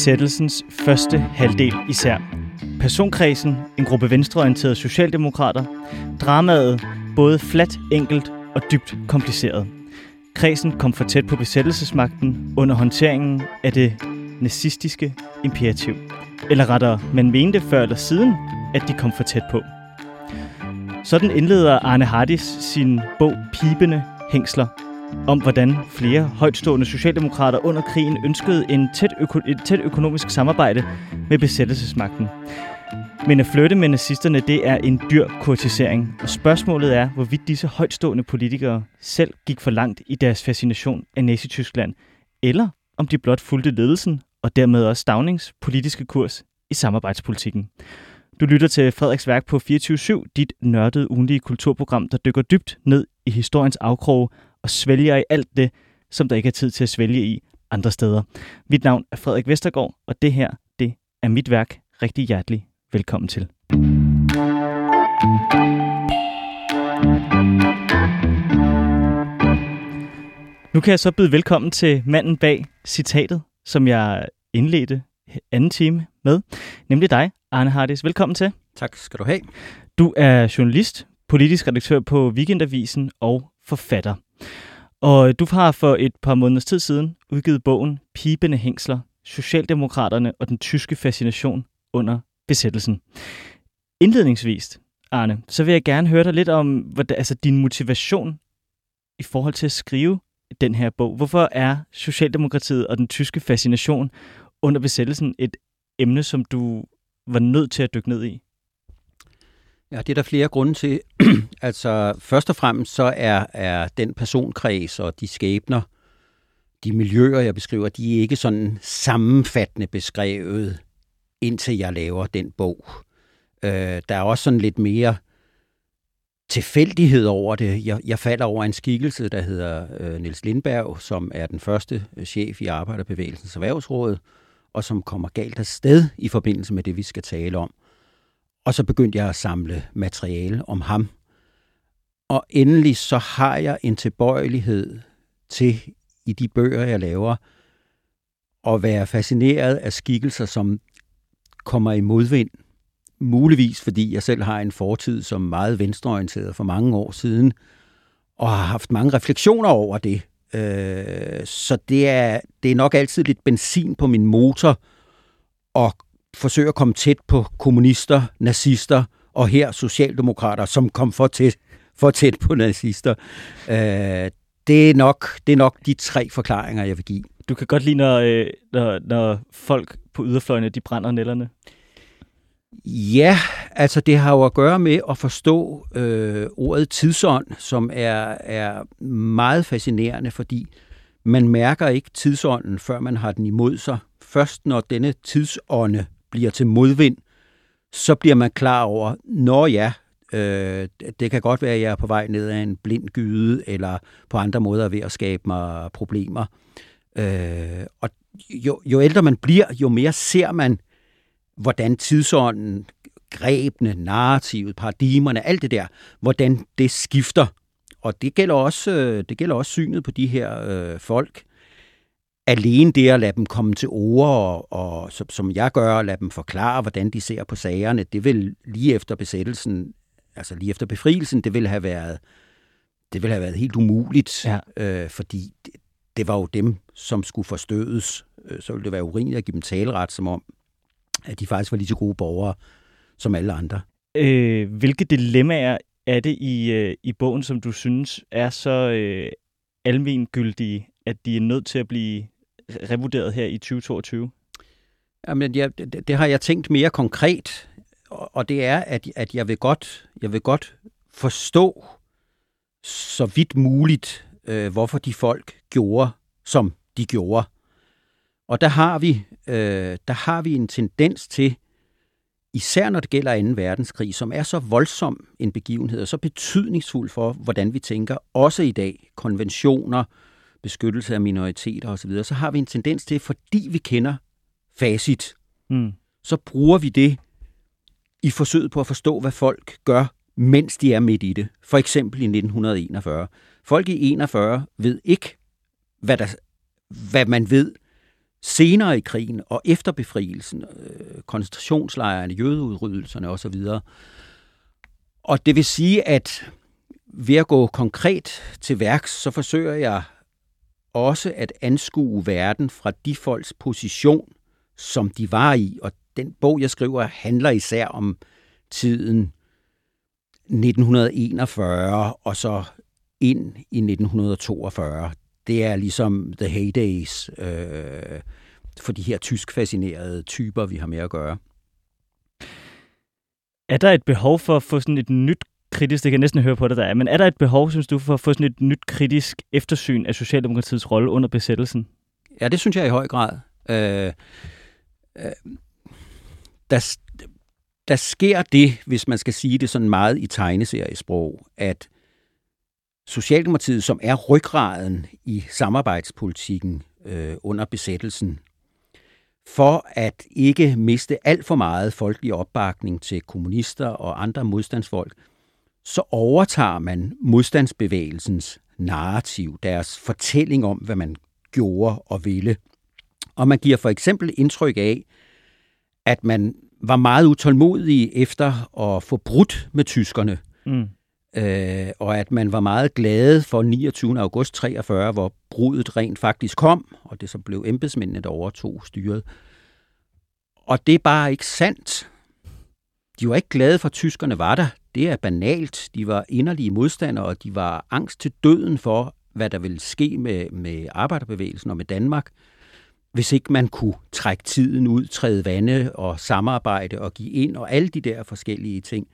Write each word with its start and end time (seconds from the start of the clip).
besættelsens 0.00 0.64
første 0.70 1.18
halvdel 1.18 1.74
især. 1.88 2.18
Personkredsen, 2.80 3.56
en 3.78 3.84
gruppe 3.84 4.10
venstreorienterede 4.10 4.74
socialdemokrater. 4.74 5.64
Dramaet, 6.20 6.86
både 7.16 7.38
flat, 7.38 7.78
enkelt 7.92 8.32
og 8.54 8.62
dybt 8.72 8.96
kompliceret. 9.08 9.66
Kredsen 10.34 10.72
kom 10.72 10.92
for 10.92 11.04
tæt 11.04 11.26
på 11.26 11.36
besættelsesmagten 11.36 12.54
under 12.56 12.74
håndteringen 12.74 13.42
af 13.62 13.72
det 13.72 13.96
nazistiske 14.40 15.14
imperativ. 15.44 15.94
Eller 16.50 16.70
rettere, 16.70 17.00
man 17.14 17.30
mente 17.30 17.60
før 17.60 17.82
eller 17.82 17.96
siden, 17.96 18.34
at 18.74 18.82
de 18.88 18.92
kom 18.92 19.12
for 19.16 19.22
tæt 19.22 19.44
på. 19.50 19.60
Sådan 21.04 21.30
indleder 21.30 21.78
Arne 21.78 22.04
Hardis 22.04 22.56
sin 22.60 23.00
bog 23.18 23.34
Pibende 23.52 24.02
Hængsler, 24.32 24.66
om 25.28 25.42
hvordan 25.42 25.76
flere 25.90 26.22
højtstående 26.22 26.86
socialdemokrater 26.86 27.64
under 27.64 27.82
krigen 27.82 28.18
ønskede 28.24 28.66
en 28.68 28.88
tæt 28.94 29.14
øko- 29.20 29.40
et 29.48 29.60
tæt 29.64 29.80
økonomisk 29.80 30.30
samarbejde 30.30 30.84
med 31.30 31.38
besættelsesmagten. 31.38 32.28
Men 33.26 33.40
at 33.40 33.46
flytte 33.46 33.76
med 33.76 33.88
nazisterne, 33.88 34.40
det 34.40 34.68
er 34.68 34.76
en 34.76 35.00
dyr 35.10 35.28
kurtisering. 35.42 36.14
Og 36.22 36.28
spørgsmålet 36.28 36.96
er, 36.96 37.08
hvorvidt 37.08 37.48
disse 37.48 37.66
højtstående 37.66 38.22
politikere 38.22 38.84
selv 39.00 39.34
gik 39.46 39.60
for 39.60 39.70
langt 39.70 40.02
i 40.06 40.14
deres 40.14 40.44
fascination 40.44 41.04
af 41.16 41.24
Nazi-Tyskland, 41.24 41.94
eller 42.42 42.68
om 42.98 43.06
de 43.06 43.18
blot 43.18 43.40
fulgte 43.40 43.70
ledelsen 43.70 44.22
og 44.42 44.56
dermed 44.56 44.84
også 44.84 45.00
Stavnings 45.00 45.52
politiske 45.60 46.04
kurs 46.04 46.44
i 46.70 46.74
samarbejdspolitikken. 46.74 47.68
Du 48.40 48.46
lytter 48.46 48.68
til 48.68 48.92
Frederiks 48.92 49.26
værk 49.26 49.46
på 49.46 49.60
24-7, 49.70 50.22
dit 50.36 50.52
nørdede 50.62 51.10
ugenlige 51.10 51.40
kulturprogram, 51.40 52.08
der 52.08 52.18
dykker 52.18 52.42
dybt 52.42 52.78
ned 52.86 53.06
i 53.26 53.30
historiens 53.30 53.76
afkroge 53.76 54.28
og 54.62 54.70
svælger 54.70 55.16
i 55.16 55.24
alt 55.30 55.48
det, 55.56 55.70
som 56.10 56.28
der 56.28 56.36
ikke 56.36 56.46
er 56.46 56.50
tid 56.50 56.70
til 56.70 56.84
at 56.84 56.88
svælge 56.88 57.22
i 57.22 57.42
andre 57.70 57.90
steder. 57.90 58.22
Mit 58.70 58.84
navn 58.84 59.04
er 59.12 59.16
Frederik 59.16 59.46
Vestergaard, 59.46 59.94
og 60.06 60.22
det 60.22 60.32
her, 60.32 60.50
det 60.78 60.94
er 61.22 61.28
mit 61.28 61.50
værk. 61.50 61.80
Rigtig 62.02 62.24
hjertelig 62.24 62.66
velkommen 62.92 63.28
til. 63.28 63.48
Nu 70.74 70.80
kan 70.80 70.90
jeg 70.90 71.00
så 71.00 71.12
byde 71.16 71.32
velkommen 71.32 71.70
til 71.70 72.02
manden 72.06 72.36
bag 72.36 72.64
citatet, 72.86 73.42
som 73.64 73.88
jeg 73.88 74.26
indledte 74.52 75.02
anden 75.52 75.70
time 75.70 76.06
med, 76.24 76.40
nemlig 76.88 77.10
dig, 77.10 77.30
Arne 77.50 77.70
Hardis. 77.70 78.04
Velkommen 78.04 78.34
til. 78.34 78.52
Tak 78.76 78.96
skal 78.96 79.18
du 79.18 79.24
have. 79.24 79.40
Du 79.98 80.14
er 80.16 80.54
journalist, 80.58 81.06
politisk 81.28 81.68
redaktør 81.68 82.00
på 82.00 82.28
Weekendavisen 82.28 83.10
og 83.20 83.50
forfatter. 83.64 84.14
Og 85.00 85.38
du 85.38 85.46
har 85.50 85.72
for 85.72 85.96
et 86.00 86.12
par 86.22 86.34
måneders 86.34 86.64
tid 86.64 86.78
siden 86.78 87.16
udgivet 87.32 87.64
bogen 87.64 87.98
Pibende 88.14 88.56
Hængsler, 88.56 88.98
Socialdemokraterne 89.24 90.32
og 90.40 90.48
den 90.48 90.58
tyske 90.58 90.96
fascination 90.96 91.64
under 91.92 92.18
besættelsen. 92.48 93.00
Indledningsvis, 94.00 94.80
Arne, 95.10 95.42
så 95.48 95.64
vil 95.64 95.72
jeg 95.72 95.84
gerne 95.84 96.08
høre 96.08 96.24
dig 96.24 96.32
lidt 96.32 96.48
om 96.48 96.78
hvad, 96.78 97.10
altså 97.10 97.34
din 97.34 97.56
motivation 97.56 98.38
i 99.18 99.22
forhold 99.22 99.54
til 99.54 99.66
at 99.66 99.72
skrive 99.72 100.20
den 100.60 100.74
her 100.74 100.90
bog. 100.90 101.16
Hvorfor 101.16 101.48
er 101.52 101.76
Socialdemokratiet 101.92 102.86
og 102.86 102.98
den 102.98 103.08
tyske 103.08 103.40
fascination 103.40 104.10
under 104.62 104.80
besættelsen 104.80 105.34
et 105.38 105.56
emne, 105.98 106.22
som 106.22 106.44
du 106.44 106.84
var 107.26 107.38
nødt 107.38 107.72
til 107.72 107.82
at 107.82 107.94
dykke 107.94 108.08
ned 108.08 108.24
i? 108.24 108.40
Ja, 109.92 109.98
det 109.98 110.08
er 110.08 110.14
der 110.14 110.22
flere 110.22 110.48
grunde 110.48 110.74
til. 110.74 111.00
altså, 111.62 112.14
først 112.18 112.50
og 112.50 112.56
fremmest 112.56 112.94
så 112.94 113.14
er, 113.16 113.46
er 113.52 113.88
den 113.88 114.14
personkreds 114.14 115.00
og 115.00 115.20
de 115.20 115.28
skæbner, 115.28 115.80
de 116.84 116.92
miljøer, 116.92 117.40
jeg 117.40 117.54
beskriver, 117.54 117.88
de 117.88 118.16
er 118.16 118.20
ikke 118.20 118.36
sådan 118.36 118.78
sammenfattende 118.82 119.86
beskrevet, 119.86 120.78
indtil 121.40 121.76
jeg 121.76 121.92
laver 121.92 122.26
den 122.26 122.50
bog. 122.50 122.86
Øh, 123.62 124.02
der 124.08 124.14
er 124.14 124.22
også 124.22 124.44
sådan 124.44 124.60
lidt 124.60 124.78
mere 124.78 125.16
tilfældighed 126.48 127.26
over 127.26 127.56
det. 127.56 127.86
Jeg, 127.86 128.00
jeg 128.04 128.18
falder 128.18 128.44
over 128.44 128.64
en 128.64 128.72
skikkelse, 128.72 129.28
der 129.28 129.40
hedder 129.40 129.86
øh, 130.00 130.20
Niels 130.20 130.44
Lindberg, 130.44 131.00
som 131.00 131.30
er 131.34 131.46
den 131.46 131.60
første 131.60 132.04
øh, 132.16 132.24
chef 132.24 132.62
i 132.62 132.66
Arbejderbevægelsens 132.66 133.54
Erhvervsråd, 133.54 134.16
og 134.72 134.84
som 134.84 135.02
kommer 135.02 135.28
galt 135.28 135.58
af 135.58 135.66
sted 135.66 136.04
i 136.18 136.28
forbindelse 136.28 136.74
med 136.74 136.82
det, 136.82 136.96
vi 136.96 137.02
skal 137.02 137.22
tale 137.22 137.58
om. 137.58 137.74
Og 138.70 138.74
så 138.74 138.84
begyndte 138.84 139.18
jeg 139.18 139.28
at 139.28 139.36
samle 139.36 139.84
materiale 139.94 140.68
om 140.68 140.80
ham. 140.80 141.08
Og 142.28 142.44
endelig 142.50 142.96
så 142.96 143.18
har 143.18 143.56
jeg 143.56 143.78
en 143.82 143.96
tilbøjelighed 143.96 144.98
til 145.48 145.82
i 146.26 146.32
de 146.32 146.48
bøger, 146.48 146.84
jeg 146.84 147.00
laver, 147.00 147.36
at 148.66 148.82
være 148.82 149.06
fascineret 149.06 149.76
af 149.76 149.92
skikkelser, 149.92 150.44
som 150.44 150.80
kommer 151.64 151.92
i 151.92 152.00
modvind. 152.00 152.50
Muligvis 153.18 153.80
fordi 153.80 154.14
jeg 154.14 154.22
selv 154.22 154.42
har 154.42 154.60
en 154.60 154.72
fortid 154.72 155.22
som 155.22 155.40
meget 155.40 155.78
venstreorienteret 155.78 156.56
for 156.56 156.64
mange 156.64 156.96
år 156.96 157.10
siden, 157.10 157.52
og 158.38 158.48
har 158.48 158.64
haft 158.64 158.92
mange 158.92 159.12
refleksioner 159.12 159.68
over 159.68 159.98
det. 159.98 160.22
Øh, 160.54 161.46
så 161.46 161.78
det 161.88 162.08
er, 162.08 162.40
det 162.62 162.70
er 162.70 162.76
nok 162.76 162.94
altid 162.94 163.24
lidt 163.24 163.44
benzin 163.44 163.94
på 163.94 164.06
min 164.06 164.26
motor 164.26 164.80
at 165.74 165.92
forsøge 166.36 166.68
at 166.68 166.74
komme 166.74 166.94
tæt 166.94 167.16
på 167.28 167.46
kommunister, 167.58 168.22
nazister 168.38 169.04
og 169.34 169.48
her 169.48 169.72
socialdemokrater, 169.72 170.64
som 170.64 170.88
kom 170.88 171.12
for 171.12 171.26
tæt, 171.26 171.56
for 171.96 172.10
tæt 172.10 172.36
på 172.40 172.54
nazister. 172.54 173.14
Øh, 173.68 174.30
det, 174.66 174.90
er 174.90 174.94
nok, 174.94 175.26
det 175.46 175.52
er 175.52 175.56
nok 175.56 175.78
de 175.86 175.94
tre 175.94 176.28
forklaringer, 176.30 176.84
jeg 176.84 176.96
vil 176.96 177.04
give. 177.04 177.24
Du 177.48 177.54
kan 177.54 177.66
godt 177.66 177.84
lide, 177.84 177.94
når, 177.94 178.18
øh, 178.18 178.46
når, 178.72 178.98
når 179.04 179.38
folk 179.52 179.96
på 180.14 180.24
yderfløjene 180.24 180.68
de 180.68 180.80
brænder 180.80 181.10
nælderne. 181.10 181.48
Ja, 182.84 183.38
altså 183.70 184.00
det 184.00 184.18
har 184.18 184.32
jo 184.32 184.44
at 184.44 184.54
gøre 184.54 184.78
med 184.78 185.00
at 185.10 185.18
forstå 185.18 185.86
øh, 185.94 186.46
ordet 186.56 186.90
tidsånd, 186.90 187.46
som 187.58 187.90
er, 187.92 188.36
er 188.40 189.04
meget 189.04 189.66
fascinerende, 189.66 190.30
fordi 190.30 190.66
man 191.24 191.48
mærker 191.48 191.88
ikke 191.88 192.10
tidsånden, 192.14 192.78
før 192.78 193.00
man 193.00 193.16
har 193.16 193.32
den 193.32 193.46
imod 193.46 193.78
sig. 193.78 193.98
Først 194.22 194.66
når 194.66 194.80
denne 194.80 195.14
tidsånde 195.24 196.06
bliver 196.30 196.50
til 196.50 196.66
modvind, 196.66 197.16
så 197.92 198.14
bliver 198.14 198.34
man 198.34 198.50
klar 198.50 198.82
over, 198.82 199.14
når 199.24 199.66
ja, 199.66 199.92
øh, 200.32 200.88
det 201.20 201.30
kan 201.30 201.40
godt 201.40 201.62
være, 201.62 201.74
at 201.74 201.80
jeg 201.80 201.90
er 201.90 201.96
på 201.96 202.06
vej 202.06 202.26
ned 202.26 202.50
ad 202.50 202.62
en 202.62 202.76
blind 202.76 203.08
gyde, 203.08 203.62
eller 203.66 203.98
på 204.28 204.38
andre 204.38 204.60
måder 204.60 204.88
ved 204.88 205.00
at 205.00 205.12
skabe 205.12 205.42
mig 205.46 205.90
problemer. 205.92 206.46
Øh, 207.16 207.86
og 208.00 208.10
jo, 208.50 208.80
jo 208.84 209.00
ældre 209.00 209.22
man 209.22 209.36
bliver, 209.36 209.66
jo 209.80 209.88
mere 209.88 210.12
ser 210.12 210.52
man, 210.52 210.80
hvordan 211.56 211.96
tidsånden, 211.96 212.86
grebene, 213.30 213.94
narrativet, 213.94 214.76
paradigmerne, 214.76 215.46
alt 215.46 215.62
det 215.62 215.70
der, 215.70 215.86
hvordan 216.20 216.66
det 216.78 216.90
skifter. 216.90 217.46
Og 218.02 218.22
det 218.22 218.34
gælder 218.34 218.54
også, 218.54 218.90
øh, 218.90 219.24
det 219.28 219.38
gælder 219.38 219.54
også 219.54 219.70
synet 219.70 220.04
på 220.04 220.10
de 220.10 220.26
her 220.26 220.60
øh, 220.62 221.00
folk. 221.00 221.42
Alene 222.50 222.92
det 222.92 223.10
at 223.10 223.20
lade 223.20 223.32
dem 223.36 223.46
komme 223.46 223.74
til 223.74 223.88
ord, 223.90 224.66
og, 224.70 225.02
og 225.02 225.12
som 225.12 225.50
jeg 225.50 225.72
gør, 225.72 226.02
lade 226.02 226.20
dem 226.20 226.30
forklare, 226.30 226.82
hvordan 226.82 227.10
de 227.10 227.20
ser 227.20 227.44
på 227.44 227.56
sagerne, 227.56 228.04
det 228.04 228.24
vil 228.24 228.56
lige 228.64 228.94
efter 228.94 229.14
besættelsen, 229.14 229.94
altså 230.36 230.54
lige 230.54 230.70
efter 230.70 230.86
befrielsen, 230.86 231.40
det 231.40 231.54
vil 231.54 231.68
have 231.68 231.82
været, 231.82 232.18
det 233.12 233.22
vil 233.22 233.30
have 233.30 233.40
været 233.40 233.54
helt 233.54 233.76
umuligt, 233.76 234.44
ja. 234.44 234.58
øh, 234.76 235.10
fordi 235.10 235.52
det, 235.66 235.74
det 236.16 236.28
var 236.28 236.36
jo 236.36 236.46
dem, 236.46 236.76
som 236.94 237.22
skulle 237.22 237.46
forstødes. 237.46 238.24
Øh, 238.44 238.60
så 238.60 238.72
ville 238.72 238.84
det 238.84 238.92
være 238.92 239.04
urimeligt 239.04 239.38
at 239.38 239.44
give 239.44 239.52
dem 239.52 239.62
taleret, 239.62 240.12
som 240.12 240.28
om, 240.28 240.42
at 241.24 241.40
de 241.40 241.46
faktisk 241.46 241.72
var 241.72 241.78
lige 241.78 241.88
så 241.88 241.96
gode 241.96 242.14
borgere 242.14 242.54
som 243.18 243.34
alle 243.34 243.52
andre. 243.52 243.80
Øh, 244.14 244.72
hvilke 244.72 245.04
dilemmaer 245.04 245.78
er 246.06 246.20
det 246.20 246.36
i, 246.40 246.72
øh, 246.72 246.94
i 247.02 247.12
bogen, 247.12 247.42
som 247.42 247.60
du 247.60 247.72
synes 247.72 248.24
er 248.30 248.50
så 248.50 248.90
øh, 248.90 249.32
almengyldige, 249.84 250.88
at 251.06 251.16
de 251.26 251.36
er 251.36 251.40
nødt 251.40 251.66
til 251.66 251.78
at 251.78 251.88
blive 251.88 252.26
revurderet 252.90 253.32
her 253.32 253.44
i 253.44 253.58
2022? 253.58 254.30
Jamen, 255.28 255.54
jeg, 255.54 255.78
det, 255.78 256.08
det 256.08 256.16
har 256.16 256.26
jeg 256.26 256.40
tænkt 256.40 256.70
mere 256.70 256.90
konkret, 256.90 257.68
og, 258.10 258.36
og 258.36 258.48
det 258.48 258.64
er, 258.64 258.78
at, 258.78 259.06
at 259.16 259.34
jeg, 259.34 259.48
vil 259.48 259.56
godt, 259.56 260.08
jeg 260.22 260.32
vil 260.32 260.40
godt 260.40 260.76
forstå 261.14 261.84
så 262.82 263.26
vidt 263.26 263.56
muligt, 263.56 264.26
øh, 264.44 264.72
hvorfor 264.72 264.98
de 264.98 265.14
folk 265.14 265.52
gjorde, 265.70 266.10
som 266.44 266.72
de 266.96 267.06
gjorde. 267.06 267.46
Og 268.48 268.60
der 268.60 268.68
har 268.68 268.98
vi, 268.98 269.24
øh, 269.46 269.98
der 270.08 270.14
har 270.14 270.42
vi 270.42 270.54
en 270.54 270.68
tendens 270.68 271.28
til, 271.28 271.56
især 272.52 272.90
når 272.90 273.00
det 273.00 273.10
gælder 273.10 273.42
2. 273.42 273.48
verdenskrig, 273.62 274.14
som 274.14 274.32
er 274.32 274.42
så 274.42 274.58
voldsom 274.58 275.26
en 275.38 275.52
begivenhed 275.52 276.00
og 276.00 276.08
så 276.08 276.18
betydningsfuld 276.18 277.10
for, 277.10 277.32
hvordan 277.32 277.74
vi 277.74 277.78
tænker, 277.78 278.16
også 278.34 278.62
i 278.62 278.72
dag, 278.72 279.10
konventioner, 279.14 280.04
beskyttelse 280.62 281.14
af 281.14 281.20
minoriteter 281.20 281.88
osv., 281.88 282.22
så 282.22 282.34
har 282.34 282.50
vi 282.50 282.58
en 282.58 282.66
tendens 282.66 283.04
til, 283.04 283.20
fordi 283.20 283.68
vi 283.70 283.78
kender 283.78 284.14
facit, 284.78 285.34
mm. 285.70 285.92
så 286.22 286.36
bruger 286.36 286.78
vi 286.78 286.88
det 286.88 287.18
i 288.22 288.30
forsøget 288.30 288.70
på 288.70 288.80
at 288.80 288.86
forstå, 288.86 289.20
hvad 289.20 289.30
folk 289.30 289.78
gør, 289.84 290.06
mens 290.36 290.76
de 290.76 290.94
er 290.94 291.00
midt 291.00 291.22
i 291.22 291.32
det. 291.32 291.48
For 291.62 291.78
eksempel 291.78 292.20
i 292.20 292.24
1941. 292.24 293.28
Folk 293.64 293.88
i 293.88 294.12
41 294.12 294.66
ved 294.78 295.00
ikke, 295.04 295.36
hvad, 296.00 296.16
der, 296.16 296.26
hvad 297.10 297.26
man 297.26 297.50
ved 297.50 297.74
senere 298.42 298.98
i 298.98 299.00
krigen 299.00 299.40
og 299.46 299.62
efter 299.64 299.92
befrielsen, 299.92 300.64
øh, 300.76 301.22
koncentrationslejrene, 301.26 302.34
jødeudryddelserne 302.34 303.28
osv. 303.28 303.54
Og 305.22 305.46
det 305.46 305.56
vil 305.56 305.64
sige, 305.64 306.08
at 306.08 306.50
ved 307.06 307.36
at 307.36 307.46
gå 307.46 307.66
konkret 307.66 308.42
til 308.60 308.80
værks, 308.80 309.22
så 309.22 309.30
forsøger 309.30 309.74
jeg 309.74 310.02
også 310.92 311.32
at 311.36 311.52
anskue 311.60 312.26
verden 312.26 312.70
fra 312.70 312.92
de 313.04 313.16
folks 313.16 313.52
position, 313.58 314.28
som 314.76 315.10
de 315.10 315.32
var 315.32 315.54
i. 315.54 315.78
Og 315.82 315.92
den 316.16 316.32
bog, 316.40 316.60
jeg 316.60 316.70
skriver, 316.70 317.02
handler 317.02 317.50
især 317.50 317.86
om 317.86 318.16
tiden 318.70 319.32
1941 320.44 322.14
og 322.14 322.36
så 322.36 322.64
ind 323.20 323.56
i 323.56 323.78
1942. 323.78 325.12
Det 325.46 325.64
er 325.64 325.76
ligesom 325.76 326.32
the 326.38 326.48
heydays 326.48 327.30
øh, 327.38 328.20
for 328.80 328.92
de 328.92 329.02
her 329.02 329.18
tysk-fascinerede 329.18 330.22
typer, 330.22 330.66
vi 330.66 330.76
har 330.76 330.86
med 330.86 330.98
at 330.98 331.10
gøre. 331.10 331.36
Er 333.68 333.76
der 333.76 333.92
et 333.92 334.04
behov 334.04 334.38
for 334.38 334.56
at 334.56 334.62
få 334.62 334.80
sådan 334.80 334.98
et 334.98 335.10
nyt 335.10 335.44
kritisk, 335.70 336.04
det 336.04 336.10
kan 336.10 336.18
jeg 336.18 336.20
næsten 336.20 336.42
høre 336.42 336.56
på 336.56 336.68
det, 336.68 336.76
der 336.76 336.84
er, 336.84 336.94
men 336.94 337.08
er 337.08 337.16
der 337.16 337.26
et 337.26 337.36
behov, 337.36 337.70
synes 337.70 337.86
du, 337.86 337.98
for 337.98 338.14
at 338.14 338.20
få 338.20 338.32
sådan 338.32 338.46
et 338.46 338.60
nyt 338.60 338.86
kritisk 338.86 339.42
eftersyn 339.52 340.06
af 340.06 340.14
Socialdemokratiets 340.14 340.90
rolle 340.90 341.10
under 341.10 341.28
besættelsen? 341.28 341.88
Ja, 342.40 342.48
det 342.48 342.60
synes 342.60 342.76
jeg 342.76 342.86
i 342.86 342.90
høj 342.90 343.08
grad. 343.08 343.38
Øh, 343.70 344.12
øh, 345.18 345.32
der, 346.70 346.96
der 347.88 347.96
sker 347.96 348.42
det, 348.42 348.82
hvis 348.86 349.08
man 349.08 349.18
skal 349.18 349.34
sige 349.34 349.58
det 349.58 349.70
sådan 349.70 349.90
meget 349.90 350.18
i 350.18 350.26
tegneseriesprog, 350.26 351.46
at 351.56 351.88
Socialdemokratiet, 353.06 353.84
som 353.84 354.00
er 354.02 354.14
ryggraden 354.14 355.06
i 355.24 355.44
samarbejdspolitikken 355.50 356.82
øh, 357.06 357.36
under 357.42 357.64
besættelsen, 357.64 358.38
for 359.46 359.86
at 359.88 360.24
ikke 360.30 360.74
miste 360.76 361.28
alt 361.28 361.46
for 361.46 361.54
meget 361.54 361.92
folkelig 361.92 362.34
opbakning 362.34 363.02
til 363.02 363.20
kommunister 363.20 363.86
og 363.86 364.22
andre 364.22 364.44
modstandsfolk, 364.44 365.12
så 365.90 366.02
overtager 366.10 366.78
man 366.78 367.16
modstandsbevægelsens 367.20 368.58
narrativ, 368.78 369.58
deres 369.62 369.98
fortælling 369.98 370.64
om, 370.64 370.78
hvad 370.78 370.96
man 370.96 371.16
gjorde 371.52 372.02
og 372.06 372.24
ville. 372.24 372.56
Og 373.36 373.48
man 373.48 373.58
giver 373.58 373.76
for 373.76 373.88
eksempel 373.88 374.34
indtryk 374.38 374.76
af, 374.76 375.04
at 376.06 376.24
man 376.24 376.54
var 376.82 376.96
meget 376.96 377.26
utålmodig 377.26 378.10
efter 378.12 378.78
at 378.80 379.02
få 379.02 379.16
brudt 379.16 379.68
med 379.72 379.84
tyskerne. 379.84 380.38
Mm. 380.66 380.88
Øh, 381.36 381.88
og 381.98 382.18
at 382.18 382.30
man 382.30 382.52
var 382.52 382.60
meget 382.60 382.94
glad 382.94 383.42
for 383.42 383.62
29. 383.62 384.20
august 384.20 384.54
43, 384.54 385.12
hvor 385.12 385.32
brudet 385.50 385.96
rent 385.96 386.18
faktisk 386.18 386.56
kom, 386.56 386.96
og 387.04 387.20
det 387.20 387.30
så 387.30 387.38
blev 387.38 387.64
embedsmændene, 387.66 388.20
der 388.20 388.28
overtog 388.28 388.82
styret. 388.86 389.22
Og 390.66 390.86
det 390.86 390.94
er 390.94 390.98
bare 390.98 391.30
ikke 391.30 391.46
sandt. 391.46 392.10
De 393.20 393.28
var 393.28 393.36
ikke 393.36 393.48
glade 393.48 393.78
for, 393.78 393.88
at 393.88 393.92
tyskerne 393.92 394.38
var 394.38 394.54
der. 394.54 394.66
Det 394.94 395.08
er 395.08 395.16
banalt. 395.16 395.88
De 395.94 396.06
var 396.06 396.24
inderlige 396.28 396.70
modstandere, 396.70 397.24
og 397.24 397.42
de 397.42 397.54
var 397.54 397.86
angst 397.90 398.20
til 398.20 398.32
døden 398.44 398.78
for, 398.78 399.14
hvad 399.32 399.50
der 399.50 399.58
ville 399.58 399.80
ske 399.80 400.18
med, 400.18 400.50
med 400.50 400.86
arbejderbevægelsen 400.92 401.70
og 401.70 401.76
med 401.76 401.84
Danmark, 401.84 402.30
hvis 403.12 403.32
ikke 403.32 403.52
man 403.52 403.68
kunne 403.68 403.94
trække 404.12 404.42
tiden 404.42 404.86
ud, 404.86 405.06
træde 405.06 405.44
vande 405.44 405.92
og 405.94 406.20
samarbejde 406.20 407.00
og 407.00 407.14
give 407.14 407.30
ind 407.30 407.56
og 407.56 407.72
alle 407.72 407.88
de 407.88 408.00
der 408.00 408.22
forskellige 408.22 408.80
ting. 408.80 409.08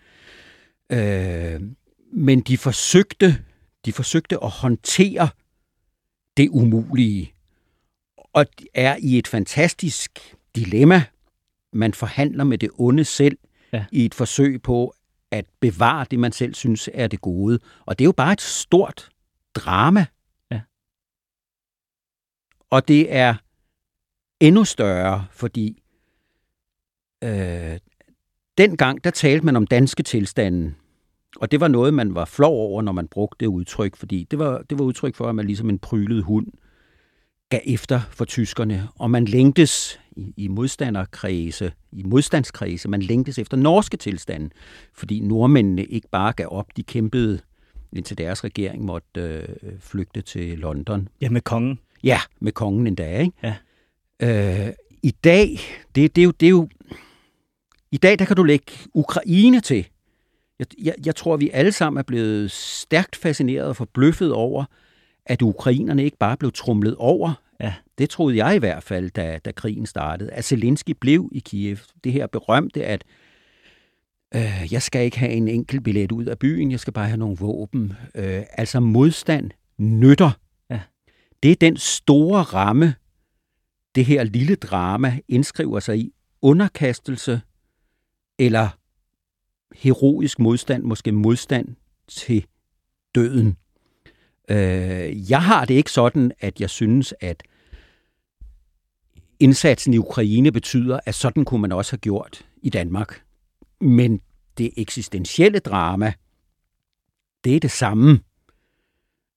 Øh, 0.92 1.60
men 2.12 2.40
de 2.40 2.58
forsøgte, 2.58 3.38
de 3.84 3.92
forsøgte 3.92 4.44
at 4.44 4.50
håndtere 4.50 5.28
det 6.36 6.48
umulige, 6.48 7.32
og 8.16 8.46
er 8.74 8.96
i 9.00 9.18
et 9.18 9.28
fantastisk 9.28 10.34
dilemma. 10.56 11.02
Man 11.72 11.94
forhandler 11.94 12.44
med 12.44 12.58
det 12.58 12.70
onde 12.78 13.04
selv 13.04 13.38
ja. 13.72 13.84
i 13.92 14.04
et 14.04 14.14
forsøg 14.14 14.62
på 14.62 14.94
at 15.30 15.44
bevare 15.60 16.06
det, 16.10 16.18
man 16.18 16.32
selv 16.32 16.54
synes 16.54 16.90
er 16.94 17.06
det 17.06 17.20
gode. 17.20 17.58
Og 17.86 17.98
det 17.98 18.04
er 18.04 18.06
jo 18.06 18.12
bare 18.12 18.32
et 18.32 18.40
stort 18.40 19.08
drama. 19.54 20.06
Ja. 20.50 20.60
Og 22.70 22.88
det 22.88 23.14
er 23.14 23.34
endnu 24.40 24.64
større, 24.64 25.26
fordi 25.30 25.82
øh, 27.24 27.78
dengang, 28.58 29.04
der 29.04 29.10
talte 29.10 29.46
man 29.46 29.56
om 29.56 29.66
danske 29.66 30.02
tilstanden. 30.02 30.76
Og 31.36 31.50
det 31.50 31.60
var 31.60 31.68
noget, 31.68 31.94
man 31.94 32.14
var 32.14 32.24
flov 32.24 32.54
over, 32.54 32.82
når 32.82 32.92
man 32.92 33.08
brugte 33.08 33.44
det 33.44 33.46
udtryk, 33.46 33.96
fordi 33.96 34.26
det 34.30 34.38
var, 34.38 34.62
det 34.70 34.78
var 34.78 34.84
udtryk 34.84 35.14
for, 35.14 35.28
at 35.28 35.34
man 35.34 35.46
ligesom 35.46 35.70
en 35.70 35.78
prylet 35.78 36.24
hund 36.24 36.46
gav 37.50 37.60
efter 37.64 38.00
for 38.10 38.24
tyskerne, 38.24 38.88
og 38.98 39.10
man 39.10 39.24
længtes 39.24 40.00
i, 40.16 40.34
i 40.36 40.48
modstanderkredse, 40.48 41.72
i 41.92 42.02
modstandskredse, 42.02 42.88
man 42.88 43.02
længtes 43.02 43.38
efter 43.38 43.56
norske 43.56 43.96
tilstande, 43.96 44.50
fordi 44.94 45.20
nordmændene 45.20 45.84
ikke 45.84 46.08
bare 46.08 46.32
gav 46.32 46.48
op, 46.50 46.76
de 46.76 46.82
kæmpede 46.82 47.40
indtil 47.92 48.18
deres 48.18 48.44
regering 48.44 48.84
måtte 48.84 49.20
øh, 49.20 49.48
flygte 49.80 50.22
til 50.22 50.58
London. 50.58 51.08
Ja, 51.20 51.30
med 51.30 51.40
kongen. 51.40 51.78
Ja, 52.04 52.20
med 52.40 52.52
kongen 52.52 52.86
endda, 52.86 53.18
ikke? 53.18 53.32
Ja. 53.42 54.66
Øh, 54.66 54.72
I 55.02 55.10
dag, 55.10 55.58
det, 55.94 56.16
det, 56.16 56.22
er 56.22 56.24
jo, 56.24 56.30
det 56.30 56.46
er 56.46 56.50
jo, 56.50 56.68
i 57.90 57.96
dag 57.96 58.18
der 58.18 58.24
kan 58.24 58.36
du 58.36 58.42
lægge 58.42 58.72
Ukraine 58.94 59.60
til. 59.60 59.86
Jeg, 60.58 60.66
jeg, 60.82 60.94
jeg 61.06 61.16
tror, 61.16 61.36
vi 61.36 61.50
alle 61.52 61.72
sammen 61.72 61.98
er 61.98 62.02
blevet 62.02 62.50
stærkt 62.50 63.16
fascineret 63.16 63.68
og 63.68 63.76
forbløffet 63.76 64.32
over, 64.32 64.64
at 65.26 65.42
ukrainerne 65.42 66.04
ikke 66.04 66.16
bare 66.16 66.36
blev 66.36 66.52
trumlet 66.52 66.96
over. 66.96 67.42
Ja. 67.60 67.74
Det 67.98 68.10
troede 68.10 68.44
jeg 68.44 68.56
i 68.56 68.58
hvert 68.58 68.82
fald, 68.82 69.10
da, 69.10 69.38
da 69.44 69.52
krigen 69.52 69.86
startede. 69.86 70.30
At 70.30 70.44
Zelensky 70.44 70.90
blev 71.00 71.28
i 71.32 71.38
Kiev. 71.38 71.76
Det 72.04 72.12
her 72.12 72.26
berømte, 72.26 72.84
at 72.84 73.04
øh, 74.34 74.68
jeg 74.70 74.82
skal 74.82 75.04
ikke 75.04 75.18
have 75.18 75.32
en 75.32 75.48
enkelt 75.48 75.84
billet 75.84 76.12
ud 76.12 76.24
af 76.24 76.38
byen, 76.38 76.70
jeg 76.70 76.80
skal 76.80 76.92
bare 76.92 77.06
have 77.06 77.16
nogle 77.16 77.36
våben. 77.36 77.92
Øh, 78.14 78.42
altså 78.52 78.80
modstand 78.80 79.50
nytter. 79.78 80.30
Ja. 80.70 80.80
Det 81.42 81.50
er 81.50 81.56
den 81.56 81.76
store 81.76 82.42
ramme, 82.42 82.94
det 83.94 84.04
her 84.04 84.24
lille 84.24 84.54
drama 84.54 85.18
indskriver 85.28 85.80
sig 85.80 85.98
i 85.98 86.12
underkastelse 86.42 87.40
eller 88.38 88.68
heroisk 89.74 90.38
modstand, 90.38 90.82
måske 90.82 91.12
modstand 91.12 91.76
til 92.08 92.46
døden. 93.14 93.56
Øh, 94.50 95.30
jeg 95.30 95.42
har 95.42 95.64
det 95.64 95.74
ikke 95.74 95.90
sådan, 95.90 96.32
at 96.40 96.60
jeg 96.60 96.70
synes, 96.70 97.14
at 97.20 97.42
indsatsen 99.40 99.94
i 99.94 99.98
Ukraine 99.98 100.52
betyder, 100.52 101.00
at 101.06 101.14
sådan 101.14 101.44
kunne 101.44 101.60
man 101.60 101.72
også 101.72 101.92
have 101.92 101.98
gjort 101.98 102.44
i 102.62 102.70
Danmark. 102.70 103.22
Men 103.80 104.20
det 104.58 104.70
eksistentielle 104.76 105.58
drama, 105.58 106.12
det 107.44 107.56
er 107.56 107.60
det 107.60 107.70
samme. 107.70 108.20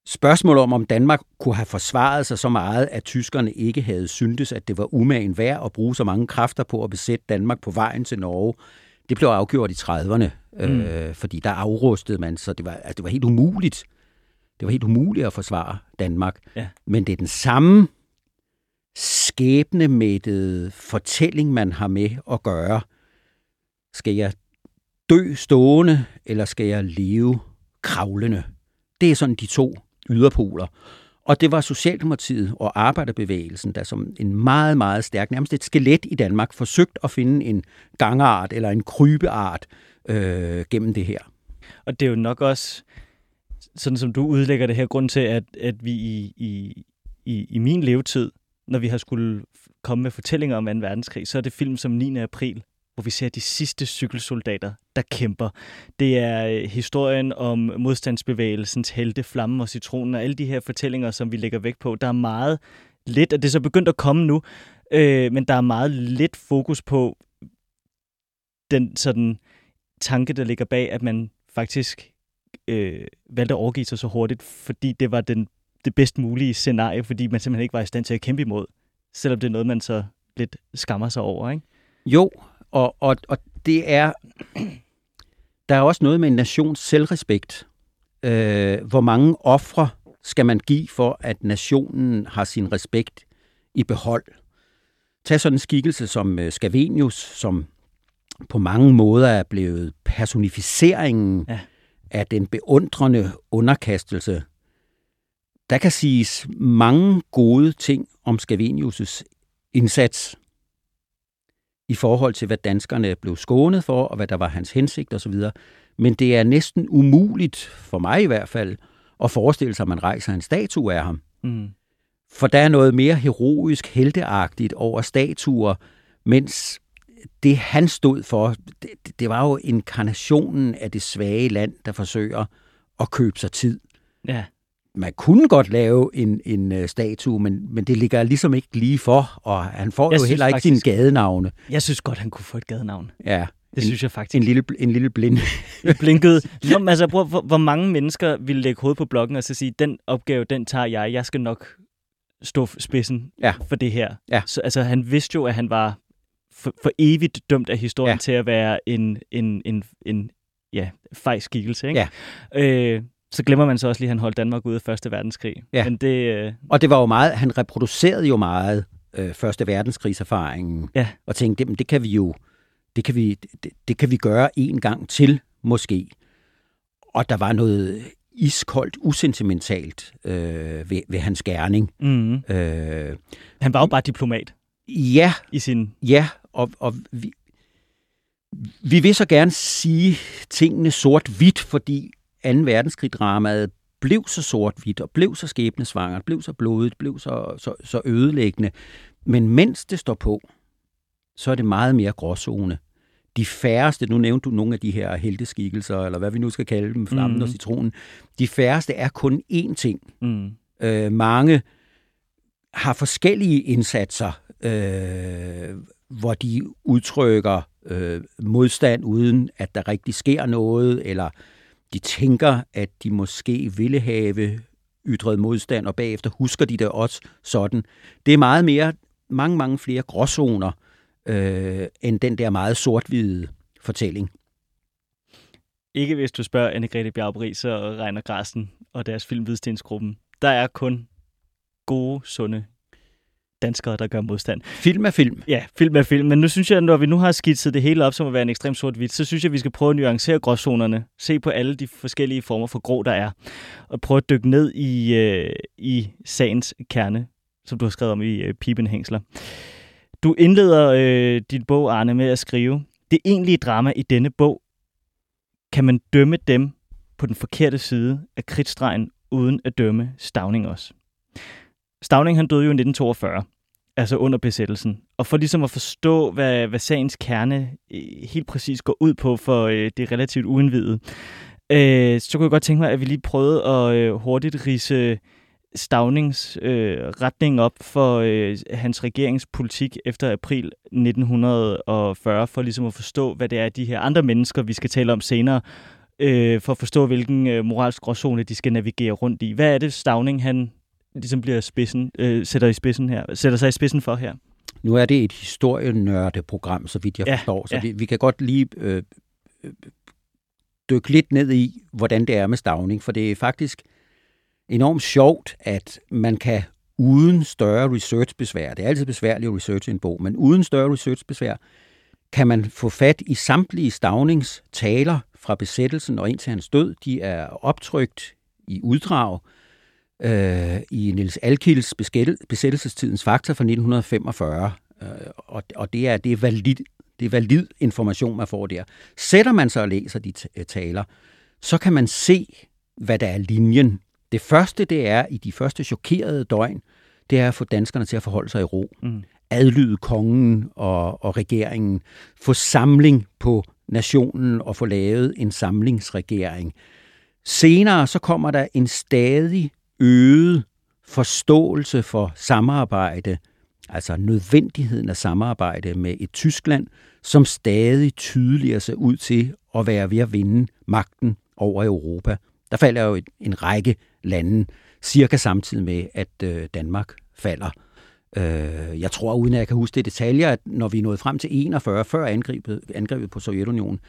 Spørgsmålet 0.06 0.62
om, 0.62 0.72
om 0.72 0.86
Danmark 0.86 1.20
kunne 1.38 1.54
have 1.54 1.66
forsvaret 1.66 2.26
sig 2.26 2.38
så 2.38 2.48
meget, 2.48 2.88
at 2.92 3.04
tyskerne 3.04 3.52
ikke 3.52 3.82
havde 3.82 4.08
syntes, 4.08 4.52
at 4.52 4.68
det 4.68 4.78
var 4.78 4.94
umagen 4.94 5.38
værd 5.38 5.64
at 5.64 5.72
bruge 5.72 5.96
så 5.96 6.04
mange 6.04 6.26
kræfter 6.26 6.64
på 6.64 6.84
at 6.84 6.90
besætte 6.90 7.24
Danmark 7.28 7.60
på 7.60 7.70
vejen 7.70 8.04
til 8.04 8.18
Norge, 8.18 8.54
det 9.08 9.16
blev 9.16 9.28
afgjort 9.28 9.70
i 9.70 9.74
30'erne, 9.74 10.30
mm. 10.52 10.80
øh, 10.80 11.14
fordi 11.14 11.40
der 11.40 11.50
afrustede 11.50 12.18
man, 12.18 12.36
så 12.36 12.52
det 12.52 12.66
var, 12.66 12.72
altså, 12.72 12.94
det 12.96 13.02
var 13.02 13.10
helt 13.10 13.24
umuligt. 13.24 13.84
Det 14.60 14.66
var 14.66 14.70
helt 14.70 14.84
umuligt 14.84 15.26
at 15.26 15.32
forsvare 15.32 15.78
Danmark. 15.98 16.38
Ja. 16.56 16.68
Men 16.86 17.04
det 17.04 17.12
er 17.12 17.16
den 17.16 17.26
samme 17.26 17.88
skæbnemættede 18.96 20.70
fortælling, 20.70 21.52
man 21.52 21.72
har 21.72 21.86
med 21.86 22.10
at 22.30 22.42
gøre. 22.42 22.80
Skal 23.94 24.14
jeg 24.14 24.32
dø 25.10 25.34
stående, 25.34 26.04
eller 26.26 26.44
skal 26.44 26.66
jeg 26.66 26.84
leve 26.84 27.38
kravlende? 27.82 28.42
Det 29.00 29.10
er 29.10 29.14
sådan 29.14 29.34
de 29.34 29.46
to 29.46 29.74
yderpoler. 30.10 30.66
Og 31.24 31.40
det 31.40 31.52
var 31.52 31.60
Socialdemokratiet 31.60 32.54
og 32.56 32.80
Arbejderbevægelsen, 32.80 33.72
der 33.72 33.84
som 33.84 34.14
en 34.20 34.36
meget, 34.36 34.78
meget 34.78 35.04
stærk, 35.04 35.30
nærmest 35.30 35.52
et 35.52 35.64
skelet 35.64 36.06
i 36.10 36.14
Danmark, 36.14 36.52
forsøgt 36.52 36.98
at 37.04 37.10
finde 37.10 37.46
en 37.46 37.62
gangart 37.98 38.52
eller 38.52 38.70
en 38.70 38.82
krybeart 38.82 39.66
øh, 40.08 40.64
gennem 40.70 40.94
det 40.94 41.06
her. 41.06 41.18
Og 41.84 42.00
det 42.00 42.06
er 42.06 42.10
jo 42.10 42.16
nok 42.16 42.40
også, 42.40 42.82
sådan 43.76 43.96
som 43.96 44.12
du 44.12 44.26
udlægger 44.26 44.66
det 44.66 44.76
her, 44.76 44.86
grund 44.86 45.08
til, 45.08 45.20
at, 45.20 45.44
at 45.60 45.84
vi 45.84 45.92
i, 45.92 46.32
i, 46.36 46.84
i, 47.24 47.44
i 47.44 47.58
min 47.58 47.82
levetid, 47.82 48.30
når 48.68 48.78
vi 48.78 48.88
har 48.88 48.98
skulle 48.98 49.42
komme 49.82 50.02
med 50.02 50.10
fortællinger 50.10 50.56
om 50.56 50.66
2. 50.66 50.72
verdenskrig, 50.72 51.28
så 51.28 51.38
er 51.38 51.42
det 51.42 51.52
film 51.52 51.76
som 51.76 51.90
9. 51.90 52.18
april, 52.18 52.62
hvor 52.94 53.02
vi 53.02 53.10
ser 53.10 53.28
de 53.28 53.40
sidste 53.40 53.86
cykelsoldater, 53.86 54.72
der 54.96 55.02
kæmper. 55.10 55.48
Det 56.00 56.18
er 56.18 56.46
øh, 56.46 56.62
historien 56.62 57.32
om 57.32 57.72
modstandsbevægelsens 57.78 58.90
helte, 58.90 59.22
flammen 59.22 59.60
og 59.60 59.68
citronen, 59.68 60.14
og 60.14 60.22
alle 60.22 60.34
de 60.34 60.46
her 60.46 60.60
fortællinger, 60.60 61.10
som 61.10 61.32
vi 61.32 61.36
lægger 61.36 61.58
vægt 61.58 61.78
på. 61.78 61.94
Der 61.94 62.06
er 62.06 62.12
meget 62.12 62.58
lidt, 63.06 63.32
og 63.32 63.42
det 63.42 63.48
er 63.48 63.52
så 63.52 63.60
begyndt 63.60 63.88
at 63.88 63.96
komme 63.96 64.24
nu, 64.24 64.42
øh, 64.92 65.32
men 65.32 65.44
der 65.44 65.54
er 65.54 65.60
meget 65.60 65.90
lidt 65.90 66.36
fokus 66.36 66.82
på 66.82 67.16
den 68.70 68.96
sådan 68.96 69.38
tanke, 70.00 70.32
der 70.32 70.44
ligger 70.44 70.64
bag, 70.64 70.92
at 70.92 71.02
man 71.02 71.30
faktisk 71.54 72.12
øh, 72.68 73.06
valgte 73.30 73.54
at 73.54 73.58
overgive 73.58 73.84
sig 73.84 73.98
så 73.98 74.06
hurtigt, 74.06 74.42
fordi 74.42 74.92
det 74.92 75.10
var 75.10 75.20
den, 75.20 75.48
det 75.84 75.94
bedst 75.94 76.18
mulige 76.18 76.54
scenarie, 76.54 77.04
fordi 77.04 77.26
man 77.26 77.40
simpelthen 77.40 77.62
ikke 77.62 77.72
var 77.72 77.80
i 77.80 77.86
stand 77.86 78.04
til 78.04 78.14
at 78.14 78.20
kæmpe 78.20 78.42
imod 78.42 78.66
selvom 79.14 79.40
det 79.40 79.46
er 79.46 79.50
noget, 79.50 79.66
man 79.66 79.80
så 79.80 80.04
lidt 80.36 80.56
skammer 80.74 81.08
sig 81.08 81.22
over, 81.22 81.50
ikke? 81.50 81.66
Jo, 82.06 82.30
og, 82.70 82.96
og, 83.00 83.16
og 83.28 83.38
det 83.66 83.92
er... 83.92 84.12
Der 85.68 85.76
er 85.76 85.80
også 85.80 86.04
noget 86.04 86.20
med 86.20 86.28
en 86.28 86.36
nations 86.36 86.78
selvrespekt. 86.78 87.66
Øh, 88.22 88.84
hvor 88.84 89.00
mange 89.00 89.36
ofre 89.46 89.88
skal 90.22 90.46
man 90.46 90.58
give 90.58 90.88
for, 90.88 91.16
at 91.20 91.44
nationen 91.44 92.26
har 92.26 92.44
sin 92.44 92.72
respekt 92.72 93.24
i 93.74 93.84
behold? 93.84 94.24
Tag 95.24 95.40
sådan 95.40 95.54
en 95.54 95.58
skikkelse 95.58 96.06
som 96.06 96.38
øh, 96.38 96.52
Scavenius, 96.52 97.14
som 97.14 97.66
på 98.48 98.58
mange 98.58 98.92
måder 98.92 99.28
er 99.28 99.42
blevet 99.42 99.92
personificeringen 100.04 101.44
ja. 101.48 101.60
Af 102.10 102.26
den 102.26 102.46
beundrende 102.46 103.32
underkastelse. 103.50 104.42
Der 105.70 105.78
kan 105.78 105.90
siges 105.90 106.46
mange 106.56 107.22
gode 107.30 107.72
ting 107.72 108.08
om 108.24 108.38
Scavenius' 108.42 109.22
indsats 109.72 110.36
i 111.88 111.94
forhold 111.94 112.34
til, 112.34 112.46
hvad 112.46 112.56
danskerne 112.56 113.16
blev 113.16 113.36
skånet 113.36 113.84
for, 113.84 114.04
og 114.04 114.16
hvad 114.16 114.26
der 114.26 114.36
var 114.36 114.48
hans 114.48 114.72
hensigt 114.72 115.14
osv. 115.14 115.34
Men 115.98 116.14
det 116.14 116.36
er 116.36 116.42
næsten 116.42 116.86
umuligt, 116.88 117.56
for 117.56 117.98
mig 117.98 118.22
i 118.22 118.26
hvert 118.26 118.48
fald, 118.48 118.76
at 119.24 119.30
forestille 119.30 119.74
sig, 119.74 119.84
at 119.84 119.88
man 119.88 120.02
rejser 120.02 120.34
en 120.34 120.40
statue 120.40 120.94
af 120.94 121.04
ham. 121.04 121.20
Mm. 121.42 121.68
For 122.32 122.46
der 122.46 122.58
er 122.58 122.68
noget 122.68 122.94
mere 122.94 123.14
heroisk, 123.14 123.86
helteagtigt 123.86 124.72
over 124.72 125.00
statuer, 125.00 125.74
mens 126.24 126.80
det 127.42 127.56
han 127.56 127.88
stod 127.88 128.22
for, 128.22 128.54
det, 128.82 128.90
det 129.18 129.28
var 129.28 129.48
jo 129.48 129.56
inkarnationen 129.56 130.74
af 130.74 130.90
det 130.90 131.02
svage 131.02 131.48
land, 131.48 131.72
der 131.84 131.92
forsøger 131.92 132.44
at 133.00 133.10
købe 133.10 133.38
sig 133.38 133.52
tid. 133.52 133.80
Ja. 134.28 134.44
Man 134.94 135.12
kunne 135.12 135.48
godt 135.48 135.68
lave 135.68 136.10
en, 136.14 136.40
en 136.44 136.72
uh, 136.72 136.86
statue, 136.86 137.40
men, 137.40 137.74
men 137.74 137.84
det 137.84 137.96
ligger 137.96 138.22
ligesom 138.22 138.54
ikke 138.54 138.68
lige 138.72 138.98
for, 138.98 139.40
og 139.42 139.64
han 139.64 139.92
får 139.92 140.12
jeg 140.12 140.20
jo 140.20 140.24
heller 140.24 140.46
ikke 140.46 140.60
sine 140.60 140.80
gadenavne. 140.80 141.52
Jeg 141.70 141.82
synes 141.82 142.00
godt, 142.00 142.18
han 142.18 142.30
kunne 142.30 142.44
få 142.44 142.56
et 142.56 142.66
gadenavn. 142.66 143.10
Ja. 143.24 143.46
Det 143.70 143.78
en, 143.78 143.82
synes 143.82 144.02
jeg 144.02 144.10
faktisk. 144.10 144.34
En 144.34 144.42
lille, 144.42 144.62
en 144.78 144.90
lille 144.90 145.10
blind. 145.10 145.38
Blinket. 145.98 146.46
Nå, 146.78 146.86
altså, 146.88 147.06
hvor, 147.06 147.24
hvor, 147.24 147.40
hvor 147.40 147.56
mange 147.56 147.90
mennesker 147.90 148.36
ville 148.40 148.62
lægge 148.62 148.80
hovedet 148.80 148.98
på 148.98 149.04
blokken 149.04 149.36
og 149.36 149.44
så 149.44 149.54
sige, 149.54 149.74
den 149.78 149.98
opgave, 150.06 150.44
den 150.44 150.66
tager 150.66 150.86
jeg. 150.86 151.12
Jeg 151.12 151.26
skal 151.26 151.40
nok 151.40 151.66
stå 152.42 152.66
spidsen 152.78 153.32
ja. 153.42 153.54
for 153.68 153.76
det 153.76 153.92
her. 153.92 154.14
Ja. 154.30 154.42
Så, 154.46 154.60
altså, 154.60 154.82
han 154.82 155.10
vidste 155.10 155.34
jo, 155.34 155.44
at 155.44 155.54
han 155.54 155.70
var 155.70 155.98
for, 156.52 156.74
for 156.82 156.90
evigt 156.98 157.40
dømt 157.50 157.70
af 157.70 157.78
historien 157.78 158.14
ja. 158.14 158.18
til 158.18 158.32
at 158.32 158.46
være 158.46 158.88
en, 158.88 159.18
en, 159.30 159.62
en, 159.64 159.84
en 160.06 160.30
ja, 160.72 160.90
fej 161.12 161.38
skikkelse. 161.38 161.88
Ikke? 161.88 162.08
Ja. 162.54 162.62
Øh, 162.62 163.02
så 163.32 163.42
glemmer 163.42 163.66
man 163.66 163.78
så 163.78 163.88
også 163.88 164.00
lige, 164.00 164.08
at 164.08 164.10
han 164.10 164.18
holdt 164.18 164.36
Danmark 164.36 164.66
ude 164.66 164.74
af 164.74 164.82
Første 164.82 165.10
Verdenskrig. 165.10 165.54
Ja. 165.72 165.84
Men 165.84 165.96
det, 165.96 166.36
øh... 166.36 166.52
Og 166.70 166.80
det 166.80 166.90
var 166.90 167.00
jo 167.00 167.06
meget, 167.06 167.32
han 167.32 167.58
reproducerede 167.58 168.26
jo 168.26 168.36
meget 168.36 168.84
øh, 169.14 169.34
Første 169.34 169.66
Verdenskrigserfaringen, 169.66 170.88
ja. 170.94 171.08
og 171.26 171.36
tænkte, 171.36 171.64
det, 171.64 171.78
det 171.78 171.86
kan 171.86 172.02
vi 172.02 172.08
jo, 172.08 172.34
det 172.96 173.04
kan 173.04 173.14
vi, 173.14 173.36
det, 173.62 173.72
det 173.88 173.96
kan 173.96 174.10
vi 174.10 174.16
gøre 174.16 174.58
en 174.58 174.80
gang 174.80 175.08
til, 175.08 175.40
måske. 175.62 176.08
Og 177.14 177.28
der 177.28 177.36
var 177.36 177.52
noget 177.52 178.04
iskoldt, 178.32 178.96
usentimentalt 179.00 180.12
øh, 180.24 180.90
ved, 180.90 181.02
ved 181.08 181.18
hans 181.18 181.42
gerning. 181.42 181.90
Mm. 182.00 182.34
Øh, 182.34 183.16
han 183.60 183.74
var 183.74 183.80
jo 183.80 183.86
bare 183.86 184.00
diplomat. 184.00 184.54
Ja. 184.90 185.32
I 185.52 185.58
sin... 185.58 185.94
Ja, 186.02 186.28
og, 186.52 186.70
og 186.78 186.94
vi, 187.10 187.32
vi 188.82 189.00
vil 189.00 189.14
så 189.14 189.26
gerne 189.26 189.50
sige 189.50 190.16
tingene 190.50 190.90
sort-hvidt, 190.90 191.58
fordi 191.58 192.10
2. 192.44 192.50
verdenskrig-dramaet 192.50 193.70
blev 194.00 194.24
så 194.28 194.42
sort-hvidt, 194.42 195.00
og 195.00 195.10
blev 195.10 195.34
så 195.34 195.46
skæbnesvangert, 195.46 196.24
blev 196.24 196.42
så 196.42 196.52
blodigt, 196.52 196.98
blev 196.98 197.18
så, 197.18 197.54
så, 197.58 197.74
så 197.84 198.00
ødelæggende. 198.04 198.70
Men 199.24 199.48
mens 199.48 199.84
det 199.84 199.98
står 199.98 200.14
på, 200.14 200.40
så 201.36 201.50
er 201.50 201.54
det 201.54 201.64
meget 201.64 201.94
mere 201.94 202.12
gråzone. 202.12 202.78
De 203.36 203.44
færreste, 203.44 204.06
nu 204.06 204.18
nævnte 204.18 204.44
du 204.44 204.54
nogle 204.54 204.74
af 204.74 204.80
de 204.80 204.90
her 204.90 205.16
helteskikkelser, 205.16 205.98
eller 205.98 206.18
hvad 206.18 206.30
vi 206.30 206.38
nu 206.38 206.50
skal 206.50 206.66
kalde 206.66 206.94
dem, 206.94 207.06
flammen 207.06 207.36
mm. 207.36 207.42
og 207.42 207.48
citronen, 207.48 207.92
de 208.38 208.48
færreste 208.48 208.94
er 208.94 209.08
kun 209.08 209.42
én 209.52 209.74
ting. 209.74 210.12
Mm. 210.20 210.50
Øh, 210.80 211.12
mange 211.12 211.62
har 212.74 212.92
forskellige 212.92 213.60
indsatser, 213.60 214.40
øh, 214.62 215.76
hvor 216.08 216.34
de 216.34 216.62
udtrykker 216.84 217.62
øh, 217.86 218.20
modstand, 218.42 219.04
uden 219.04 219.50
at 219.56 219.74
der 219.74 219.88
rigtig 219.88 220.14
sker 220.14 220.46
noget, 220.46 221.10
eller 221.10 221.30
de 221.92 221.98
tænker, 221.98 222.60
at 222.72 222.90
de 223.02 223.10
måske 223.10 223.72
ville 223.76 224.00
have 224.00 224.60
ytret 225.06 225.38
modstand, 225.38 225.86
og 225.86 225.96
bagefter 225.96 226.30
husker 226.38 226.64
de 226.64 226.76
det 226.76 226.88
også 226.88 227.20
sådan. 227.42 227.84
Det 228.26 228.34
er 228.34 228.38
meget 228.38 228.64
mere, 228.64 228.92
mange, 229.28 229.56
mange 229.56 229.78
flere 229.78 230.02
gråzoner, 230.02 230.72
øh, 231.26 231.88
end 232.02 232.20
den 232.20 232.38
der 232.38 232.50
meget 232.50 232.76
sort-hvide 232.76 233.48
fortælling. 233.80 234.30
Ikke 235.94 236.14
hvis 236.14 236.32
du 236.32 236.42
spørger 236.42 236.70
Anne-Grethe 236.70 237.10
Bjaubris 237.10 237.64
og 237.64 237.96
regner 237.96 238.20
Græssen 238.20 238.72
og 238.92 239.06
deres 239.06 239.26
film 239.26 239.44
Hvidstensgruppen. 239.44 240.18
Der 240.42 240.48
er 240.48 240.66
kun 240.66 241.08
gode, 241.86 242.20
sunde 242.24 242.64
danskere, 243.62 243.96
der 243.96 244.06
gør 244.06 244.20
modstand. 244.20 244.60
Film 244.64 245.04
er 245.04 245.10
film. 245.10 245.42
Ja, 245.48 245.64
film 245.78 245.96
er 245.96 246.02
film. 246.02 246.28
Men 246.28 246.40
nu 246.40 246.48
synes 246.48 246.70
jeg, 246.70 246.80
når 246.80 246.96
vi 246.96 247.06
nu 247.06 247.18
har 247.18 247.32
skitset 247.32 247.74
det 247.74 247.82
hele 247.82 248.04
op 248.04 248.14
som 248.14 248.26
at 248.26 248.32
være 248.32 248.42
en 248.42 248.48
ekstremt 248.48 248.76
sort-hvidt, 248.76 249.12
så 249.12 249.24
synes 249.24 249.44
jeg, 249.44 249.52
vi 249.52 249.58
skal 249.58 249.70
prøve 249.70 249.90
at 249.90 249.96
nuancere 249.96 250.38
gråzonerne. 250.38 251.04
Se 251.18 251.40
på 251.40 251.50
alle 251.50 251.74
de 251.74 251.88
forskellige 251.88 252.42
former 252.42 252.66
for 252.66 252.78
grå, 252.78 253.02
der 253.02 253.12
er. 253.12 253.30
Og 253.88 254.00
prøve 254.00 254.18
at 254.18 254.30
dykke 254.30 254.50
ned 254.50 254.72
i, 254.74 255.14
øh, 255.14 255.52
i 255.78 256.08
sagens 256.24 256.74
kerne, 256.90 257.26
som 257.64 257.78
du 257.78 257.84
har 257.84 257.90
skrevet 257.90 258.12
om 258.12 258.22
i 258.22 258.36
øh, 258.36 258.54
Piben 258.54 258.86
Hængsler. 258.86 259.20
Du 260.22 260.34
indleder 260.38 260.92
øh, 260.96 261.40
dit 261.50 261.66
bog, 261.66 261.98
Arne, 261.98 262.14
med 262.14 262.28
at 262.28 262.38
skrive, 262.38 262.84
det 263.10 263.18
egentlige 263.24 263.56
drama 263.56 263.92
i 263.96 264.02
denne 264.02 264.30
bog, 264.30 264.62
kan 265.72 265.84
man 265.84 266.00
dømme 266.12 266.36
dem 266.48 266.70
på 267.18 267.26
den 267.26 267.34
forkerte 267.34 267.78
side 267.78 268.20
af 268.36 268.46
kridtstregen, 268.46 269.10
uden 269.30 269.60
at 269.64 269.78
dømme 269.78 270.12
Stavning 270.18 270.68
også. 270.68 270.94
Stavning 272.02 272.38
han 272.38 272.46
døde 272.46 272.64
jo 272.64 272.70
i 272.70 272.80
1942, 272.80 273.42
altså 273.96 274.16
under 274.16 274.38
besættelsen. 274.38 275.00
Og 275.18 275.26
for 275.26 275.36
ligesom 275.36 275.64
at 275.64 275.70
forstå, 275.70 276.30
hvad, 276.30 276.66
hvad 276.66 276.78
sagens 276.78 277.16
kerne 277.16 277.70
eh, 277.90 278.28
helt 278.28 278.46
præcis 278.46 278.82
går 278.82 278.96
ud 279.00 279.14
på 279.14 279.36
for 279.36 279.66
øh, 279.66 279.90
det 279.96 280.12
relativt 280.12 280.46
uindvidede, 280.46 280.98
øh, 281.72 282.14
eh, 282.14 282.20
så 282.20 282.38
kunne 282.38 282.44
jeg 282.44 282.50
godt 282.50 282.62
tænke 282.62 282.80
mig, 282.80 282.90
at 282.90 283.00
vi 283.00 283.04
lige 283.04 283.20
prøvede 283.20 283.64
at 283.64 283.94
øh, 283.94 284.14
hurtigt 284.14 284.66
rise 284.66 285.18
Stavnings 285.74 286.58
øh, 286.62 286.98
retning 286.98 287.60
op 287.60 287.72
for 287.80 288.18
øh, 288.18 288.58
hans 288.70 289.04
regeringspolitik 289.04 289.96
efter 290.04 290.32
april 290.32 290.72
1940, 290.84 292.46
for 292.46 292.62
ligesom 292.62 292.86
at 292.86 292.94
forstå, 292.94 293.34
hvad 293.34 293.48
det 293.48 293.58
er, 293.58 293.68
de 293.68 293.84
her 293.84 294.00
andre 294.00 294.22
mennesker, 294.22 294.62
vi 294.62 294.72
skal 294.72 294.90
tale 294.90 295.12
om 295.12 295.20
senere, 295.20 295.60
øh, 296.18 296.60
for 296.60 296.72
at 296.72 296.78
forstå, 296.78 297.06
hvilken 297.06 297.46
øh, 297.46 297.64
moralsk 297.64 298.02
gråzone 298.02 298.42
de 298.42 298.54
skal 298.54 298.72
navigere 298.72 299.12
rundt 299.12 299.42
i. 299.42 299.52
Hvad 299.52 299.74
er 299.74 299.78
det, 299.78 299.92
Stavning 299.92 300.42
han 300.42 300.70
ligesom 301.14 301.40
bliver 301.40 301.60
spidsen, 301.60 302.10
øh, 302.18 302.46
sætter, 302.46 302.68
i 302.68 302.72
spidsen 302.72 303.08
her, 303.08 303.34
sætter 303.34 303.58
sig 303.58 303.68
i 303.68 303.72
spidsen 303.72 304.00
for 304.00 304.16
her? 304.16 304.34
Nu 304.82 304.94
er 304.94 305.06
det 305.06 305.24
et 305.24 305.32
historienørdeprogram, 305.32 306.86
så 306.86 306.98
vidt 307.02 307.18
jeg 307.18 307.26
ja, 307.26 307.36
forstår, 307.36 307.66
så 307.66 307.74
ja. 307.74 307.80
vi, 307.80 307.92
vi 307.92 308.06
kan 308.06 308.18
godt 308.18 308.40
lige 308.40 308.66
øh, 308.76 309.02
øh, 309.64 309.72
dykke 310.90 311.10
lidt 311.10 311.32
ned 311.32 311.50
i, 311.50 311.82
hvordan 311.92 312.24
det 312.24 312.36
er 312.36 312.46
med 312.46 312.56
stavning, 312.56 313.02
for 313.02 313.12
det 313.12 313.30
er 313.30 313.36
faktisk 313.36 313.82
enormt 314.68 315.02
sjovt, 315.02 315.56
at 315.60 316.00
man 316.10 316.36
kan 316.36 316.62
uden 316.98 317.44
større 317.44 317.94
researchbesvær, 317.94 318.74
det 318.74 318.84
er 318.84 318.88
altid 318.88 319.06
besværligt 319.06 319.48
at 319.48 319.54
researche 319.54 319.92
en 319.92 319.98
bog, 319.98 320.22
men 320.22 320.36
uden 320.36 320.64
større 320.64 320.92
researchbesvær, 320.92 321.56
kan 322.32 322.46
man 322.46 322.64
få 322.64 322.88
fat 322.88 323.22
i 323.26 323.34
samtlige 323.34 323.90
stavningstaler 323.90 325.18
fra 325.34 325.54
besættelsen 325.54 326.18
og 326.18 326.30
indtil 326.30 326.50
hans 326.50 326.68
død. 326.68 326.94
De 327.04 327.20
er 327.20 327.46
optrykt 327.46 328.34
i 328.68 328.80
uddrag 328.82 329.34
øh, 329.34 329.59
i 330.90 331.12
Niels 331.14 331.36
Alkilds 331.36 331.94
besættelsestidens 332.48 333.24
fakta 333.24 333.52
fra 333.52 333.64
1945. 333.64 334.72
Øh, 335.02 335.08
og, 335.36 335.62
og 335.76 335.92
det 335.92 336.08
er, 336.08 336.16
det 336.16 336.32
er 336.32 336.36
valid, 336.36 336.76
det 337.20 337.26
er 337.26 337.30
valid 337.30 337.66
information, 337.80 338.36
man 338.36 338.46
får 338.46 338.66
der. 338.66 338.84
Sætter 339.16 339.52
man 339.52 339.70
sig 339.70 339.82
og 339.82 339.88
læser 339.88 340.18
de 340.18 340.32
taler, 340.64 341.04
så 341.62 341.78
kan 341.78 341.92
man 341.92 342.06
se, 342.06 342.46
hvad 342.96 343.18
der 343.18 343.26
er 343.26 343.38
linjen. 343.38 344.00
Det 344.32 344.40
første, 344.40 344.84
det 344.84 345.08
er 345.08 345.26
i 345.30 345.38
de 345.38 345.52
første 345.52 345.84
chokerede 345.84 346.44
døgn, 346.44 346.82
det 347.30 347.40
er 347.40 347.48
at 347.48 347.54
få 347.54 347.64
danskerne 347.64 348.04
til 348.04 348.16
at 348.16 348.22
forholde 348.22 348.48
sig 348.48 348.60
i 348.60 348.64
ro. 348.64 348.90
Mm. 349.02 349.22
Adlyde 349.50 349.96
kongen 349.96 350.70
og, 350.76 351.24
og 351.24 351.36
regeringen. 351.36 352.02
Få 352.42 352.54
samling 352.54 353.26
på 353.38 353.64
nationen 353.88 354.62
og 354.62 354.76
få 354.76 354.86
lavet 354.86 355.34
en 355.36 355.50
samlingsregering. 355.50 356.74
Senere 357.44 358.06
så 358.06 358.18
kommer 358.18 358.50
der 358.50 358.66
en 358.74 358.86
stadig 358.86 359.70
øget 360.00 360.64
forståelse 361.06 362.02
for 362.02 362.32
samarbejde, 362.34 363.38
altså 363.88 364.16
nødvendigheden 364.16 365.08
af 365.08 365.16
samarbejde 365.16 365.94
med 365.94 366.16
et 366.20 366.32
Tyskland, 366.32 366.86
som 367.22 367.44
stadig 367.44 368.14
tydeligere 368.14 368.80
ser 368.80 368.94
ud 368.94 369.16
til 369.16 369.54
at 369.74 369.86
være 369.86 370.10
ved 370.10 370.18
at 370.18 370.32
vinde 370.32 370.66
magten 370.86 371.36
over 371.56 371.84
Europa. 371.84 372.36
Der 372.70 372.76
falder 372.76 373.02
jo 373.02 373.20
en 373.40 373.62
række 373.62 373.96
lande, 374.24 374.66
cirka 375.02 375.36
samtidig 375.36 375.84
med, 375.84 376.04
at 376.14 376.28
øh, 376.42 376.68
Danmark 376.74 377.14
falder. 377.34 377.70
Øh, 378.36 379.00
jeg 379.00 379.10
tror, 379.10 379.34
uden 379.34 379.54
at 379.54 379.58
jeg 379.58 379.68
kan 379.68 379.76
huske 379.76 379.94
det 379.94 380.04
detaljer, 380.04 380.50
at 380.50 380.60
når 380.64 380.88
vi 380.88 380.98
er 380.98 381.02
nået 381.02 381.18
frem 381.18 381.38
til 381.38 381.50
41, 381.52 382.04
før 382.04 382.26
angrebet, 382.26 382.80
angrebet 382.94 383.30
på 383.30 383.40
Sovjetunionen, 383.40 384.00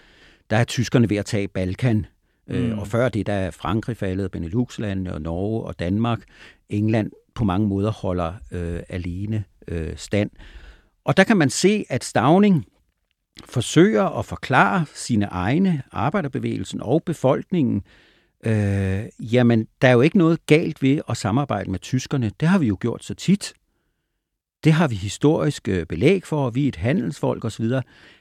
der 0.49 0.57
er 0.57 0.63
tyskerne 0.63 1.09
ved 1.09 1.17
at 1.17 1.25
tage 1.25 1.47
Balkan. 1.47 2.05
Mm. 2.51 2.79
Og 2.79 2.87
før 2.87 3.09
det, 3.09 3.27
der 3.27 3.33
er 3.33 3.51
Frankrig 3.51 3.97
faldet, 3.97 4.31
Benelux-landene 4.31 5.13
og 5.13 5.21
Norge 5.21 5.63
og 5.63 5.79
Danmark. 5.79 6.19
England 6.69 7.11
på 7.35 7.43
mange 7.43 7.67
måder 7.67 7.91
holder 7.91 8.33
øh, 8.51 8.79
alene 8.89 9.43
øh, 9.67 9.97
stand. 9.97 10.29
Og 11.05 11.17
der 11.17 11.23
kan 11.23 11.37
man 11.37 11.49
se, 11.49 11.85
at 11.89 12.03
Stavning 12.03 12.65
forsøger 13.45 14.19
at 14.19 14.25
forklare 14.25 14.85
sine 14.93 15.25
egne, 15.25 15.83
arbejderbevægelsen 15.91 16.81
og 16.81 17.03
befolkningen, 17.03 17.83
øh, 18.45 19.03
jamen, 19.19 19.67
der 19.81 19.87
er 19.87 19.91
jo 19.91 20.01
ikke 20.01 20.17
noget 20.17 20.45
galt 20.45 20.81
ved 20.81 21.01
at 21.09 21.17
samarbejde 21.17 21.71
med 21.71 21.79
tyskerne. 21.79 22.31
Det 22.39 22.47
har 22.47 22.59
vi 22.59 22.67
jo 22.67 22.77
gjort 22.79 23.03
så 23.03 23.13
tit. 23.13 23.53
Det 24.63 24.73
har 24.73 24.87
vi 24.87 24.95
historisk 24.95 25.67
øh, 25.67 25.85
belæg 25.85 26.25
for, 26.25 26.49
vi 26.49 26.63
er 26.63 26.67
et 26.67 26.75
handelsfolk 26.75 27.45
osv. 27.45 27.65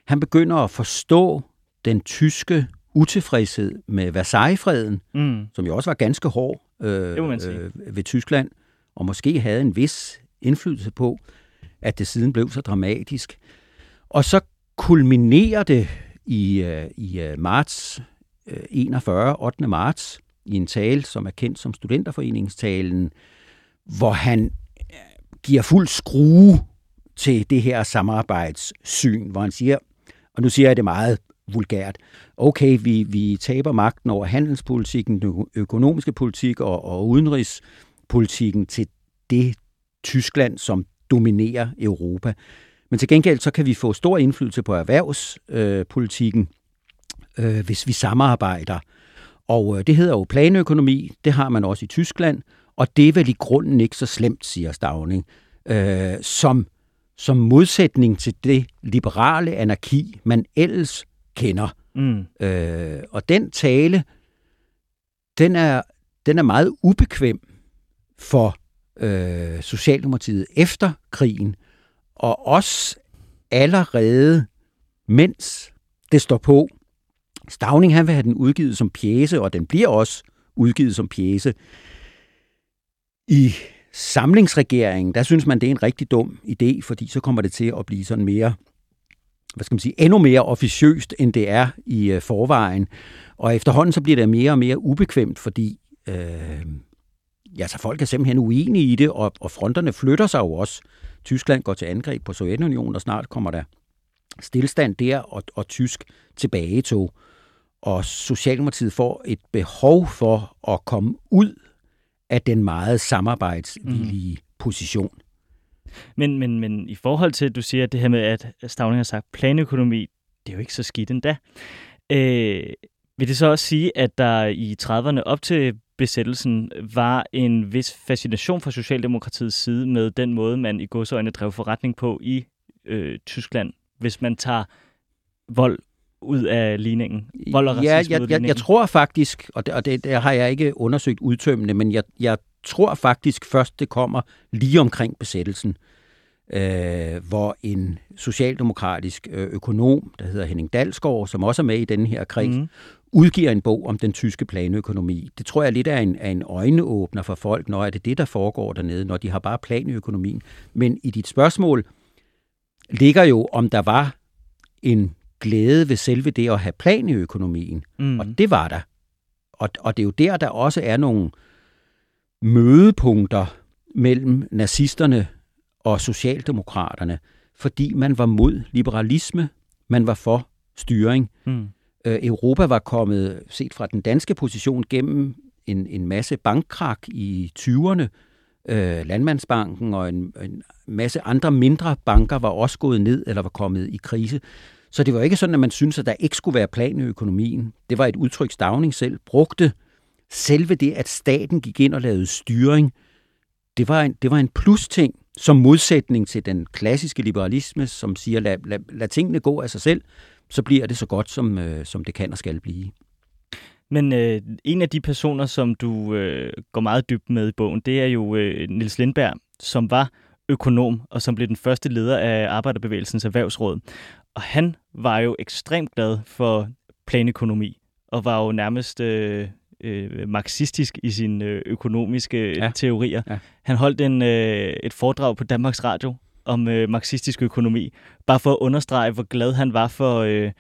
Han 0.07 0.21
begynder 0.21 0.57
at 0.57 0.71
forstå 0.71 1.43
den 1.85 2.01
tyske 2.01 2.67
utilfredshed 2.95 3.73
med 3.87 4.13
Versailles-freden, 4.13 5.01
mm. 5.15 5.47
som 5.55 5.67
jo 5.67 5.77
også 5.77 5.91
var 5.91 5.95
ganske 5.95 6.29
hård 6.29 6.61
øh, 6.83 7.17
øh, 7.19 7.97
ved 7.97 8.05
Tyskland, 8.05 8.51
og 8.95 9.07
måske 9.07 9.41
havde 9.41 9.61
en 9.61 9.77
vis 9.77 10.21
indflydelse 10.43 10.91
på, 10.91 11.19
at 11.83 11.99
det 11.99 12.07
siden 12.07 12.33
blev 12.33 12.51
så 12.51 12.61
dramatisk. 12.61 13.39
Og 14.09 14.25
så 14.25 14.41
kulminerer 14.77 15.63
det 15.63 15.89
i, 16.27 16.63
øh, 16.63 16.91
i 16.97 17.21
øh, 17.21 17.39
marts 17.39 18.03
øh, 18.47 18.63
41, 18.71 19.37
8. 19.41 19.67
marts, 19.67 20.21
i 20.45 20.57
en 20.57 20.67
tale, 20.67 21.05
som 21.05 21.27
er 21.27 21.31
kendt 21.31 21.59
som 21.59 21.75
studenterforeningstalen, 21.75 23.13
hvor 23.99 24.11
han 24.11 24.51
øh, 24.81 24.97
giver 25.43 25.63
fuld 25.63 25.87
skrue 25.87 26.59
til 27.17 27.51
det 27.51 27.63
her 27.63 27.83
samarbejdssyn, 27.83 29.31
hvor 29.31 29.41
han 29.41 29.51
siger, 29.51 29.79
og 30.37 30.43
nu 30.43 30.49
siger 30.49 30.69
jeg 30.69 30.77
det 30.77 30.85
meget 30.85 31.19
vulgært, 31.53 31.97
okay, 32.41 32.79
vi, 32.81 33.05
vi 33.09 33.37
taber 33.41 33.73
magten 33.73 34.11
over 34.11 34.27
handelspolitikken, 34.27 35.23
den 35.23 35.47
økonomiske 35.55 36.13
politik 36.13 36.61
og, 36.61 36.85
og 36.85 37.09
udenrigspolitikken 37.09 38.67
til 38.67 38.87
det 39.31 39.55
Tyskland, 40.05 40.59
som 40.59 40.85
dominerer 41.11 41.69
Europa. 41.79 42.35
Men 42.91 42.99
til 42.99 43.09
gengæld 43.09 43.39
så 43.39 43.51
kan 43.51 43.67
vi 43.67 43.75
få 43.75 43.93
stor 43.93 44.19
indflydelse 44.19 44.63
på 44.63 44.75
erhvervspolitikken, 44.75 46.49
øh, 47.39 47.57
øh 47.57 47.67
hvis 47.67 47.87
vi 47.87 47.93
samarbejder. 47.93 48.79
Og 49.49 49.79
øh, 49.79 49.85
det 49.87 49.97
hedder 49.97 50.13
jo 50.13 50.27
planøkonomi, 50.29 51.11
det 51.25 51.33
har 51.33 51.49
man 51.49 51.65
også 51.65 51.85
i 51.85 51.89
Tyskland, 51.89 52.43
og 52.77 52.97
det 52.97 53.09
er 53.09 53.13
vel 53.13 53.29
i 53.29 53.37
grunden 53.39 53.81
ikke 53.81 53.97
så 53.97 54.07
slemt, 54.07 54.47
siger 54.47 54.73
Stavning, 54.73 55.25
øh, 55.69 56.15
som, 56.23 56.67
som 57.19 57.37
modsætning 57.37 58.19
til 58.19 58.35
det 58.45 58.67
liberale 58.83 59.57
anarki, 59.57 60.21
man 60.25 60.45
ellers 60.57 61.05
kender. 61.35 61.69
Mm. 61.95 62.27
Øh, 62.41 63.03
og 63.11 63.29
den 63.29 63.51
tale, 63.51 64.05
den 65.39 65.57
er, 65.57 65.83
den 66.27 66.39
er 66.39 66.43
meget 66.43 66.73
ubekvem 66.83 67.41
for 68.19 68.57
øh, 69.01 69.63
Socialdemokratiet 69.63 70.47
efter 70.57 70.93
krigen, 71.11 71.57
og 72.15 72.47
også 72.47 72.97
allerede 73.51 74.47
mens 75.07 75.73
det 76.13 76.23
står 76.23 76.39
på. 76.39 76.69
Stavning 77.49 77.95
han 77.95 78.07
vil 78.07 78.15
have 78.15 78.23
den 78.23 78.35
udgivet 78.35 78.77
som 78.77 78.91
pjæse, 78.91 79.41
og 79.41 79.53
den 79.53 79.67
bliver 79.67 79.89
også 79.89 80.23
udgivet 80.57 80.97
som 80.97 81.09
pjæse. 81.09 81.55
I 83.29 83.55
samlingsregeringen, 83.93 85.15
der 85.15 85.23
synes 85.23 85.47
man, 85.47 85.59
det 85.59 85.67
er 85.67 85.71
en 85.71 85.83
rigtig 85.83 86.11
dum 86.11 86.39
idé, 86.45 86.81
fordi 86.83 87.07
så 87.07 87.21
kommer 87.21 87.43
det 87.43 87.53
til 87.53 87.73
at 87.79 87.87
blive 87.87 88.05
sådan 88.05 88.25
mere, 88.25 88.55
hvad 89.55 89.65
skal 89.65 89.75
man 89.75 89.79
sige, 89.79 90.01
endnu 90.01 90.19
mere 90.19 90.43
officiøst, 90.43 91.15
end 91.19 91.33
det 91.33 91.51
er 91.51 91.69
i 91.87 92.11
øh, 92.11 92.23
forvejen. 92.23 92.89
Og 93.37 93.57
efterhånden 93.57 93.93
så 93.93 94.01
bliver 94.01 94.17
det 94.17 94.29
mere 94.29 94.51
og 94.51 94.59
mere 94.59 94.79
ubekvemt, 94.79 95.39
fordi 95.39 95.81
øh, 96.09 96.67
ja, 97.59 97.67
så 97.67 97.79
folk 97.79 98.03
er 98.03 98.07
simpelthen 98.07 98.39
uenige 98.39 98.85
i 98.85 98.97
det, 98.97 99.11
og, 99.11 99.33
og 99.41 99.51
fronterne 99.51 99.93
flytter 99.93 100.27
sig 100.27 100.39
jo 100.39 100.53
også. 100.53 100.83
Tyskland 101.25 101.63
går 101.63 101.75
til 101.75 101.87
angreb 101.87 102.25
på 102.25 102.33
Sovjetunionen, 102.33 102.95
og 102.95 103.01
snart 103.01 103.29
kommer 103.29 103.51
der 103.51 103.63
stillstand 104.41 104.97
der, 104.97 105.19
og, 105.19 105.43
og 105.55 105.69
tysk 105.69 106.05
tilbagetog. 106.37 107.15
Og 107.83 108.05
Socialdemokratiet 108.05 108.93
får 108.93 109.23
et 109.25 109.41
behov 109.53 110.07
for 110.07 110.57
at 110.73 110.85
komme 110.85 111.15
ud 111.31 111.55
af 112.31 112.43
den 112.43 112.65
meget 112.65 113.01
samarbejdsvillige 113.01 114.35
mm. 114.35 114.43
position. 114.59 115.19
Men, 116.17 116.39
men, 116.39 116.61
men 116.61 116.89
i 116.89 116.95
forhold 116.95 117.33
til, 117.33 117.47
at 117.47 117.57
du 117.57 117.63
siger, 117.63 117.87
det 117.87 118.01
her 118.01 118.09
med, 118.09 118.21
at 118.21 118.53
Stavning 118.67 118.99
har 118.99 119.03
sagt 119.05 119.27
planøkonomi, 119.33 120.07
det 120.47 120.53
er 120.53 120.57
jo 120.57 120.61
ikke 120.61 120.75
så 120.75 120.83
skidt 120.83 121.11
endda. 121.11 121.37
Øh, 122.13 122.63
vil 123.19 123.29
det 123.29 123.37
så 123.37 123.47
også 123.47 123.65
sige, 123.65 123.99
at 123.99 124.19
der 124.19 124.47
i 124.47 124.77
30'erne 124.83 125.23
op 125.23 125.43
til 125.43 125.75
besættelsen 125.97 126.73
var 126.95 127.27
en 127.33 127.73
vis 127.73 127.97
fascination 128.07 128.61
fra 128.61 128.71
Socialdemokratiets 128.71 129.57
side 129.57 129.87
med 129.87 130.11
den 130.11 130.35
måde, 130.35 130.57
man 130.57 130.81
i 130.81 130.87
godsøjne 130.87 131.31
drev 131.31 131.53
forretning 131.53 131.97
på 131.97 132.19
i 132.23 132.45
øh, 132.85 133.19
Tyskland, 133.27 133.73
hvis 133.99 134.23
man 134.23 134.37
tager 134.37 134.65
vold 135.49 135.79
ud 136.21 136.45
af 136.45 136.83
ligningen? 136.83 137.31
Vold 137.53 137.69
og 137.69 137.83
ja, 137.83 138.03
jeg, 138.11 138.31
jeg, 138.31 138.43
jeg 138.43 138.57
tror 138.57 138.87
faktisk, 138.87 139.51
og 139.55 139.67
det, 139.67 139.75
og 139.75 139.85
det, 139.85 140.05
det 140.05 140.23
har 140.23 140.33
jeg 140.33 140.51
ikke 140.51 140.81
undersøgt 140.81 141.21
udtømmende, 141.21 141.75
men 141.75 141.93
jeg, 141.93 142.03
jeg 142.21 142.39
tror 142.65 142.95
faktisk 142.95 143.45
først, 143.45 143.81
det 143.81 143.89
kommer 143.89 144.21
lige 144.53 144.81
omkring 144.81 145.19
besættelsen, 145.19 145.77
øh, 146.53 147.29
hvor 147.29 147.57
en 147.63 147.99
socialdemokratisk 148.17 149.29
øh, 149.31 149.49
økonom, 149.49 150.15
der 150.19 150.25
hedder 150.25 150.47
Henning 150.47 150.73
Dalsgaard, 150.73 151.27
som 151.27 151.45
også 151.45 151.63
er 151.63 151.65
med 151.65 151.79
i 151.79 151.85
den 151.85 152.07
her 152.07 152.25
krig, 152.25 152.51
mm 152.51 152.69
udgiver 153.13 153.51
en 153.51 153.61
bog 153.61 153.87
om 153.87 153.99
den 153.99 154.13
tyske 154.13 154.45
planøkonomi. 154.45 155.29
Det 155.39 155.47
tror 155.47 155.63
jeg 155.63 155.73
lidt 155.73 155.89
er 155.89 155.99
en, 155.99 156.17
er 156.21 156.31
en 156.31 156.43
øjneåbner 156.43 157.23
for 157.23 157.35
folk, 157.35 157.69
når 157.69 157.85
er 157.85 157.91
det 157.91 158.05
det, 158.05 158.19
der 158.19 158.25
foregår 158.25 158.73
dernede, 158.73 159.05
når 159.05 159.17
de 159.17 159.31
har 159.31 159.39
bare 159.39 159.59
planøkonomien. 159.59 160.43
Men 160.75 160.99
i 161.03 161.11
dit 161.11 161.27
spørgsmål 161.27 161.85
ligger 162.91 163.23
jo, 163.23 163.49
om 163.53 163.71
der 163.71 163.83
var 163.83 164.17
en 164.83 165.15
glæde 165.41 165.89
ved 165.89 165.97
selve 165.97 166.31
det 166.31 166.51
at 166.51 166.61
have 166.61 166.73
planøkonomien. 166.73 167.85
Mm. 167.99 168.21
Og 168.21 168.27
det 168.39 168.51
var 168.51 168.69
der. 168.69 168.81
Og, 169.53 169.69
og 169.81 169.97
det 169.97 170.03
er 170.03 170.05
jo 170.05 170.11
der, 170.11 170.37
der 170.37 170.49
også 170.49 170.81
er 170.85 170.97
nogle 170.97 171.31
mødepunkter 172.43 173.47
mellem 173.95 174.49
nazisterne 174.53 175.27
og 175.85 176.01
socialdemokraterne, 176.01 177.19
fordi 177.57 177.95
man 177.95 178.19
var 178.19 178.27
mod 178.27 178.63
liberalisme, 178.71 179.49
man 179.89 180.07
var 180.07 180.15
for 180.15 180.49
styring. 180.77 181.31
Mm. 181.47 181.69
Øh, 182.05 182.19
Europa 182.23 182.65
var 182.65 182.79
kommet, 182.79 183.43
set 183.49 183.75
fra 183.75 183.87
den 183.87 184.01
danske 184.01 184.35
position, 184.35 184.85
gennem 184.91 185.35
en, 185.67 185.87
en 185.87 186.07
masse 186.07 186.37
bankkrak 186.37 187.09
i 187.09 187.53
20'erne. 187.59 188.07
Øh, 188.69 189.07
Landmandsbanken 189.07 189.95
og 189.95 190.09
en, 190.09 190.33
en 190.43 190.63
masse 190.87 191.21
andre 191.21 191.51
mindre 191.51 191.97
banker 192.05 192.37
var 192.37 192.49
også 192.49 192.79
gået 192.79 193.01
ned 193.01 193.25
eller 193.27 193.43
var 193.43 193.49
kommet 193.49 193.89
i 193.89 193.99
krise. 194.03 194.41
Så 194.91 195.05
det 195.05 195.15
var 195.15 195.21
ikke 195.21 195.37
sådan, 195.37 195.55
at 195.55 195.61
man 195.61 195.71
syntes, 195.71 195.99
at 195.99 196.07
der 196.07 196.15
ikke 196.21 196.37
skulle 196.37 196.55
være 196.55 196.69
plan 196.69 197.01
i 197.01 197.03
økonomien. 197.03 197.73
Det 197.91 197.99
var 197.99 198.07
et 198.07 198.17
udtryk, 198.17 198.53
Stavning 198.53 198.95
selv 198.95 199.19
brugte. 199.27 199.73
Selve 200.33 200.75
det, 200.75 200.93
at 200.93 201.09
staten 201.09 201.61
gik 201.61 201.81
ind 201.81 201.95
og 201.95 202.01
lavede 202.01 202.27
styring, 202.27 202.93
det 203.77 203.89
var 203.89 204.03
en, 204.03 204.13
det 204.23 204.31
var 204.31 204.37
en 204.37 204.49
plus-ting, 204.49 205.15
som 205.39 205.57
modsætning 205.57 206.29
til 206.29 206.47
den 206.47 206.67
klassiske 206.67 207.23
liberalisme, 207.23 207.87
som 207.87 208.17
siger, 208.17 208.41
lad, 208.41 208.59
lad, 208.65 208.79
lad 208.93 209.09
tingene 209.09 209.41
gå 209.41 209.61
af 209.61 209.71
sig 209.71 209.81
selv 209.81 210.03
så 210.51 210.63
bliver 210.63 210.87
det 210.87 210.99
så 210.99 211.07
godt, 211.07 211.31
som, 211.31 211.59
øh, 211.59 211.85
som 211.85 212.05
det 212.05 212.15
kan 212.15 212.33
og 212.33 212.39
skal 212.39 212.61
blive. 212.61 212.91
Men 213.91 214.13
øh, 214.13 214.43
en 214.65 214.83
af 214.83 214.89
de 214.89 215.01
personer, 215.01 215.47
som 215.47 215.75
du 215.75 216.15
øh, 216.15 216.53
går 216.73 216.81
meget 216.81 217.11
dybt 217.11 217.31
med 217.31 217.49
i 217.49 217.53
bogen, 217.57 217.81
det 217.81 218.01
er 218.01 218.07
jo 218.07 218.37
øh, 218.37 218.69
Nils 218.69 218.99
Lindberg, 218.99 219.33
som 219.61 219.91
var 219.91 220.11
økonom, 220.49 221.03
og 221.11 221.23
som 221.23 221.35
blev 221.35 221.49
den 221.49 221.57
første 221.57 221.89
leder 221.89 222.19
af 222.19 222.49
Arbejderbevægelsens 222.49 223.25
Erhvervsråd. 223.25 223.81
Og 224.35 224.43
han 224.43 224.77
var 224.95 225.19
jo 225.19 225.37
ekstremt 225.39 225.95
glad 225.95 226.19
for 226.27 226.69
planøkonomi, 227.07 227.81
og 228.09 228.25
var 228.25 228.45
jo 228.45 228.53
nærmest 228.53 229.01
øh, 229.01 229.49
øh, 229.85 230.29
marxistisk 230.29 230.99
i 231.03 231.11
sine 231.11 231.45
øh, 231.45 231.63
økonomiske 231.67 232.59
ja. 232.59 232.73
teorier. 232.75 233.23
Ja. 233.31 233.39
Han 233.63 233.77
holdt 233.77 234.01
en, 234.01 234.23
øh, 234.23 234.77
et 234.83 234.93
foredrag 234.93 235.37
på 235.37 235.45
Danmarks 235.45 235.85
Radio 235.85 236.15
om 236.45 236.69
øh, 236.69 236.89
marxistisk 236.89 237.43
økonomi, 237.43 237.93
bare 238.27 238.41
for 238.41 238.53
at 238.53 238.59
understrege, 238.61 239.11
hvor 239.11 239.23
glad 239.23 239.53
han 239.53 239.73
var 239.73 239.89
for 239.89 240.19
øh, 240.19 240.53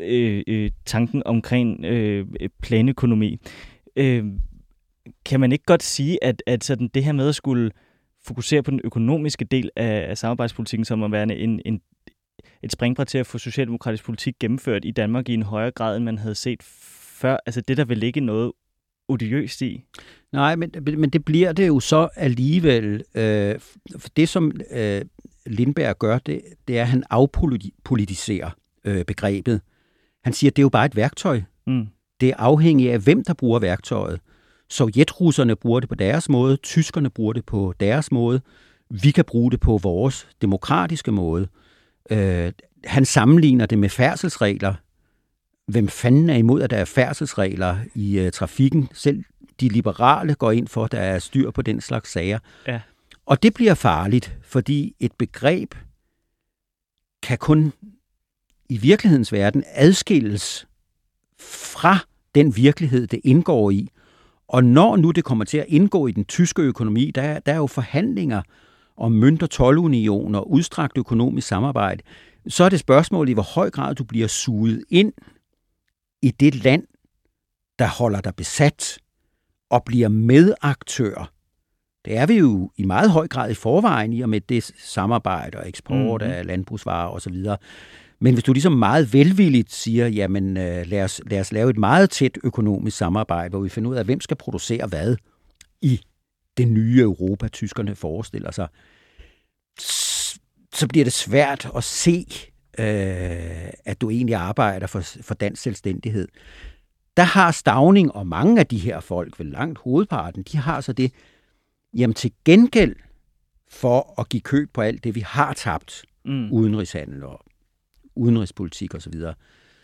øh, 0.00 0.42
øh, 0.46 0.70
tanken 0.86 1.22
omkring 1.26 1.84
øh, 1.84 2.26
planøkonomi. 2.62 3.38
Øh, 3.96 4.24
kan 5.24 5.40
man 5.40 5.52
ikke 5.52 5.64
godt 5.64 5.82
sige, 5.82 6.24
at, 6.24 6.42
at 6.46 6.64
sådan 6.64 6.88
det 6.94 7.04
her 7.04 7.12
med 7.12 7.28
at 7.28 7.34
skulle 7.34 7.70
fokusere 8.24 8.62
på 8.62 8.70
den 8.70 8.80
økonomiske 8.84 9.44
del 9.44 9.70
af, 9.76 10.06
af 10.10 10.18
samarbejdspolitikken 10.18 10.84
som 10.84 11.02
at 11.02 11.12
være 11.12 11.22
en, 11.22 11.60
en, 11.64 11.80
et 12.62 12.72
springbræt 12.72 13.06
til 13.06 13.18
at 13.18 13.26
få 13.26 13.38
socialdemokratisk 13.38 14.04
politik 14.04 14.34
gennemført 14.40 14.84
i 14.84 14.90
Danmark 14.90 15.28
i 15.28 15.34
en 15.34 15.42
højere 15.42 15.70
grad, 15.70 15.96
end 15.96 16.04
man 16.04 16.18
havde 16.18 16.34
set 16.34 16.62
før. 17.18 17.36
Altså 17.46 17.60
det, 17.60 17.76
der 17.76 17.84
vil 17.84 17.98
ligge 17.98 18.20
noget 18.20 18.52
odiøst 19.08 19.62
i. 19.62 19.84
Nej, 20.32 20.56
men, 20.56 20.70
men 20.82 21.10
det 21.10 21.24
bliver 21.24 21.52
det 21.52 21.66
jo 21.66 21.80
så 21.80 22.08
alligevel. 22.16 23.04
Øh, 23.14 23.54
for 23.98 24.08
det, 24.16 24.28
som 24.28 24.52
øh, 24.70 25.02
Lindberg 25.46 25.98
gør, 25.98 26.18
det, 26.18 26.42
det 26.68 26.78
er, 26.78 26.82
at 26.82 26.88
han 26.88 27.04
afpolitiserer 27.10 28.50
øh, 28.84 29.04
begrebet. 29.04 29.60
Han 30.24 30.32
siger, 30.32 30.50
at 30.50 30.56
det 30.56 30.62
er 30.62 30.64
jo 30.64 30.68
bare 30.68 30.86
et 30.86 30.96
værktøj. 30.96 31.42
Mm. 31.66 31.86
Det 32.20 32.28
er 32.28 32.36
afhængigt 32.38 32.92
af, 32.92 32.98
hvem 32.98 33.24
der 33.24 33.34
bruger 33.34 33.58
værktøjet. 33.58 34.20
Sovjetrusserne 34.70 35.56
bruger 35.56 35.80
det 35.80 35.88
på 35.88 35.94
deres 35.94 36.28
måde, 36.28 36.56
tyskerne 36.56 37.10
bruger 37.10 37.32
det 37.32 37.46
på 37.46 37.74
deres 37.80 38.12
måde, 38.12 38.40
vi 38.90 39.10
kan 39.10 39.24
bruge 39.24 39.50
det 39.50 39.60
på 39.60 39.78
vores 39.82 40.28
demokratiske 40.42 41.12
måde. 41.12 41.48
Øh, 42.10 42.52
han 42.84 43.04
sammenligner 43.04 43.66
det 43.66 43.78
med 43.78 43.88
færdselsregler. 43.88 44.74
Hvem 45.68 45.88
fanden 45.88 46.30
er 46.30 46.34
imod, 46.34 46.62
at 46.62 46.70
der 46.70 46.76
er 46.76 46.84
færdselsregler 46.84 47.76
i 47.94 48.18
øh, 48.18 48.32
trafikken? 48.32 48.88
Selv 48.92 49.24
de 49.60 49.68
liberale 49.68 50.34
går 50.34 50.50
ind 50.50 50.68
for, 50.68 50.84
at 50.84 50.92
der 50.92 51.00
er 51.00 51.18
styr 51.18 51.50
på 51.50 51.62
den 51.62 51.80
slags 51.80 52.12
sager. 52.12 52.38
Ja. 52.66 52.80
Og 53.26 53.42
det 53.42 53.54
bliver 53.54 53.74
farligt, 53.74 54.36
fordi 54.42 54.94
et 55.00 55.12
begreb 55.18 55.74
kan 57.22 57.38
kun 57.38 57.72
i 58.68 58.76
virkelighedens 58.76 59.32
verden 59.32 59.64
adskilles 59.74 60.66
fra 61.40 61.98
den 62.34 62.56
virkelighed, 62.56 63.06
det 63.06 63.20
indgår 63.24 63.70
i. 63.70 63.88
Og 64.48 64.64
når 64.64 64.96
nu 64.96 65.10
det 65.10 65.24
kommer 65.24 65.44
til 65.44 65.58
at 65.58 65.66
indgå 65.68 66.06
i 66.06 66.12
den 66.12 66.24
tyske 66.24 66.62
økonomi, 66.62 67.10
der, 67.10 67.38
der 67.38 67.52
er 67.52 67.56
jo 67.56 67.66
forhandlinger 67.66 68.42
om 68.96 69.12
mønt- 69.12 69.42
og 69.42 69.50
tolvunion 69.50 70.34
og 70.34 70.50
udstrakt 70.50 70.98
økonomisk 70.98 71.46
samarbejde, 71.48 72.02
så 72.48 72.64
er 72.64 72.68
det 72.68 72.80
spørgsmål 72.80 73.28
i, 73.28 73.32
hvor 73.32 73.54
høj 73.54 73.70
grad 73.70 73.94
du 73.94 74.04
bliver 74.04 74.26
suget 74.26 74.84
ind 74.90 75.12
i 76.22 76.30
det 76.30 76.64
land, 76.64 76.86
der 77.78 77.86
holder 77.86 78.20
dig 78.20 78.34
besat 78.34 78.98
og 79.70 79.84
bliver 79.84 80.08
medaktør. 80.08 81.32
Det 82.04 82.16
er 82.16 82.26
vi 82.26 82.34
jo 82.34 82.70
i 82.76 82.84
meget 82.84 83.10
høj 83.10 83.28
grad 83.28 83.50
i 83.50 83.54
forvejen 83.54 84.12
i 84.12 84.20
og 84.20 84.28
med 84.28 84.40
det 84.40 84.70
samarbejde 84.78 85.58
og 85.58 85.68
eksport 85.68 86.22
mm. 86.22 86.30
af 86.30 86.46
landbrugsvarer 86.46 87.08
osv. 87.08 87.46
Men 88.20 88.34
hvis 88.34 88.44
du 88.44 88.52
ligesom 88.52 88.72
meget 88.72 89.12
velvilligt 89.12 89.72
siger, 89.72 90.06
jamen 90.06 90.56
øh, 90.56 90.86
lad, 90.86 91.04
os, 91.04 91.20
lad 91.26 91.40
os 91.40 91.52
lave 91.52 91.70
et 91.70 91.78
meget 91.78 92.10
tæt 92.10 92.38
økonomisk 92.44 92.96
samarbejde, 92.96 93.50
hvor 93.50 93.60
vi 93.60 93.68
finder 93.68 93.90
ud 93.90 93.96
af, 93.96 94.04
hvem 94.04 94.20
skal 94.20 94.36
producere 94.36 94.86
hvad 94.86 95.16
i 95.82 96.00
det 96.56 96.68
nye 96.68 97.00
Europa, 97.00 97.48
tyskerne 97.48 97.94
forestiller 97.94 98.50
sig, 98.50 98.68
så 100.74 100.88
bliver 100.88 101.04
det 101.04 101.12
svært 101.12 101.70
at 101.76 101.84
se, 101.84 102.26
øh, 102.78 103.70
at 103.84 104.00
du 104.00 104.10
egentlig 104.10 104.34
arbejder 104.34 104.86
for, 104.86 105.00
for 105.00 105.34
dansk 105.34 105.62
selvstændighed. 105.62 106.28
Der 107.16 107.22
har 107.22 107.50
Stavning 107.50 108.12
og 108.12 108.26
mange 108.26 108.60
af 108.60 108.66
de 108.66 108.78
her 108.78 109.00
folk, 109.00 109.38
vel 109.38 109.46
langt 109.46 109.78
hovedparten, 109.78 110.42
de 110.42 110.56
har 110.56 110.80
så 110.80 110.92
det, 110.92 111.12
jamen 111.94 112.14
til 112.14 112.32
gengæld 112.44 112.96
for 113.70 114.20
at 114.20 114.28
give 114.28 114.40
køb 114.40 114.70
på 114.72 114.80
alt 114.80 115.04
det, 115.04 115.14
vi 115.14 115.20
har 115.20 115.52
tabt, 115.52 116.02
mm. 116.24 116.52
udenrigshandel 116.52 117.24
og 117.24 117.44
udenrigspolitik 118.14 118.94
osv., 118.94 119.12
så, 119.12 119.34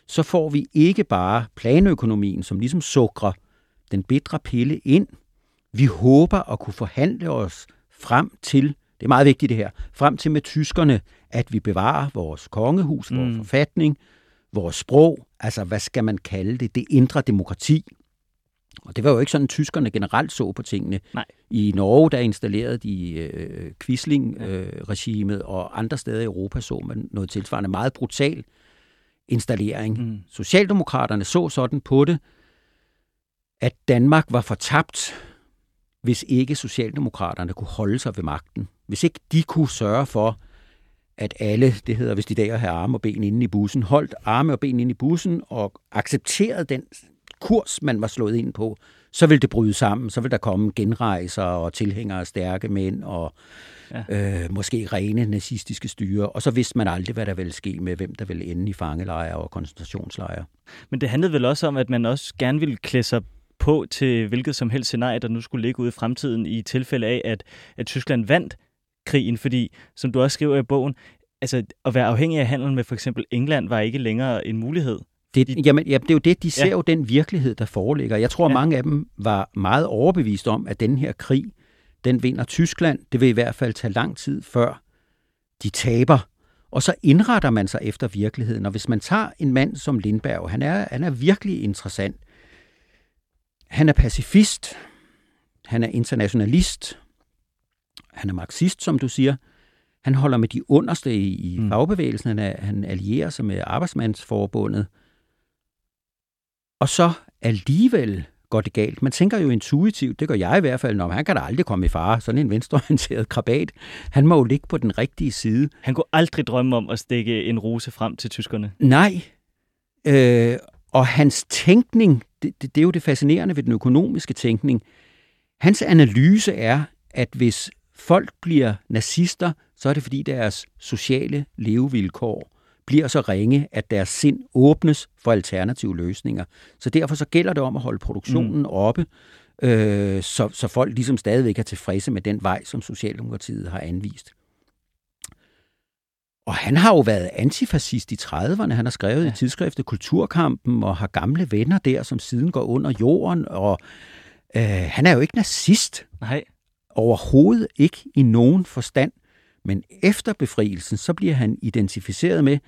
så 0.06 0.22
får 0.22 0.50
vi 0.50 0.66
ikke 0.72 1.04
bare 1.04 1.46
planøkonomien, 1.54 2.42
som 2.42 2.58
ligesom 2.58 2.80
sukrer 2.80 3.32
den 3.90 4.02
bedre 4.02 4.38
pille 4.38 4.78
ind. 4.78 5.06
Vi 5.72 5.84
håber 5.84 6.52
at 6.52 6.58
kunne 6.58 6.74
forhandle 6.74 7.30
os 7.30 7.66
frem 7.90 8.30
til, 8.42 8.62
det 9.00 9.06
er 9.06 9.08
meget 9.08 9.26
vigtigt 9.26 9.48
det 9.48 9.56
her, 9.56 9.70
frem 9.92 10.16
til 10.16 10.30
med 10.30 10.40
tyskerne, 10.40 11.00
at 11.34 11.52
vi 11.52 11.60
bevarer 11.60 12.08
vores 12.14 12.48
kongehus, 12.48 13.12
vores 13.12 13.32
mm. 13.32 13.36
forfatning, 13.36 13.98
vores 14.52 14.76
sprog, 14.76 15.26
altså 15.40 15.64
hvad 15.64 15.80
skal 15.80 16.04
man 16.04 16.18
kalde 16.18 16.58
det, 16.58 16.74
det 16.74 16.84
indre 16.90 17.20
demokrati. 17.20 17.84
Og 18.82 18.96
det 18.96 19.04
var 19.04 19.10
jo 19.10 19.18
ikke 19.18 19.32
sådan, 19.32 19.44
at 19.44 19.48
tyskerne 19.48 19.90
generelt 19.90 20.32
så 20.32 20.52
på 20.52 20.62
tingene. 20.62 21.00
Nej. 21.14 21.24
I 21.50 21.72
Norge, 21.74 22.10
der 22.10 22.18
installerede 22.18 22.78
de 22.78 23.12
øh, 23.12 23.72
Quisling-regimet, 23.80 25.34
øh, 25.34 25.44
og 25.44 25.78
andre 25.78 25.98
steder 25.98 26.20
i 26.20 26.24
Europa 26.24 26.60
så 26.60 26.84
man 26.86 27.08
noget 27.10 27.30
tilsvarende 27.30 27.70
meget 27.70 27.92
brutal 27.92 28.44
installering. 29.28 29.98
Mm. 29.98 30.18
Socialdemokraterne 30.30 31.24
så 31.24 31.48
sådan 31.48 31.80
på 31.80 32.04
det, 32.04 32.18
at 33.60 33.72
Danmark 33.88 34.24
var 34.30 34.40
fortabt, 34.40 35.14
hvis 36.02 36.24
ikke 36.28 36.54
Socialdemokraterne 36.54 37.52
kunne 37.52 37.68
holde 37.68 37.98
sig 37.98 38.16
ved 38.16 38.24
magten. 38.24 38.68
Hvis 38.86 39.04
ikke 39.04 39.20
de 39.32 39.42
kunne 39.42 39.70
sørge 39.70 40.06
for, 40.06 40.38
at 41.18 41.34
alle, 41.40 41.74
det 41.86 41.96
hedder 41.96 42.14
hvis 42.14 42.26
de 42.26 42.34
dag 42.34 42.50
at 42.50 42.60
have 42.60 42.72
arme 42.72 42.96
og 42.96 43.02
ben 43.02 43.24
inde 43.24 43.44
i 43.44 43.48
bussen, 43.48 43.82
holdt 43.82 44.14
arme 44.24 44.52
og 44.52 44.60
ben 44.60 44.80
inde 44.80 44.90
i 44.90 44.94
bussen 44.94 45.42
og 45.48 45.72
accepterede 45.92 46.64
den 46.64 46.82
kurs, 47.40 47.82
man 47.82 48.00
var 48.00 48.06
slået 48.06 48.36
ind 48.36 48.52
på, 48.52 48.76
så 49.12 49.26
vil 49.26 49.42
det 49.42 49.50
bryde 49.50 49.72
sammen. 49.72 50.10
Så 50.10 50.20
vil 50.20 50.30
der 50.30 50.38
komme 50.38 50.72
genrejser 50.76 51.42
og 51.42 51.72
tilhængere 51.72 52.20
af 52.20 52.26
stærke 52.26 52.68
mænd 52.68 53.04
og 53.04 53.34
ja. 53.90 54.42
øh, 54.42 54.52
måske 54.52 54.88
rene 54.92 55.26
nazistiske 55.26 55.88
styre. 55.88 56.28
Og 56.28 56.42
så 56.42 56.50
vidste 56.50 56.78
man 56.78 56.88
aldrig, 56.88 57.14
hvad 57.14 57.26
der 57.26 57.34
ville 57.34 57.52
ske 57.52 57.78
med, 57.80 57.96
hvem 57.96 58.14
der 58.14 58.24
ville 58.24 58.44
ende 58.44 58.70
i 58.70 58.72
fangelejre 58.72 59.36
og 59.36 59.50
koncentrationslejre. 59.50 60.44
Men 60.90 61.00
det 61.00 61.08
handlede 61.08 61.32
vel 61.32 61.44
også 61.44 61.66
om, 61.66 61.76
at 61.76 61.90
man 61.90 62.06
også 62.06 62.34
gerne 62.38 62.60
ville 62.60 62.76
klæde 62.76 63.02
sig 63.02 63.22
på 63.58 63.86
til 63.90 64.28
hvilket 64.28 64.56
som 64.56 64.70
helst 64.70 64.88
scenarie, 64.88 65.18
der 65.18 65.28
nu 65.28 65.40
skulle 65.40 65.62
ligge 65.62 65.80
ude 65.80 65.88
i 65.88 65.92
fremtiden 65.92 66.46
i 66.46 66.62
tilfælde 66.62 67.06
af, 67.06 67.22
at, 67.24 67.44
at 67.76 67.86
Tyskland 67.86 68.26
vandt 68.26 68.56
krigen, 69.06 69.38
fordi, 69.38 69.74
som 69.96 70.12
du 70.12 70.22
også 70.22 70.34
skriver 70.34 70.56
i 70.56 70.62
bogen, 70.62 70.94
altså 71.40 71.62
at 71.84 71.94
være 71.94 72.06
afhængig 72.06 72.40
af 72.40 72.46
handel 72.46 72.72
med 72.72 72.84
for 72.84 72.94
eksempel 72.94 73.24
England 73.30 73.68
var 73.68 73.80
ikke 73.80 73.98
længere 73.98 74.46
en 74.46 74.56
mulighed. 74.56 74.98
Det, 75.34 75.66
jamen, 75.66 75.86
ja, 75.86 75.98
det 75.98 76.10
er 76.10 76.14
jo 76.14 76.18
det, 76.18 76.42
de 76.42 76.50
ser 76.50 76.66
ja. 76.66 76.72
jo 76.72 76.80
den 76.80 77.08
virkelighed, 77.08 77.54
der 77.54 77.64
foreligger. 77.64 78.16
Jeg 78.16 78.30
tror, 78.30 78.48
ja. 78.48 78.54
mange 78.54 78.76
af 78.76 78.82
dem 78.82 79.08
var 79.18 79.50
meget 79.56 79.86
overbevist 79.86 80.48
om, 80.48 80.66
at 80.68 80.80
den 80.80 80.98
her 80.98 81.12
krig, 81.12 81.44
den 82.04 82.22
vinder 82.22 82.44
Tyskland. 82.44 82.98
Det 83.12 83.20
vil 83.20 83.28
i 83.28 83.32
hvert 83.32 83.54
fald 83.54 83.72
tage 83.72 83.92
lang 83.92 84.16
tid, 84.16 84.42
før 84.42 84.82
de 85.62 85.70
taber. 85.70 86.28
Og 86.70 86.82
så 86.82 86.94
indretter 87.02 87.50
man 87.50 87.68
sig 87.68 87.80
efter 87.82 88.08
virkeligheden. 88.08 88.66
Og 88.66 88.70
hvis 88.70 88.88
man 88.88 89.00
tager 89.00 89.30
en 89.38 89.52
mand 89.52 89.76
som 89.76 89.98
Lindberg, 89.98 90.50
han 90.50 90.62
er, 90.62 90.86
han 90.90 91.04
er 91.04 91.10
virkelig 91.10 91.62
interessant. 91.62 92.16
Han 93.70 93.88
er 93.88 93.92
pacifist, 93.92 94.76
han 95.64 95.82
er 95.82 95.88
internationalist, 95.88 96.98
han 98.14 98.30
er 98.30 98.34
marxist, 98.34 98.82
som 98.82 98.98
du 98.98 99.08
siger. 99.08 99.36
Han 100.04 100.14
holder 100.14 100.38
med 100.38 100.48
de 100.48 100.70
underste 100.70 101.14
i, 101.14 101.54
i 101.54 101.58
mm. 101.58 101.68
fagbevægelsen, 101.68 102.28
han, 102.28 102.38
er, 102.38 102.60
han 102.60 102.84
allierer 102.84 103.30
sig 103.30 103.44
med 103.44 103.60
arbejdsmandsforbundet. 103.66 104.86
Og 106.80 106.88
så 106.88 107.12
alligevel 107.42 108.24
går 108.50 108.60
det 108.60 108.72
galt. 108.72 109.02
Man 109.02 109.12
tænker 109.12 109.38
jo 109.38 109.50
intuitivt, 109.50 110.20
det 110.20 110.28
gør 110.28 110.34
jeg 110.34 110.58
i 110.58 110.60
hvert 110.60 110.80
fald, 110.80 110.96
når 110.96 111.08
han 111.08 111.24
kan 111.24 111.36
da 111.36 111.42
aldrig 111.42 111.66
komme 111.66 111.86
i 111.86 111.88
fare. 111.88 112.20
Sådan 112.20 112.38
en 112.38 112.50
venstreorienteret 112.50 113.28
krabat. 113.28 113.72
Han 114.10 114.26
må 114.26 114.36
jo 114.36 114.44
ligge 114.44 114.66
på 114.68 114.78
den 114.78 114.98
rigtige 114.98 115.32
side. 115.32 115.68
Han 115.80 115.94
kunne 115.94 116.04
aldrig 116.12 116.46
drømme 116.46 116.76
om 116.76 116.90
at 116.90 116.98
stikke 116.98 117.44
en 117.44 117.58
rose 117.58 117.90
frem 117.90 118.16
til 118.16 118.30
tyskerne. 118.30 118.72
Nej. 118.78 119.20
Øh, 120.06 120.56
og 120.92 121.06
hans 121.06 121.44
tænkning, 121.44 122.22
det, 122.42 122.62
det, 122.62 122.74
det 122.74 122.80
er 122.80 122.82
jo 122.82 122.90
det 122.90 123.02
fascinerende 123.02 123.56
ved 123.56 123.62
den 123.62 123.72
økonomiske 123.72 124.34
tænkning. 124.34 124.82
Hans 125.60 125.82
analyse 125.82 126.52
er, 126.52 126.82
at 127.10 127.28
hvis 127.32 127.70
folk 127.94 128.30
bliver 128.40 128.74
nazister, 128.88 129.52
så 129.76 129.88
er 129.88 129.94
det 129.94 130.02
fordi 130.02 130.22
deres 130.22 130.66
sociale 130.78 131.46
levevilkår 131.56 132.50
bliver 132.86 133.08
så 133.08 133.20
ringe, 133.20 133.68
at 133.72 133.90
deres 133.90 134.08
sind 134.08 134.40
åbnes 134.54 135.08
for 135.18 135.32
alternative 135.32 135.96
løsninger. 135.96 136.44
Så 136.78 136.90
derfor 136.90 137.14
så 137.14 137.24
gælder 137.24 137.52
det 137.52 137.62
om 137.62 137.76
at 137.76 137.82
holde 137.82 137.98
produktionen 137.98 138.58
mm. 138.58 138.66
oppe, 138.66 139.06
øh, 139.62 140.22
så, 140.22 140.48
så 140.52 140.68
folk 140.68 140.94
ligesom 140.94 141.16
stadigvæk 141.16 141.58
er 141.58 141.62
tilfredse 141.62 142.10
med 142.10 142.22
den 142.22 142.42
vej, 142.42 142.64
som 142.64 142.82
Socialdemokratiet 142.82 143.70
har 143.70 143.80
anvist. 143.80 144.30
Og 146.46 146.54
han 146.54 146.76
har 146.76 146.94
jo 146.94 147.00
været 147.00 147.30
antifascist 147.32 148.12
i 148.12 148.18
30'erne. 148.20 148.72
Han 148.72 148.86
har 148.86 148.90
skrevet 148.90 149.24
ja. 149.24 149.30
i 149.30 149.34
tidsskriftet 149.34 149.86
Kulturkampen 149.86 150.82
og 150.82 150.96
har 150.96 151.06
gamle 151.06 151.50
venner 151.50 151.78
der, 151.78 152.02
som 152.02 152.18
siden 152.18 152.52
går 152.52 152.62
under 152.62 152.92
jorden. 153.00 153.48
Og 153.48 153.78
øh, 154.56 154.86
han 154.88 155.06
er 155.06 155.12
jo 155.12 155.20
ikke 155.20 155.36
nazist. 155.36 156.06
Nej. 156.20 156.44
Overhovedet 156.94 157.66
ikke 157.76 158.04
i 158.14 158.22
nogen 158.22 158.64
forstand. 158.64 159.12
Men 159.64 159.82
efter 160.02 160.32
befrielsen, 160.38 160.96
så 160.96 161.14
bliver 161.14 161.34
han 161.34 161.58
identificeret 161.62 162.44
med, 162.44 162.58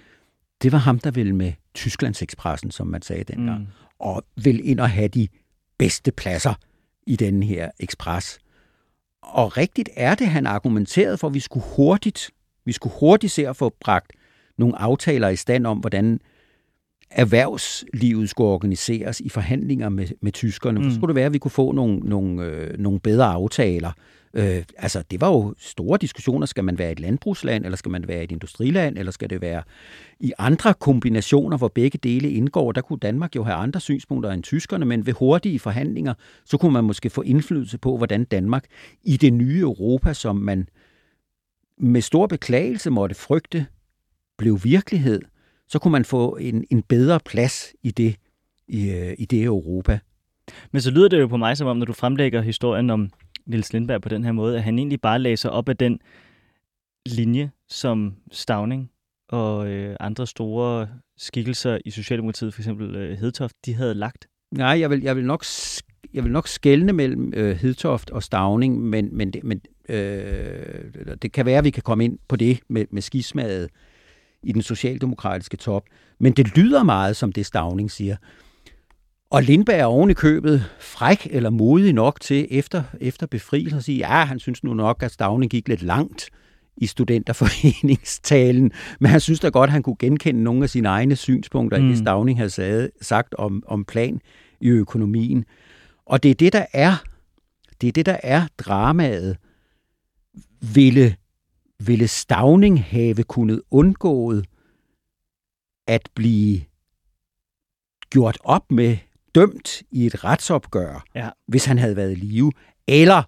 det 0.63 0.73
var 0.73 0.79
ham, 0.79 0.99
der 0.99 1.11
ville 1.11 1.37
med 1.37 1.53
Tysklands 1.75 2.23
Expressen, 2.23 2.71
som 2.71 2.87
man 2.87 3.03
sagde 3.03 3.25
dengang, 3.25 3.61
mm. 3.61 3.67
og 3.99 4.23
vil 4.45 4.69
ind 4.69 4.81
og 4.81 4.91
have 4.91 5.09
de 5.09 5.29
bedste 5.79 6.13
pladser 6.13 6.55
i 7.07 7.17
den 7.17 7.43
her 7.43 7.71
ekspres. 7.81 8.39
Og 9.23 9.57
rigtigt 9.57 9.89
er 9.97 10.15
det, 10.15 10.27
han 10.27 10.47
argumenterede 10.47 11.19
for, 11.19 11.27
at 11.27 11.35
vi 11.35 11.41
skulle 11.41 11.67
hurtigt, 11.77 12.31
vi 12.65 12.73
skulle 12.73 12.95
hurtigt 13.01 13.33
se 13.33 13.49
at 13.49 13.57
få 13.57 13.75
bragt 13.81 14.13
nogle 14.59 14.79
aftaler 14.79 15.29
i 15.29 15.37
stand 15.37 15.67
om, 15.67 15.79
hvordan 15.79 16.21
erhvervslivet 17.11 18.31
skulle 18.31 18.49
organiseres 18.49 19.21
i 19.21 19.29
forhandlinger 19.29 19.89
med, 19.89 20.09
med 20.23 20.33
tyskerne. 20.33 20.79
Mm. 20.79 20.91
Så 20.91 20.95
skulle 20.95 21.09
det 21.09 21.17
være, 21.17 21.27
at 21.27 21.33
vi 21.33 21.39
kunne 21.39 21.51
få 21.51 21.73
nogle, 21.73 21.99
nogle, 21.99 22.45
øh, 22.45 22.79
nogle 22.79 23.01
bedre 23.01 23.27
aftaler. 23.27 23.93
Øh, 24.37 24.65
altså, 24.77 25.03
det 25.11 25.21
var 25.21 25.29
jo 25.29 25.55
store 25.59 25.99
diskussioner. 26.01 26.47
Skal 26.47 26.65
man 26.65 26.79
være 26.79 26.93
et 26.93 27.01
landbrugsland, 27.01 27.65
eller 27.65 27.77
skal 27.77 27.91
man 27.91 28.09
være 28.09 28.23
et 28.23 28.33
industriland, 28.33 28.99
eller 28.99 29.13
skal 29.13 29.31
det 29.31 29.41
være 29.41 29.63
i 30.21 30.33
andre 30.39 30.75
kombinationer, 30.75 31.57
hvor 31.57 31.69
begge 31.69 31.99
dele 32.03 32.31
indgår? 32.31 32.73
Der 32.73 32.81
kunne 32.81 32.99
Danmark 32.99 33.37
jo 33.37 33.45
have 33.45 33.55
andre 33.55 33.81
synspunkter 33.81 34.31
end 34.31 34.43
tyskerne, 34.43 34.85
men 34.85 35.07
ved 35.07 35.13
hurtige 35.13 35.59
forhandlinger, 35.59 36.15
så 36.45 36.59
kunne 36.59 36.73
man 36.73 36.85
måske 36.85 37.11
få 37.11 37.23
indflydelse 37.23 37.79
på, 37.79 37.97
hvordan 37.97 38.25
Danmark 38.25 38.65
i 39.05 39.17
det 39.17 39.33
nye 39.33 39.61
Europa, 39.61 40.13
som 40.13 40.37
man 40.37 40.69
med 41.79 42.01
stor 42.01 42.27
beklagelse 42.27 42.91
måtte 42.91 43.15
frygte, 43.15 43.67
blev 44.39 44.61
virkelighed, 44.65 45.23
så 45.69 45.79
kunne 45.79 45.93
man 45.93 46.05
få 46.05 46.37
en, 46.37 46.65
en 46.71 46.83
bedre 46.83 47.21
plads 47.21 47.75
i 47.83 47.91
det, 47.91 48.17
i, 48.69 48.91
øh, 48.91 49.15
i 49.19 49.25
det 49.25 49.45
Europa. 49.45 49.99
Men 50.73 50.83
så 50.83 50.91
lyder 50.91 51.09
det 51.09 51.21
jo 51.21 51.27
på 51.27 51.37
mig 51.37 51.57
som 51.57 51.67
om, 51.67 51.77
når 51.77 51.87
du 51.87 51.93
fremlægger 51.93 52.43
historien 52.43 52.91
om 52.91 53.11
Niels 53.47 53.73
Lindberg 53.73 54.03
på 54.03 54.09
den 54.09 54.25
her 54.25 54.33
måde, 54.33 54.57
at 54.57 54.63
han 54.63 54.79
egentlig 54.79 55.01
bare 55.01 55.19
læser 55.19 55.49
op 55.49 55.69
af 55.69 55.77
den 55.77 56.01
linje, 57.07 57.51
som 57.69 58.15
Stavning 58.31 58.91
og 59.29 59.69
øh, 59.69 59.97
andre 60.01 60.27
store 60.27 60.89
skikkelser 61.17 61.79
i 61.85 61.91
Socialdemokratiet, 61.91 62.55
for 62.55 62.61
eksempel 62.61 62.97
øh, 62.97 63.19
Hedtoft, 63.19 63.57
de 63.67 63.75
havde 63.75 63.95
lagt? 63.95 64.27
Nej, 64.53 64.81
jeg 64.81 64.91
vil, 64.91 65.03
jeg 65.03 65.17
vil 65.17 65.25
nok 65.25 65.45
jeg 66.15 66.25
vil 66.25 66.33
nok 66.33 66.49
skelne 66.49 66.93
mellem 66.93 67.33
øh, 67.37 67.57
Hedtoft 67.57 68.11
og 68.11 68.23
Stavning, 68.23 68.81
men, 68.81 69.09
men, 69.13 69.31
det, 69.31 69.45
men 69.45 69.61
øh, 69.89 70.85
det 71.23 71.33
kan 71.33 71.47
være, 71.47 71.59
at 71.59 71.65
vi 71.65 71.71
kan 71.71 71.83
komme 71.83 72.05
ind 72.05 72.19
på 72.29 72.37
det 72.37 72.61
med, 72.69 72.85
med 72.91 73.03
skismaget 73.03 73.71
i 74.43 74.53
den 74.53 74.63
socialdemokratiske 74.63 75.57
top. 75.57 75.83
Men 76.19 76.33
det 76.33 76.57
lyder 76.57 76.83
meget 76.83 77.17
som 77.17 77.33
det, 77.33 77.47
Stavning 77.47 77.91
siger. 77.91 78.17
Og 79.31 79.43
Lindberg 79.43 79.79
er 79.79 79.85
oven 79.85 80.11
i 80.11 80.15
købet 80.15 80.65
fræk 80.81 81.27
eller 81.31 81.51
modig 81.51 81.93
nok 81.93 82.21
til 82.21 82.47
efter, 82.51 82.83
efter 83.01 83.27
befrielsen 83.27 83.79
at 83.79 83.85
sige, 83.85 83.99
ja, 83.99 84.25
han 84.25 84.39
synes 84.39 84.65
nu 84.65 84.75
nok, 84.75 85.03
at 85.03 85.13
Stavning 85.13 85.51
gik 85.51 85.69
lidt 85.69 85.83
langt 85.83 86.31
i 86.77 86.87
studenterforeningstalen, 86.87 88.73
men 89.01 89.11
han 89.11 89.21
synes 89.21 89.41
da 89.41 89.49
godt, 89.49 89.69
at 89.69 89.73
han 89.73 89.83
kunne 89.83 89.97
genkende 89.99 90.43
nogle 90.43 90.63
af 90.63 90.71
sine 90.71 90.89
egne 90.89 91.17
synspunkter, 91.17 91.81
mm. 91.81 91.91
i 91.91 91.97
Stavning 91.97 92.39
havde 92.39 92.91
sagt 93.01 93.35
om, 93.35 93.63
om 93.67 93.85
plan 93.85 94.21
i 94.61 94.69
økonomien. 94.69 95.45
Og 96.07 96.23
det 96.23 96.31
er 96.31 96.35
det, 96.35 96.53
der 96.53 96.67
er, 96.73 97.05
det 97.81 97.89
er 97.89 97.93
det, 97.93 98.07
der 98.07 98.17
er 98.23 98.47
dramaet. 98.59 99.37
Ville, 100.75 101.17
ville 101.81 102.09
Stavning 102.09 102.85
have 102.85 103.23
kunnet 103.23 103.63
undgået 103.71 104.47
at 105.87 106.09
blive 106.15 106.61
gjort 108.11 108.39
op 108.45 108.73
med, 108.73 108.97
dømt 109.41 109.83
i 109.91 110.07
et 110.07 110.25
retsopgør, 110.25 111.05
ja. 111.15 111.29
hvis 111.49 111.65
han 111.65 111.79
havde 111.79 111.97
været 111.97 112.13
i 112.13 112.15
live, 112.15 112.53
eller 112.87 113.23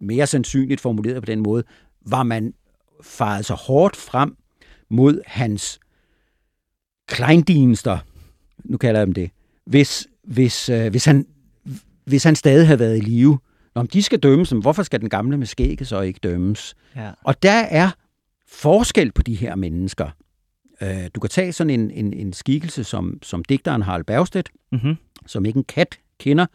mere 0.00 0.26
sandsynligt 0.26 0.80
formuleret 0.80 1.22
på 1.22 1.26
den 1.26 1.40
måde, 1.40 1.64
var 2.06 2.22
man 2.22 2.54
faret 3.02 3.46
så 3.46 3.54
hårdt 3.54 3.96
frem 3.96 4.36
mod 4.90 5.20
hans 5.26 5.80
kleindienster, 7.08 7.98
nu 8.64 8.76
kalder 8.76 9.00
jeg 9.00 9.06
dem 9.06 9.14
det, 9.14 9.30
hvis, 9.64 10.06
hvis, 10.24 10.68
øh, 10.68 10.90
hvis 10.90 11.04
han 11.04 11.26
hvis 12.04 12.24
han 12.24 12.36
stadig 12.36 12.66
havde 12.66 12.78
været 12.78 12.96
i 12.96 13.00
live. 13.00 13.38
Når 13.74 13.82
de 13.82 14.02
skal 14.02 14.18
dømmes, 14.18 14.50
hvorfor 14.50 14.82
skal 14.82 15.00
den 15.00 15.08
gamle 15.08 15.38
med 15.38 15.46
skægget 15.46 15.88
så 15.88 16.00
ikke 16.00 16.20
dømmes? 16.22 16.74
Ja. 16.96 17.10
Og 17.24 17.42
der 17.42 17.60
er 17.60 17.90
forskel 18.48 19.12
på 19.12 19.22
de 19.22 19.34
her 19.34 19.54
mennesker. 19.54 20.10
Øh, 20.82 21.10
du 21.14 21.20
kan 21.20 21.30
tage 21.30 21.52
sådan 21.52 21.70
en, 21.70 21.90
en, 21.90 22.12
en 22.12 22.32
skikkelse 22.32 22.84
som, 22.84 23.18
som 23.22 23.44
digteren 23.44 23.82
Harald 23.82 24.04
Bergstedt, 24.04 24.50
mm-hmm. 24.72 24.96
som 25.26 25.44
ikke 25.44 25.56
en 25.56 25.64
kat 25.64 25.98
kender, 26.18 26.46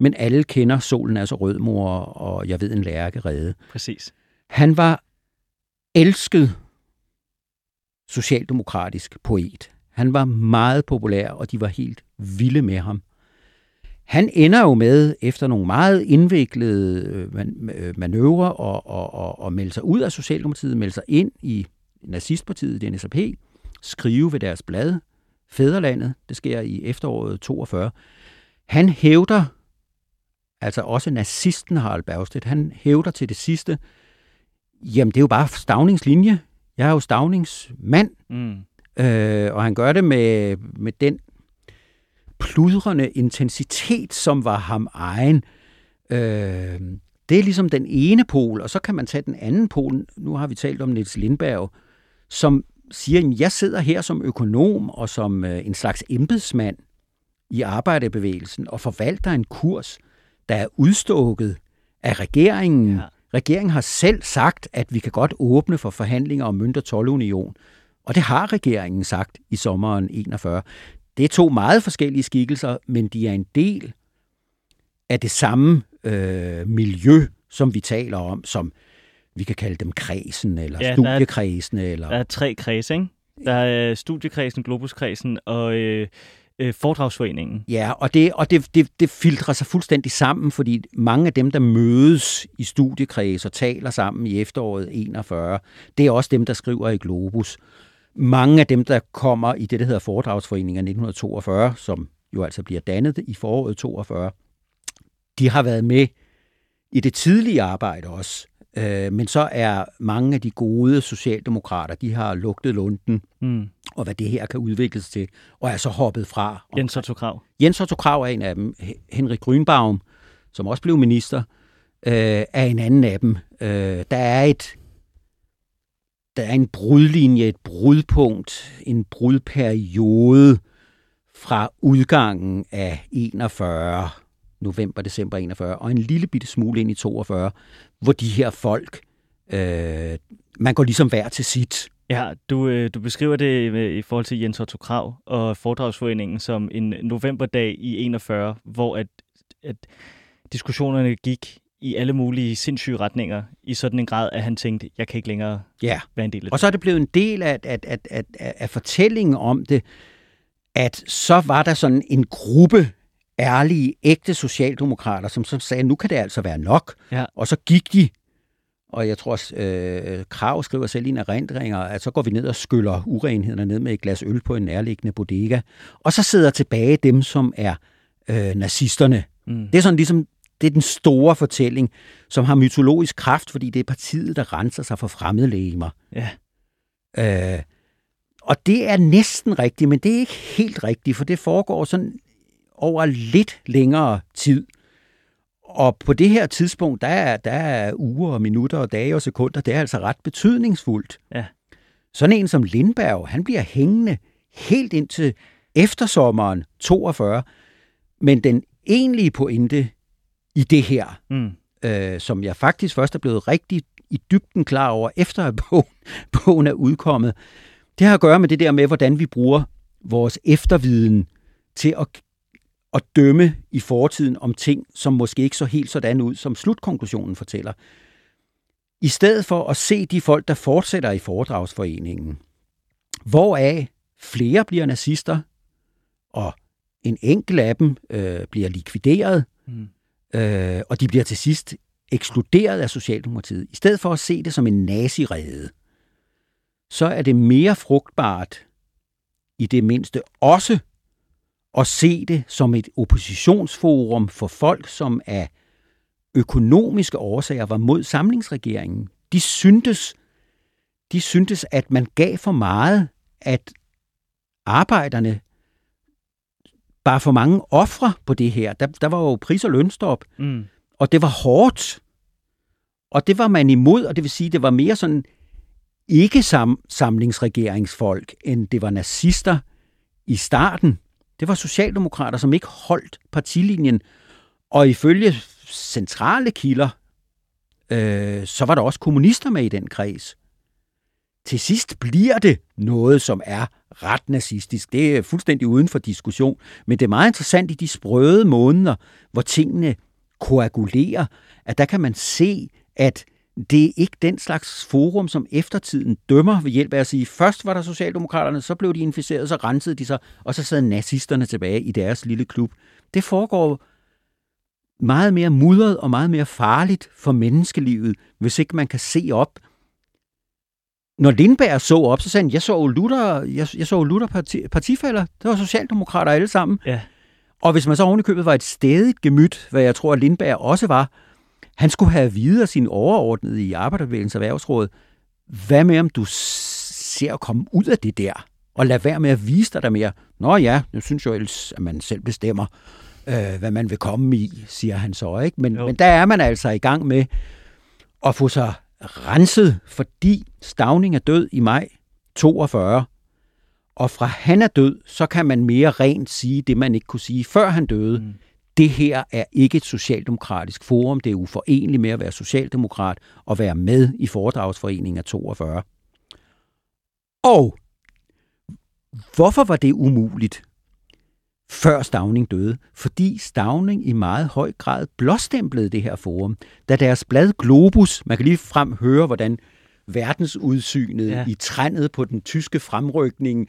men 0.00 0.14
alle 0.16 0.44
kender 0.44 0.78
Solen 0.78 1.16
er 1.16 1.24
så 1.24 1.34
rød, 1.34 1.58
mor, 1.58 1.98
og 2.00 2.48
jeg 2.48 2.60
ved 2.60 2.72
en 2.72 2.82
lærke 2.82 3.20
redde. 3.20 3.54
Præcis. 3.70 4.14
Han 4.50 4.76
var 4.76 5.04
elsket 5.94 6.56
socialdemokratisk 8.08 9.22
poet. 9.22 9.70
Han 9.90 10.12
var 10.12 10.24
meget 10.24 10.86
populær, 10.86 11.30
og 11.30 11.50
de 11.50 11.60
var 11.60 11.66
helt 11.66 12.04
vilde 12.18 12.62
med 12.62 12.78
ham. 12.78 13.02
Han 14.04 14.30
ender 14.32 14.60
jo 14.60 14.74
med, 14.74 15.14
efter 15.22 15.46
nogle 15.46 15.66
meget 15.66 16.02
indviklede 16.02 17.04
øh, 17.06 17.46
øh, 17.74 17.94
manøvrer, 17.96 18.48
og, 18.48 18.86
og, 18.86 19.14
og, 19.14 19.38
og 19.38 19.52
melde 19.52 19.72
sig 19.72 19.84
ud 19.84 20.00
af 20.00 20.12
Socialdemokratiet, 20.12 20.76
melde 20.76 20.94
sig 20.94 21.02
ind 21.08 21.32
i 21.42 21.66
nazistpartiet, 22.02 22.80
det 22.80 22.92
NSAP, 22.92 23.16
skrive 23.86 24.32
ved 24.32 24.40
deres 24.40 24.62
blad, 24.62 24.94
Fæderlandet, 25.48 26.14
det 26.28 26.36
sker 26.36 26.60
i 26.60 26.84
efteråret 26.84 27.40
42. 27.40 27.90
Han 28.68 28.88
hævder, 28.88 29.44
altså 30.60 30.80
også 30.80 31.10
nazisten 31.10 31.76
Harald 31.76 32.02
Bergstedt, 32.02 32.44
han 32.44 32.72
hævder 32.74 33.10
til 33.10 33.28
det 33.28 33.36
sidste, 33.36 33.78
jamen 34.82 35.10
det 35.10 35.16
er 35.16 35.22
jo 35.22 35.26
bare 35.26 35.48
stavningslinje. 35.48 36.40
Jeg 36.76 36.88
er 36.88 36.92
jo 36.92 37.00
stavningsmand. 37.00 38.10
Mm. 38.30 38.56
Øh, 39.04 39.54
og 39.54 39.62
han 39.62 39.74
gør 39.74 39.92
det 39.92 40.04
med, 40.04 40.56
med 40.56 40.92
den 40.92 41.18
pludrende 42.38 43.10
intensitet, 43.10 44.14
som 44.14 44.44
var 44.44 44.58
ham 44.58 44.88
egen. 44.94 45.44
Øh, 46.10 46.80
det 47.28 47.38
er 47.38 47.42
ligesom 47.42 47.68
den 47.68 47.86
ene 47.88 48.24
pol, 48.24 48.60
og 48.60 48.70
så 48.70 48.78
kan 48.78 48.94
man 48.94 49.06
tage 49.06 49.22
den 49.22 49.34
anden 49.34 49.68
pol. 49.68 50.06
Nu 50.16 50.36
har 50.36 50.46
vi 50.46 50.54
talt 50.54 50.82
om 50.82 50.88
Niels 50.88 51.16
Lindberg, 51.16 51.70
som 52.28 52.64
siger, 52.90 53.20
at 53.20 53.40
jeg 53.40 53.52
sidder 53.52 53.80
her 53.80 54.00
som 54.00 54.22
økonom 54.22 54.90
og 54.90 55.08
som 55.08 55.44
øh, 55.44 55.66
en 55.66 55.74
slags 55.74 56.04
embedsmand 56.10 56.76
i 57.50 57.62
arbejderbevægelsen 57.62 58.70
og 58.70 58.80
forvalter 58.80 59.32
en 59.32 59.44
kurs, 59.44 59.98
der 60.48 60.54
er 60.54 60.66
udstukket 60.76 61.56
af 62.02 62.20
regeringen. 62.20 62.96
Ja. 62.96 63.02
Regeringen 63.34 63.70
har 63.70 63.80
selv 63.80 64.22
sagt, 64.22 64.68
at 64.72 64.86
vi 64.90 64.98
kan 64.98 65.12
godt 65.12 65.34
åbne 65.38 65.78
for 65.78 65.90
forhandlinger 65.90 66.44
om 66.44 66.54
mønt- 66.54 66.76
og 66.76 66.84
tolvunion. 66.84 67.54
Og 68.04 68.14
det 68.14 68.22
har 68.22 68.52
regeringen 68.52 69.04
sagt 69.04 69.38
i 69.50 69.56
sommeren 69.56 70.08
41. 70.10 70.62
Det 71.16 71.24
er 71.24 71.28
to 71.28 71.48
meget 71.48 71.82
forskellige 71.82 72.22
skikkelser, 72.22 72.78
men 72.86 73.08
de 73.08 73.28
er 73.28 73.32
en 73.32 73.46
del 73.54 73.92
af 75.08 75.20
det 75.20 75.30
samme 75.30 75.82
øh, 76.04 76.68
miljø, 76.68 77.26
som 77.50 77.74
vi 77.74 77.80
taler 77.80 78.18
om, 78.18 78.44
som 78.44 78.72
vi 79.36 79.44
kan 79.44 79.56
kalde 79.56 79.76
dem 79.76 79.92
kredsen, 79.92 80.58
eller 80.58 80.78
ja, 80.82 80.92
studiekredsen. 80.92 81.78
Der 81.78 81.84
er, 81.84 81.92
eller... 81.92 82.08
der 82.08 82.16
er 82.16 82.22
tre 82.22 82.54
kredse, 82.54 82.94
ikke? 82.94 83.06
Der 83.44 83.52
er 83.52 83.94
studiekredsen, 83.94 84.62
globuskredsen 84.62 85.38
og 85.44 85.74
øh, 85.74 86.08
øh, 86.58 86.74
foredragsforeningen. 86.74 87.64
Ja, 87.68 87.92
og, 87.92 88.14
det, 88.14 88.32
og 88.32 88.50
det, 88.50 88.74
det, 88.74 88.88
det 89.00 89.10
filtrer 89.10 89.54
sig 89.54 89.66
fuldstændig 89.66 90.12
sammen, 90.12 90.50
fordi 90.50 90.82
mange 90.92 91.26
af 91.26 91.32
dem, 91.32 91.50
der 91.50 91.58
mødes 91.58 92.46
i 92.58 92.64
studiekreds 92.64 93.44
og 93.44 93.52
taler 93.52 93.90
sammen 93.90 94.26
i 94.26 94.40
efteråret 94.40 94.88
41, 94.92 95.58
det 95.98 96.06
er 96.06 96.10
også 96.10 96.28
dem, 96.30 96.44
der 96.44 96.52
skriver 96.52 96.88
i 96.88 96.96
Globus 96.96 97.58
mange 98.16 98.60
af 98.60 98.66
dem, 98.66 98.84
der 98.84 99.00
kommer 99.12 99.54
i 99.54 99.66
det, 99.66 99.80
der 99.80 99.86
hedder 99.86 100.00
Foredragsforeningen 100.00 100.88
1942, 100.88 101.74
som 101.76 102.08
jo 102.32 102.44
altså 102.44 102.62
bliver 102.62 102.80
dannet 102.80 103.18
i 103.18 103.34
foråret 103.34 103.76
42, 103.76 104.30
de 105.38 105.50
har 105.50 105.62
været 105.62 105.84
med 105.84 106.06
i 106.92 107.00
det 107.00 107.14
tidlige 107.14 107.62
arbejde 107.62 108.08
også. 108.08 108.46
Øh, 108.76 109.12
men 109.12 109.26
så 109.26 109.48
er 109.52 109.84
mange 109.98 110.34
af 110.34 110.40
de 110.40 110.50
gode 110.50 111.00
socialdemokrater, 111.00 111.94
de 111.94 112.14
har 112.14 112.34
lugtet 112.34 112.74
lunden, 112.74 113.22
mm. 113.40 113.68
og 113.96 114.04
hvad 114.04 114.14
det 114.14 114.28
her 114.28 114.46
kan 114.46 114.60
udvikles 114.60 115.10
til, 115.10 115.28
og 115.60 115.70
er 115.70 115.76
så 115.76 115.88
hoppet 115.88 116.26
fra. 116.26 116.66
Jens 116.76 116.96
Otto 116.96 117.14
Krav. 117.14 117.42
Jens 117.60 117.80
Otto 117.80 117.96
Krav 117.96 118.22
er 118.22 118.26
en 118.26 118.42
af 118.42 118.54
dem. 118.54 118.74
Henrik 119.12 119.40
Grønbaum, 119.40 120.00
som 120.52 120.66
også 120.66 120.82
blev 120.82 120.98
minister, 120.98 121.42
øh, 122.06 122.44
er 122.52 122.64
en 122.64 122.78
anden 122.78 123.04
af 123.04 123.20
dem. 123.20 123.36
Øh, 123.60 124.04
der 124.10 124.16
er 124.16 124.44
et 124.44 124.76
der 126.36 126.42
er 126.42 126.52
en 126.52 126.68
brudlinje, 126.68 127.44
et 127.44 127.56
brudpunkt, 127.64 128.72
en 128.86 129.04
brudperiode 129.04 130.58
fra 131.34 131.68
udgangen 131.82 132.64
af 132.72 133.06
41, 133.12 134.08
november, 134.60 135.02
december 135.02 135.38
41, 135.38 135.76
og 135.76 135.90
en 135.90 135.98
lille 135.98 136.26
bitte 136.26 136.46
smule 136.46 136.80
ind 136.80 136.90
i 136.90 136.94
42, 136.94 137.50
hvor 138.00 138.12
de 138.12 138.28
her 138.28 138.50
folk, 138.50 139.00
øh, 139.52 140.18
man 140.58 140.74
går 140.74 140.84
ligesom 140.84 141.08
hver 141.08 141.28
til 141.28 141.44
sit. 141.44 141.88
Ja, 142.10 142.32
du, 142.50 142.68
øh, 142.68 142.90
du 142.94 143.00
beskriver 143.00 143.36
det 143.36 143.88
i 143.98 144.02
forhold 144.02 144.24
til 144.24 144.40
Jens 144.40 144.60
Otto 144.60 144.78
Krav 144.78 145.14
og 145.26 145.56
Foredragsforeningen 145.56 146.40
som 146.40 146.68
en 146.72 146.94
novemberdag 147.02 147.76
i 147.78 147.96
41, 147.96 148.54
hvor 148.64 148.96
at, 148.96 149.06
at 149.62 149.76
diskussionerne 150.52 151.16
gik 151.16 151.58
i 151.80 151.94
alle 151.94 152.12
mulige 152.12 152.56
sindssyge 152.56 152.96
retninger, 152.96 153.42
i 153.62 153.74
sådan 153.74 153.98
en 153.98 154.06
grad, 154.06 154.30
at 154.32 154.42
han 154.42 154.56
tænkte, 154.56 154.90
jeg 154.98 155.08
kan 155.08 155.18
ikke 155.18 155.28
længere 155.28 155.62
ja. 155.82 156.00
være 156.16 156.24
en 156.24 156.32
del 156.32 156.38
af 156.38 156.42
det. 156.42 156.52
Og 156.52 156.58
så 156.58 156.66
er 156.66 156.70
det 156.70 156.80
blevet 156.80 156.96
en 156.96 157.06
del 157.14 157.42
af, 157.42 157.58
af, 157.62 157.78
af, 157.82 157.98
af, 158.10 158.54
af 158.58 158.70
fortællingen 158.70 159.34
om 159.34 159.66
det, 159.66 159.82
at 160.74 161.04
så 161.06 161.42
var 161.46 161.62
der 161.62 161.74
sådan 161.74 162.02
en 162.10 162.26
gruppe 162.26 162.92
ærlige, 163.38 163.94
ægte 164.02 164.34
socialdemokrater, 164.34 165.28
som 165.28 165.44
så 165.44 165.58
sagde, 165.58 165.82
nu 165.82 165.94
kan 165.94 166.10
det 166.10 166.16
altså 166.16 166.40
være 166.40 166.58
nok. 166.58 166.94
Ja. 167.12 167.24
Og 167.36 167.48
så 167.48 167.56
gik 167.66 167.92
de 167.92 168.08
og 168.88 169.08
jeg 169.08 169.18
tror, 169.18 169.40
øh, 169.56 170.24
Krav 170.28 170.62
skriver 170.62 170.86
selv 170.86 171.06
i 171.06 171.08
en 171.08 171.16
erindringer, 171.16 171.78
at 171.78 172.02
så 172.02 172.10
går 172.10 172.22
vi 172.22 172.30
ned 172.30 172.46
og 172.46 172.56
skyller 172.56 173.02
urenhederne 173.06 173.66
ned 173.66 173.78
med 173.78 173.92
et 173.92 174.00
glas 174.00 174.22
øl 174.22 174.40
på 174.40 174.56
en 174.56 174.62
nærliggende 174.62 175.12
bodega. 175.12 175.60
Og 176.00 176.12
så 176.12 176.22
sidder 176.22 176.50
tilbage 176.50 176.96
dem, 176.96 177.22
som 177.22 177.52
er 177.56 177.74
øh, 178.28 178.54
nazisterne. 178.54 179.24
Mm. 179.46 179.68
Det 179.68 179.78
er 179.78 179.82
sådan 179.82 179.96
ligesom, 179.96 180.26
det 180.60 180.66
er 180.66 180.70
den 180.70 180.82
store 180.82 181.36
fortælling, 181.36 181.90
som 182.28 182.44
har 182.44 182.54
mytologisk 182.54 183.16
kraft, 183.16 183.50
fordi 183.50 183.70
det 183.70 183.80
er 183.80 183.84
partiet, 183.84 184.36
der 184.36 184.52
renser 184.52 184.82
sig 184.82 184.98
for 184.98 185.06
fremmedlegemer. 185.06 185.90
Ja. 186.12 186.28
Øh, 187.18 187.62
og 188.42 188.66
det 188.66 188.88
er 188.88 188.96
næsten 188.96 189.58
rigtigt, 189.58 189.88
men 189.88 189.98
det 189.98 190.14
er 190.14 190.18
ikke 190.18 190.32
helt 190.56 190.84
rigtigt, 190.84 191.16
for 191.16 191.24
det 191.24 191.38
foregår 191.38 191.84
sådan 191.84 192.18
over 192.78 193.06
lidt 193.06 193.60
længere 193.66 194.20
tid. 194.34 194.66
Og 195.64 195.96
på 195.96 196.12
det 196.12 196.28
her 196.28 196.46
tidspunkt, 196.46 197.02
der 197.02 197.08
er, 197.08 197.36
der 197.36 197.50
er 197.50 197.92
uger 197.94 198.32
og 198.32 198.42
minutter 198.42 198.78
og 198.78 198.92
dage 198.92 199.14
og 199.14 199.22
sekunder, 199.22 199.60
det 199.60 199.74
er 199.74 199.80
altså 199.80 199.98
ret 199.98 200.16
betydningsfuldt. 200.24 201.18
Ja. 201.34 201.44
Sådan 202.14 202.36
en 202.36 202.48
som 202.48 202.62
Lindberg, 202.62 203.28
han 203.28 203.44
bliver 203.44 203.62
hængende 203.62 204.18
helt 204.54 204.92
indtil 204.92 205.34
eftersommeren 205.74 206.64
42. 206.80 207.42
Men 208.20 208.40
den 208.40 208.62
egentlige 208.86 209.30
pointe 209.30 209.88
i 210.54 210.64
det 210.64 210.82
her, 210.82 211.20
mm. 211.30 211.50
øh, 211.84 212.20
som 212.20 212.44
jeg 212.44 212.56
faktisk 212.56 212.94
først 212.94 213.14
er 213.14 213.18
blevet 213.18 213.48
rigtig 213.48 213.82
i 214.10 214.20
dybden 214.30 214.64
klar 214.64 214.88
over, 214.88 215.10
efter 215.16 215.44
at 215.44 215.54
bogen, 215.70 215.84
bogen 216.32 216.66
er 216.66 216.72
udkommet, 216.72 217.34
det 217.98 218.06
har 218.06 218.14
at 218.14 218.20
gøre 218.20 218.40
med 218.40 218.48
det 218.48 218.60
der 218.60 218.72
med, 218.72 218.86
hvordan 218.86 219.18
vi 219.18 219.26
bruger 219.26 219.62
vores 220.04 220.38
efterviden 220.44 221.26
til 221.74 221.94
at 221.98 222.06
at 222.96 223.02
dømme 223.16 223.56
i 223.70 223.80
fortiden 223.80 224.36
om 224.40 224.54
ting, 224.54 224.86
som 224.94 225.12
måske 225.12 225.42
ikke 225.42 225.56
så 225.56 225.64
helt 225.64 225.90
sådan 225.90 226.20
ud, 226.20 226.34
som 226.34 226.54
slutkonklusionen 226.54 227.36
fortæller. 227.36 227.72
I 229.00 229.08
stedet 229.08 229.44
for 229.44 229.68
at 229.68 229.76
se 229.76 230.06
de 230.06 230.20
folk, 230.20 230.48
der 230.48 230.54
fortsætter 230.54 231.10
i 231.10 231.18
foredragsforeningen, 231.18 232.38
hvoraf 233.24 233.88
flere 234.18 234.64
bliver 234.64 234.86
nazister, 234.86 235.40
og 236.32 236.54
en 237.02 237.18
enkelt 237.22 237.60
af 237.60 237.76
dem 237.76 237.96
øh, 238.10 238.46
bliver 238.50 238.68
likvideret, 238.68 239.44
mm. 239.66 239.88
øh, 240.34 240.82
og 240.90 241.00
de 241.00 241.08
bliver 241.08 241.24
til 241.24 241.36
sidst 241.36 241.74
ekskluderet 242.12 242.80
af 242.80 242.90
Socialdemokratiet. 242.90 243.66
I 243.70 243.76
stedet 243.76 244.00
for 244.00 244.12
at 244.12 244.18
se 244.18 244.42
det 244.42 244.54
som 244.54 244.66
en 244.66 244.84
nazirede, 244.84 245.68
så 246.90 247.06
er 247.06 247.22
det 247.22 247.36
mere 247.36 247.76
frugtbart 247.76 248.66
i 249.58 249.66
det 249.66 249.84
mindste 249.84 250.22
også 250.40 250.78
at 251.76 251.86
se 251.86 252.24
det 252.24 252.44
som 252.48 252.74
et 252.74 252.88
oppositionsforum 252.96 254.28
for 254.28 254.46
folk, 254.46 254.88
som 254.88 255.20
af 255.26 255.48
økonomiske 256.34 257.18
årsager 257.18 257.66
var 257.66 257.76
mod 257.76 258.02
samlingsregeringen. 258.02 259.08
De 259.32 259.40
syntes, 259.40 260.14
de 261.12 261.20
syntes, 261.20 261.66
at 261.70 261.90
man 261.90 262.06
gav 262.14 262.38
for 262.38 262.52
meget, 262.52 263.08
at 263.40 263.72
arbejderne 264.66 265.40
bare 267.04 267.20
for 267.20 267.32
mange 267.32 267.72
ofre 267.72 268.12
på 268.26 268.34
det 268.34 268.52
her. 268.52 268.72
Der, 268.72 268.86
der 268.86 269.06
var 269.06 269.18
jo 269.18 269.36
pris- 269.36 269.64
og 269.64 269.70
lønstop, 269.70 270.24
mm. 270.38 270.64
og 270.98 271.12
det 271.12 271.22
var 271.22 271.28
hårdt. 271.28 272.00
Og 273.10 273.26
det 273.26 273.38
var 273.38 273.48
man 273.48 273.70
imod, 273.70 274.04
og 274.04 274.16
det 274.16 274.24
vil 274.24 274.30
sige, 274.30 274.50
det 274.50 274.62
var 274.62 274.70
mere 274.70 274.96
sådan 274.96 275.24
ikke 276.08 276.38
sam- 276.38 276.82
samlingsregeringsfolk, 276.88 278.34
end 278.44 278.68
det 278.68 278.82
var 278.82 278.90
nazister 278.90 279.58
i 280.26 280.36
starten. 280.36 280.98
Det 281.40 281.48
var 281.48 281.54
socialdemokrater, 281.54 282.38
som 282.38 282.52
ikke 282.52 282.66
holdt 282.66 283.18
partilinjen. 283.32 284.00
Og 284.70 284.88
ifølge 284.88 285.34
centrale 285.66 286.50
kilder, 286.50 286.88
øh, 287.90 288.46
så 288.46 288.64
var 288.64 288.74
der 288.74 288.82
også 288.82 288.98
kommunister 289.00 289.50
med 289.50 289.64
i 289.64 289.68
den 289.68 289.86
kreds. 289.86 290.36
Til 291.44 291.60
sidst 291.60 291.98
bliver 292.00 292.38
det 292.38 292.58
noget, 292.76 293.22
som 293.22 293.40
er 293.44 293.66
ret 293.90 294.28
nazistisk. 294.28 294.92
Det 294.92 295.16
er 295.16 295.22
fuldstændig 295.22 295.68
uden 295.68 295.88
for 295.88 295.98
diskussion. 295.98 296.56
Men 296.86 296.98
det 296.98 297.04
er 297.04 297.08
meget 297.08 297.28
interessant 297.28 297.70
i 297.70 297.74
de 297.74 297.88
sprøde 297.88 298.44
måneder, 298.44 298.94
hvor 299.32 299.42
tingene 299.42 299.94
koagulerer, 300.40 301.26
at 301.64 301.78
der 301.78 301.84
kan 301.84 302.00
man 302.00 302.14
se, 302.14 302.68
at 302.96 303.24
det 303.70 303.84
er 303.84 303.92
ikke 303.96 304.16
den 304.22 304.38
slags 304.38 304.84
forum, 304.84 305.28
som 305.28 305.46
eftertiden 305.50 306.16
dømmer 306.28 306.60
ved 306.60 306.70
hjælp 306.70 306.94
af 306.94 306.98
at 306.98 307.06
sige, 307.06 307.26
først 307.26 307.64
var 307.64 307.74
der 307.74 307.82
Socialdemokraterne, 307.82 308.60
så 308.60 308.74
blev 308.74 308.94
de 308.94 309.00
inficeret, 309.00 309.48
så 309.48 309.56
rensede 309.56 309.94
de 309.94 310.06
sig, 310.06 310.18
og 310.44 310.54
så 310.54 310.62
sad 310.62 310.82
nazisterne 310.82 311.46
tilbage 311.46 311.80
i 311.80 311.92
deres 311.92 312.26
lille 312.26 312.44
klub. 312.44 312.72
Det 313.14 313.24
foregår 313.24 313.80
meget 315.00 315.34
mere 315.34 315.50
mudret 315.50 315.96
og 315.96 316.10
meget 316.10 316.30
mere 316.30 316.46
farligt 316.46 317.08
for 317.16 317.32
menneskelivet, 317.32 318.16
hvis 318.38 318.58
ikke 318.58 318.76
man 318.76 318.86
kan 318.86 318.98
se 318.98 319.28
op. 319.32 319.58
Når 321.18 321.30
Lindberg 321.30 321.80
så 321.80 321.96
op, 321.98 322.20
så 322.20 322.28
sagde 322.28 322.44
han, 322.44 322.52
jeg 322.52 322.62
så 322.62 322.86
Luther, 322.86 323.42
jeg, 323.42 323.68
jeg 323.76 323.86
så 323.86 324.04
Luther 324.04 324.26
parti, 324.26 324.68
partifælder. 324.68 325.26
Det 325.42 325.50
var 325.50 325.56
socialdemokrater 325.56 326.32
alle 326.32 326.48
sammen. 326.48 326.78
Ja. 326.86 327.00
Og 327.62 327.72
hvis 327.72 327.86
man 327.86 327.96
så 327.96 328.02
ovenikøbet 328.02 328.44
var 328.44 328.54
et 328.54 328.62
stedigt 328.62 329.20
gemyt, 329.20 329.68
hvad 329.70 329.82
jeg 329.82 329.94
tror, 329.94 330.12
at 330.12 330.18
Lindberg 330.18 330.56
også 330.56 330.86
var, 330.86 331.10
han 331.76 331.90
skulle 331.90 332.12
have 332.12 332.32
videre 332.32 332.62
af 332.62 332.68
sin 332.68 332.86
overordnede 332.86 333.62
i 333.62 333.72
Arbejderbevægelsens 333.72 334.34
Erhvervsråd, 334.34 334.88
hvad 335.66 335.84
med 335.84 335.98
om 335.98 336.10
du 336.10 336.24
ser 336.26 337.34
at 337.34 337.40
komme 337.40 337.64
ud 337.72 337.84
af 337.84 337.98
det 337.98 338.18
der, 338.18 338.44
og 338.74 338.86
lad 338.86 338.98
være 338.98 339.20
med 339.20 339.30
at 339.30 339.46
vise 339.46 339.72
dig 339.72 339.82
der 339.82 339.90
mere. 339.90 340.12
Nå 340.38 340.56
ja, 340.56 340.82
nu 340.92 341.00
synes 341.00 341.26
jeg 341.26 341.34
ellers, 341.34 341.72
at 341.72 341.82
man 341.82 342.00
selv 342.00 342.20
bestemmer, 342.20 342.66
øh, 343.26 343.58
hvad 343.58 343.70
man 343.70 343.90
vil 343.90 343.98
komme 343.98 344.36
i, 344.36 344.64
siger 344.66 344.96
han 344.96 345.14
så. 345.14 345.38
ikke. 345.38 345.60
Men, 345.60 345.72
men 345.72 345.94
der 345.94 346.04
er 346.04 346.26
man 346.26 346.40
altså 346.40 346.68
i 346.68 346.78
gang 346.78 347.06
med 347.06 347.24
at 348.26 348.34
få 348.34 348.48
sig 348.48 348.72
renset, 349.00 349.80
fordi 349.86 350.44
Stavning 350.62 351.14
er 351.14 351.18
død 351.18 351.48
i 351.52 351.60
maj 351.60 351.88
42, 352.34 353.04
og 353.96 354.10
fra 354.10 354.26
han 354.26 354.62
er 354.62 354.66
død, 354.66 355.00
så 355.06 355.26
kan 355.26 355.46
man 355.46 355.64
mere 355.64 355.90
rent 355.90 356.30
sige 356.30 356.62
det, 356.62 356.76
man 356.76 356.94
ikke 356.94 357.06
kunne 357.06 357.20
sige, 357.20 357.44
før 357.44 357.68
han 357.68 357.86
døde. 357.86 358.18
Mm 358.18 358.34
det 358.76 358.90
her 358.90 359.24
er 359.32 359.44
ikke 359.52 359.76
et 359.76 359.84
socialdemokratisk 359.84 360.84
forum. 360.84 361.20
Det 361.20 361.30
er 361.30 361.34
uforenligt 361.34 362.00
med 362.00 362.10
at 362.10 362.20
være 362.20 362.32
socialdemokrat 362.32 363.18
og 363.44 363.58
være 363.58 363.74
med 363.74 364.12
i 364.18 364.26
foredragsforeningen 364.26 365.18
af 365.18 365.24
42. 365.24 365.82
Og 367.42 367.78
hvorfor 369.36 369.64
var 369.64 369.76
det 369.76 369.92
umuligt, 369.92 370.62
før 371.70 372.02
Stavning 372.02 372.50
døde? 372.50 372.76
Fordi 372.94 373.38
Stavning 373.38 374.08
i 374.08 374.12
meget 374.12 374.48
høj 374.48 374.72
grad 374.78 375.06
blåstemplede 375.16 375.88
det 375.88 376.02
her 376.02 376.16
forum. 376.16 376.56
Da 376.88 376.96
deres 376.96 377.24
blad 377.24 377.52
Globus, 377.58 378.26
man 378.26 378.36
kan 378.36 378.44
lige 378.44 378.58
frem 378.58 378.92
høre, 378.92 379.26
hvordan 379.26 379.58
verdensudsynet 380.06 381.30
ja. 381.30 381.44
i 381.48 381.54
trændet 381.54 382.12
på 382.12 382.24
den 382.24 382.40
tyske 382.40 382.80
fremrykning 382.80 383.68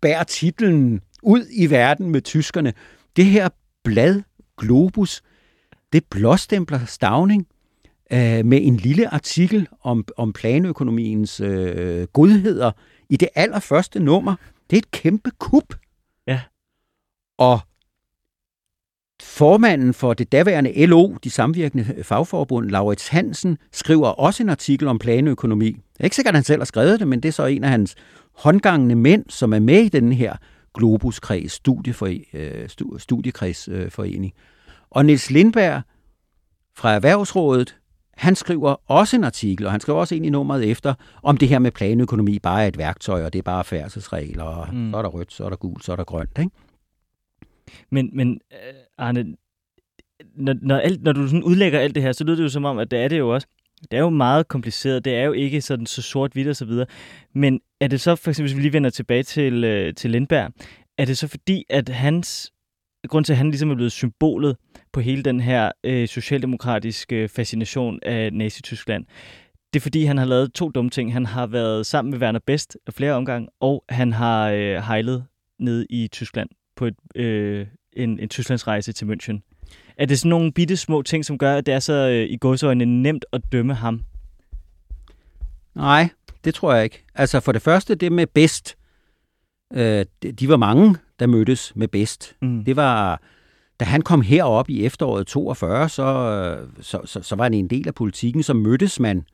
bærer 0.00 0.24
titlen 0.24 1.00
ud 1.22 1.46
i 1.50 1.70
verden 1.70 2.10
med 2.10 2.20
tyskerne. 2.20 2.72
Det 3.16 3.24
her 3.24 3.48
blad 3.84 4.22
Globus, 4.58 5.22
det 5.92 6.04
blåstempler 6.10 6.84
Stavning 6.86 7.46
øh, 8.12 8.44
med 8.44 8.60
en 8.62 8.76
lille 8.76 9.14
artikel 9.14 9.68
om, 9.82 10.04
om 10.16 10.32
planøkonomiens 10.32 11.40
øh, 11.40 12.06
godheder 12.06 12.72
i 13.08 13.16
det 13.16 13.28
allerførste 13.34 14.00
nummer. 14.00 14.34
Det 14.70 14.76
er 14.76 14.78
et 14.80 14.90
kæmpe 14.90 15.30
kup. 15.38 15.74
Ja. 16.26 16.40
Og 17.38 17.60
formanden 19.22 19.94
for 19.94 20.14
det 20.14 20.32
daværende 20.32 20.86
LO, 20.86 21.14
de 21.24 21.30
samvirkende 21.30 22.04
fagforbund, 22.04 22.70
Laurits 22.70 23.08
Hansen, 23.08 23.58
skriver 23.72 24.08
også 24.08 24.42
en 24.42 24.48
artikel 24.48 24.88
om 24.88 24.98
planøkonomi. 24.98 25.70
Det 25.72 26.00
er 26.00 26.04
ikke 26.04 26.16
sikkert, 26.16 26.32
at 26.32 26.36
han 26.36 26.44
selv 26.44 26.60
har 26.60 26.64
skrevet 26.64 27.00
det, 27.00 27.08
men 27.08 27.20
det 27.20 27.28
er 27.28 27.32
så 27.32 27.46
en 27.46 27.64
af 27.64 27.70
hans 27.70 27.94
håndgangende 28.32 28.94
mænd, 28.94 29.24
som 29.28 29.52
er 29.52 29.58
med 29.58 29.80
i 29.80 29.88
den 29.88 30.12
her 30.12 30.36
Globuskreds, 30.74 31.52
studiefor, 31.52 32.08
øh, 32.32 32.68
studiekredsforening. 32.98 34.32
Og 34.90 35.04
Niels 35.04 35.30
Lindberg 35.30 35.82
fra 36.76 36.94
Erhvervsrådet, 36.94 37.76
han 38.16 38.36
skriver 38.36 38.76
også 38.90 39.16
en 39.16 39.24
artikel, 39.24 39.66
og 39.66 39.72
han 39.72 39.80
skriver 39.80 39.98
også 39.98 40.14
ind 40.14 40.26
i 40.26 40.30
nummeret 40.30 40.70
efter, 40.70 40.94
om 41.22 41.36
det 41.36 41.48
her 41.48 41.58
med 41.58 41.70
planøkonomi 41.70 42.38
bare 42.38 42.62
er 42.62 42.68
et 42.68 42.78
værktøj, 42.78 43.24
og 43.24 43.32
det 43.32 43.38
er 43.38 43.42
bare 43.42 43.64
færdselsregler, 43.64 44.44
og 44.44 44.74
mm. 44.74 44.90
så 44.90 44.98
er 44.98 45.02
der 45.02 45.08
rødt, 45.08 45.32
så 45.32 45.44
er 45.44 45.48
der 45.48 45.56
gult, 45.56 45.84
så 45.84 45.92
er 45.92 45.96
der 45.96 46.04
grønt. 46.04 46.38
Ikke? 46.38 46.50
Men, 47.90 48.10
men 48.12 48.40
øh, 48.52 48.74
Arne, 48.98 49.36
når, 50.36 50.54
når, 50.62 50.78
alt, 50.78 51.02
når 51.02 51.12
du 51.12 51.26
sådan 51.26 51.42
udlægger 51.42 51.80
alt 51.80 51.94
det 51.94 52.02
her, 52.02 52.12
så 52.12 52.24
lyder 52.24 52.36
det 52.36 52.42
jo 52.42 52.48
som 52.48 52.64
om, 52.64 52.78
at 52.78 52.90
det 52.90 52.98
er 52.98 53.08
det 53.08 53.18
jo 53.18 53.34
også. 53.34 53.46
Det 53.90 53.96
er 53.96 54.00
jo 54.00 54.10
meget 54.10 54.48
kompliceret. 54.48 55.04
Det 55.04 55.14
er 55.14 55.22
jo 55.22 55.32
ikke 55.32 55.60
sådan 55.60 55.86
så 55.86 56.02
sort-hvidt 56.02 56.48
og 56.48 56.56
så 56.56 56.64
videre. 56.64 56.86
Men 57.32 57.60
er 57.84 57.88
det 57.88 58.00
så, 58.00 58.16
for 58.16 58.30
eksempel, 58.30 58.48
hvis 58.48 58.56
vi 58.56 58.62
lige 58.62 58.72
vender 58.72 58.90
tilbage 58.90 59.22
til, 59.22 59.64
øh, 59.64 59.94
til 59.94 60.10
Lindberg, 60.10 60.52
er 60.98 61.04
det 61.04 61.18
så 61.18 61.28
fordi, 61.28 61.64
at 61.70 61.88
hans, 61.88 62.52
grund 63.08 63.24
til, 63.24 63.32
at 63.32 63.36
han 63.36 63.50
ligesom 63.50 63.70
er 63.70 63.74
blevet 63.74 63.92
symbolet 63.92 64.56
på 64.92 65.00
hele 65.00 65.22
den 65.22 65.40
her 65.40 65.72
øh, 65.84 66.08
socialdemokratiske 66.08 67.28
fascination 67.28 67.98
af 68.02 68.32
Nazi-Tyskland, 68.32 69.04
det 69.72 69.80
er 69.80 69.82
fordi, 69.82 70.04
han 70.04 70.18
har 70.18 70.24
lavet 70.24 70.52
to 70.52 70.68
dumme 70.68 70.90
ting. 70.90 71.12
Han 71.12 71.26
har 71.26 71.46
været 71.46 71.86
sammen 71.86 72.10
med 72.10 72.20
Werner 72.20 72.40
Best 72.46 72.76
flere 72.90 73.12
omgange, 73.12 73.48
og 73.60 73.84
han 73.88 74.12
har 74.12 74.50
øh, 74.50 74.76
hejlet 74.76 75.26
ned 75.58 75.86
i 75.90 76.08
Tyskland 76.12 76.48
på 76.76 76.86
et, 76.86 76.94
øh, 77.14 77.66
en, 77.92 78.18
en 78.18 78.28
Tysklandsrejse 78.28 78.92
til 78.92 79.04
München. 79.04 79.40
Er 79.96 80.06
det 80.06 80.18
sådan 80.18 80.30
nogle 80.30 80.52
bitte 80.52 80.76
små 80.76 81.02
ting, 81.02 81.24
som 81.24 81.38
gør, 81.38 81.56
at 81.56 81.66
det 81.66 81.74
er 81.74 81.78
så 81.78 82.08
øh, 82.08 82.30
i 82.30 82.36
godsøjne 82.40 82.84
nemt 82.84 83.24
at 83.32 83.42
dømme 83.52 83.74
ham 83.74 84.04
Nej, 85.74 86.08
det 86.44 86.54
tror 86.54 86.74
jeg 86.74 86.84
ikke. 86.84 87.04
Altså 87.14 87.40
for 87.40 87.52
det 87.52 87.62
første, 87.62 87.94
det 87.94 88.12
med 88.12 88.26
bedst. 88.26 88.76
Øh, 89.74 90.04
de 90.40 90.48
var 90.48 90.56
mange, 90.56 90.96
der 91.18 91.26
mødtes 91.26 91.72
med 91.76 91.88
bedst. 91.88 92.36
Mm. 92.42 92.64
Det 92.64 92.76
var, 92.76 93.22
da 93.80 93.84
han 93.84 94.02
kom 94.02 94.20
herop 94.20 94.70
i 94.70 94.84
efteråret 94.84 95.26
42, 95.26 95.88
så, 95.88 96.66
så, 96.80 97.00
så, 97.04 97.22
så 97.22 97.36
var 97.36 97.44
han 97.44 97.54
en 97.54 97.70
del 97.70 97.88
af 97.88 97.94
politikken, 97.94 98.42
så 98.42 98.54
mødtes 98.54 99.00
man 99.00 99.24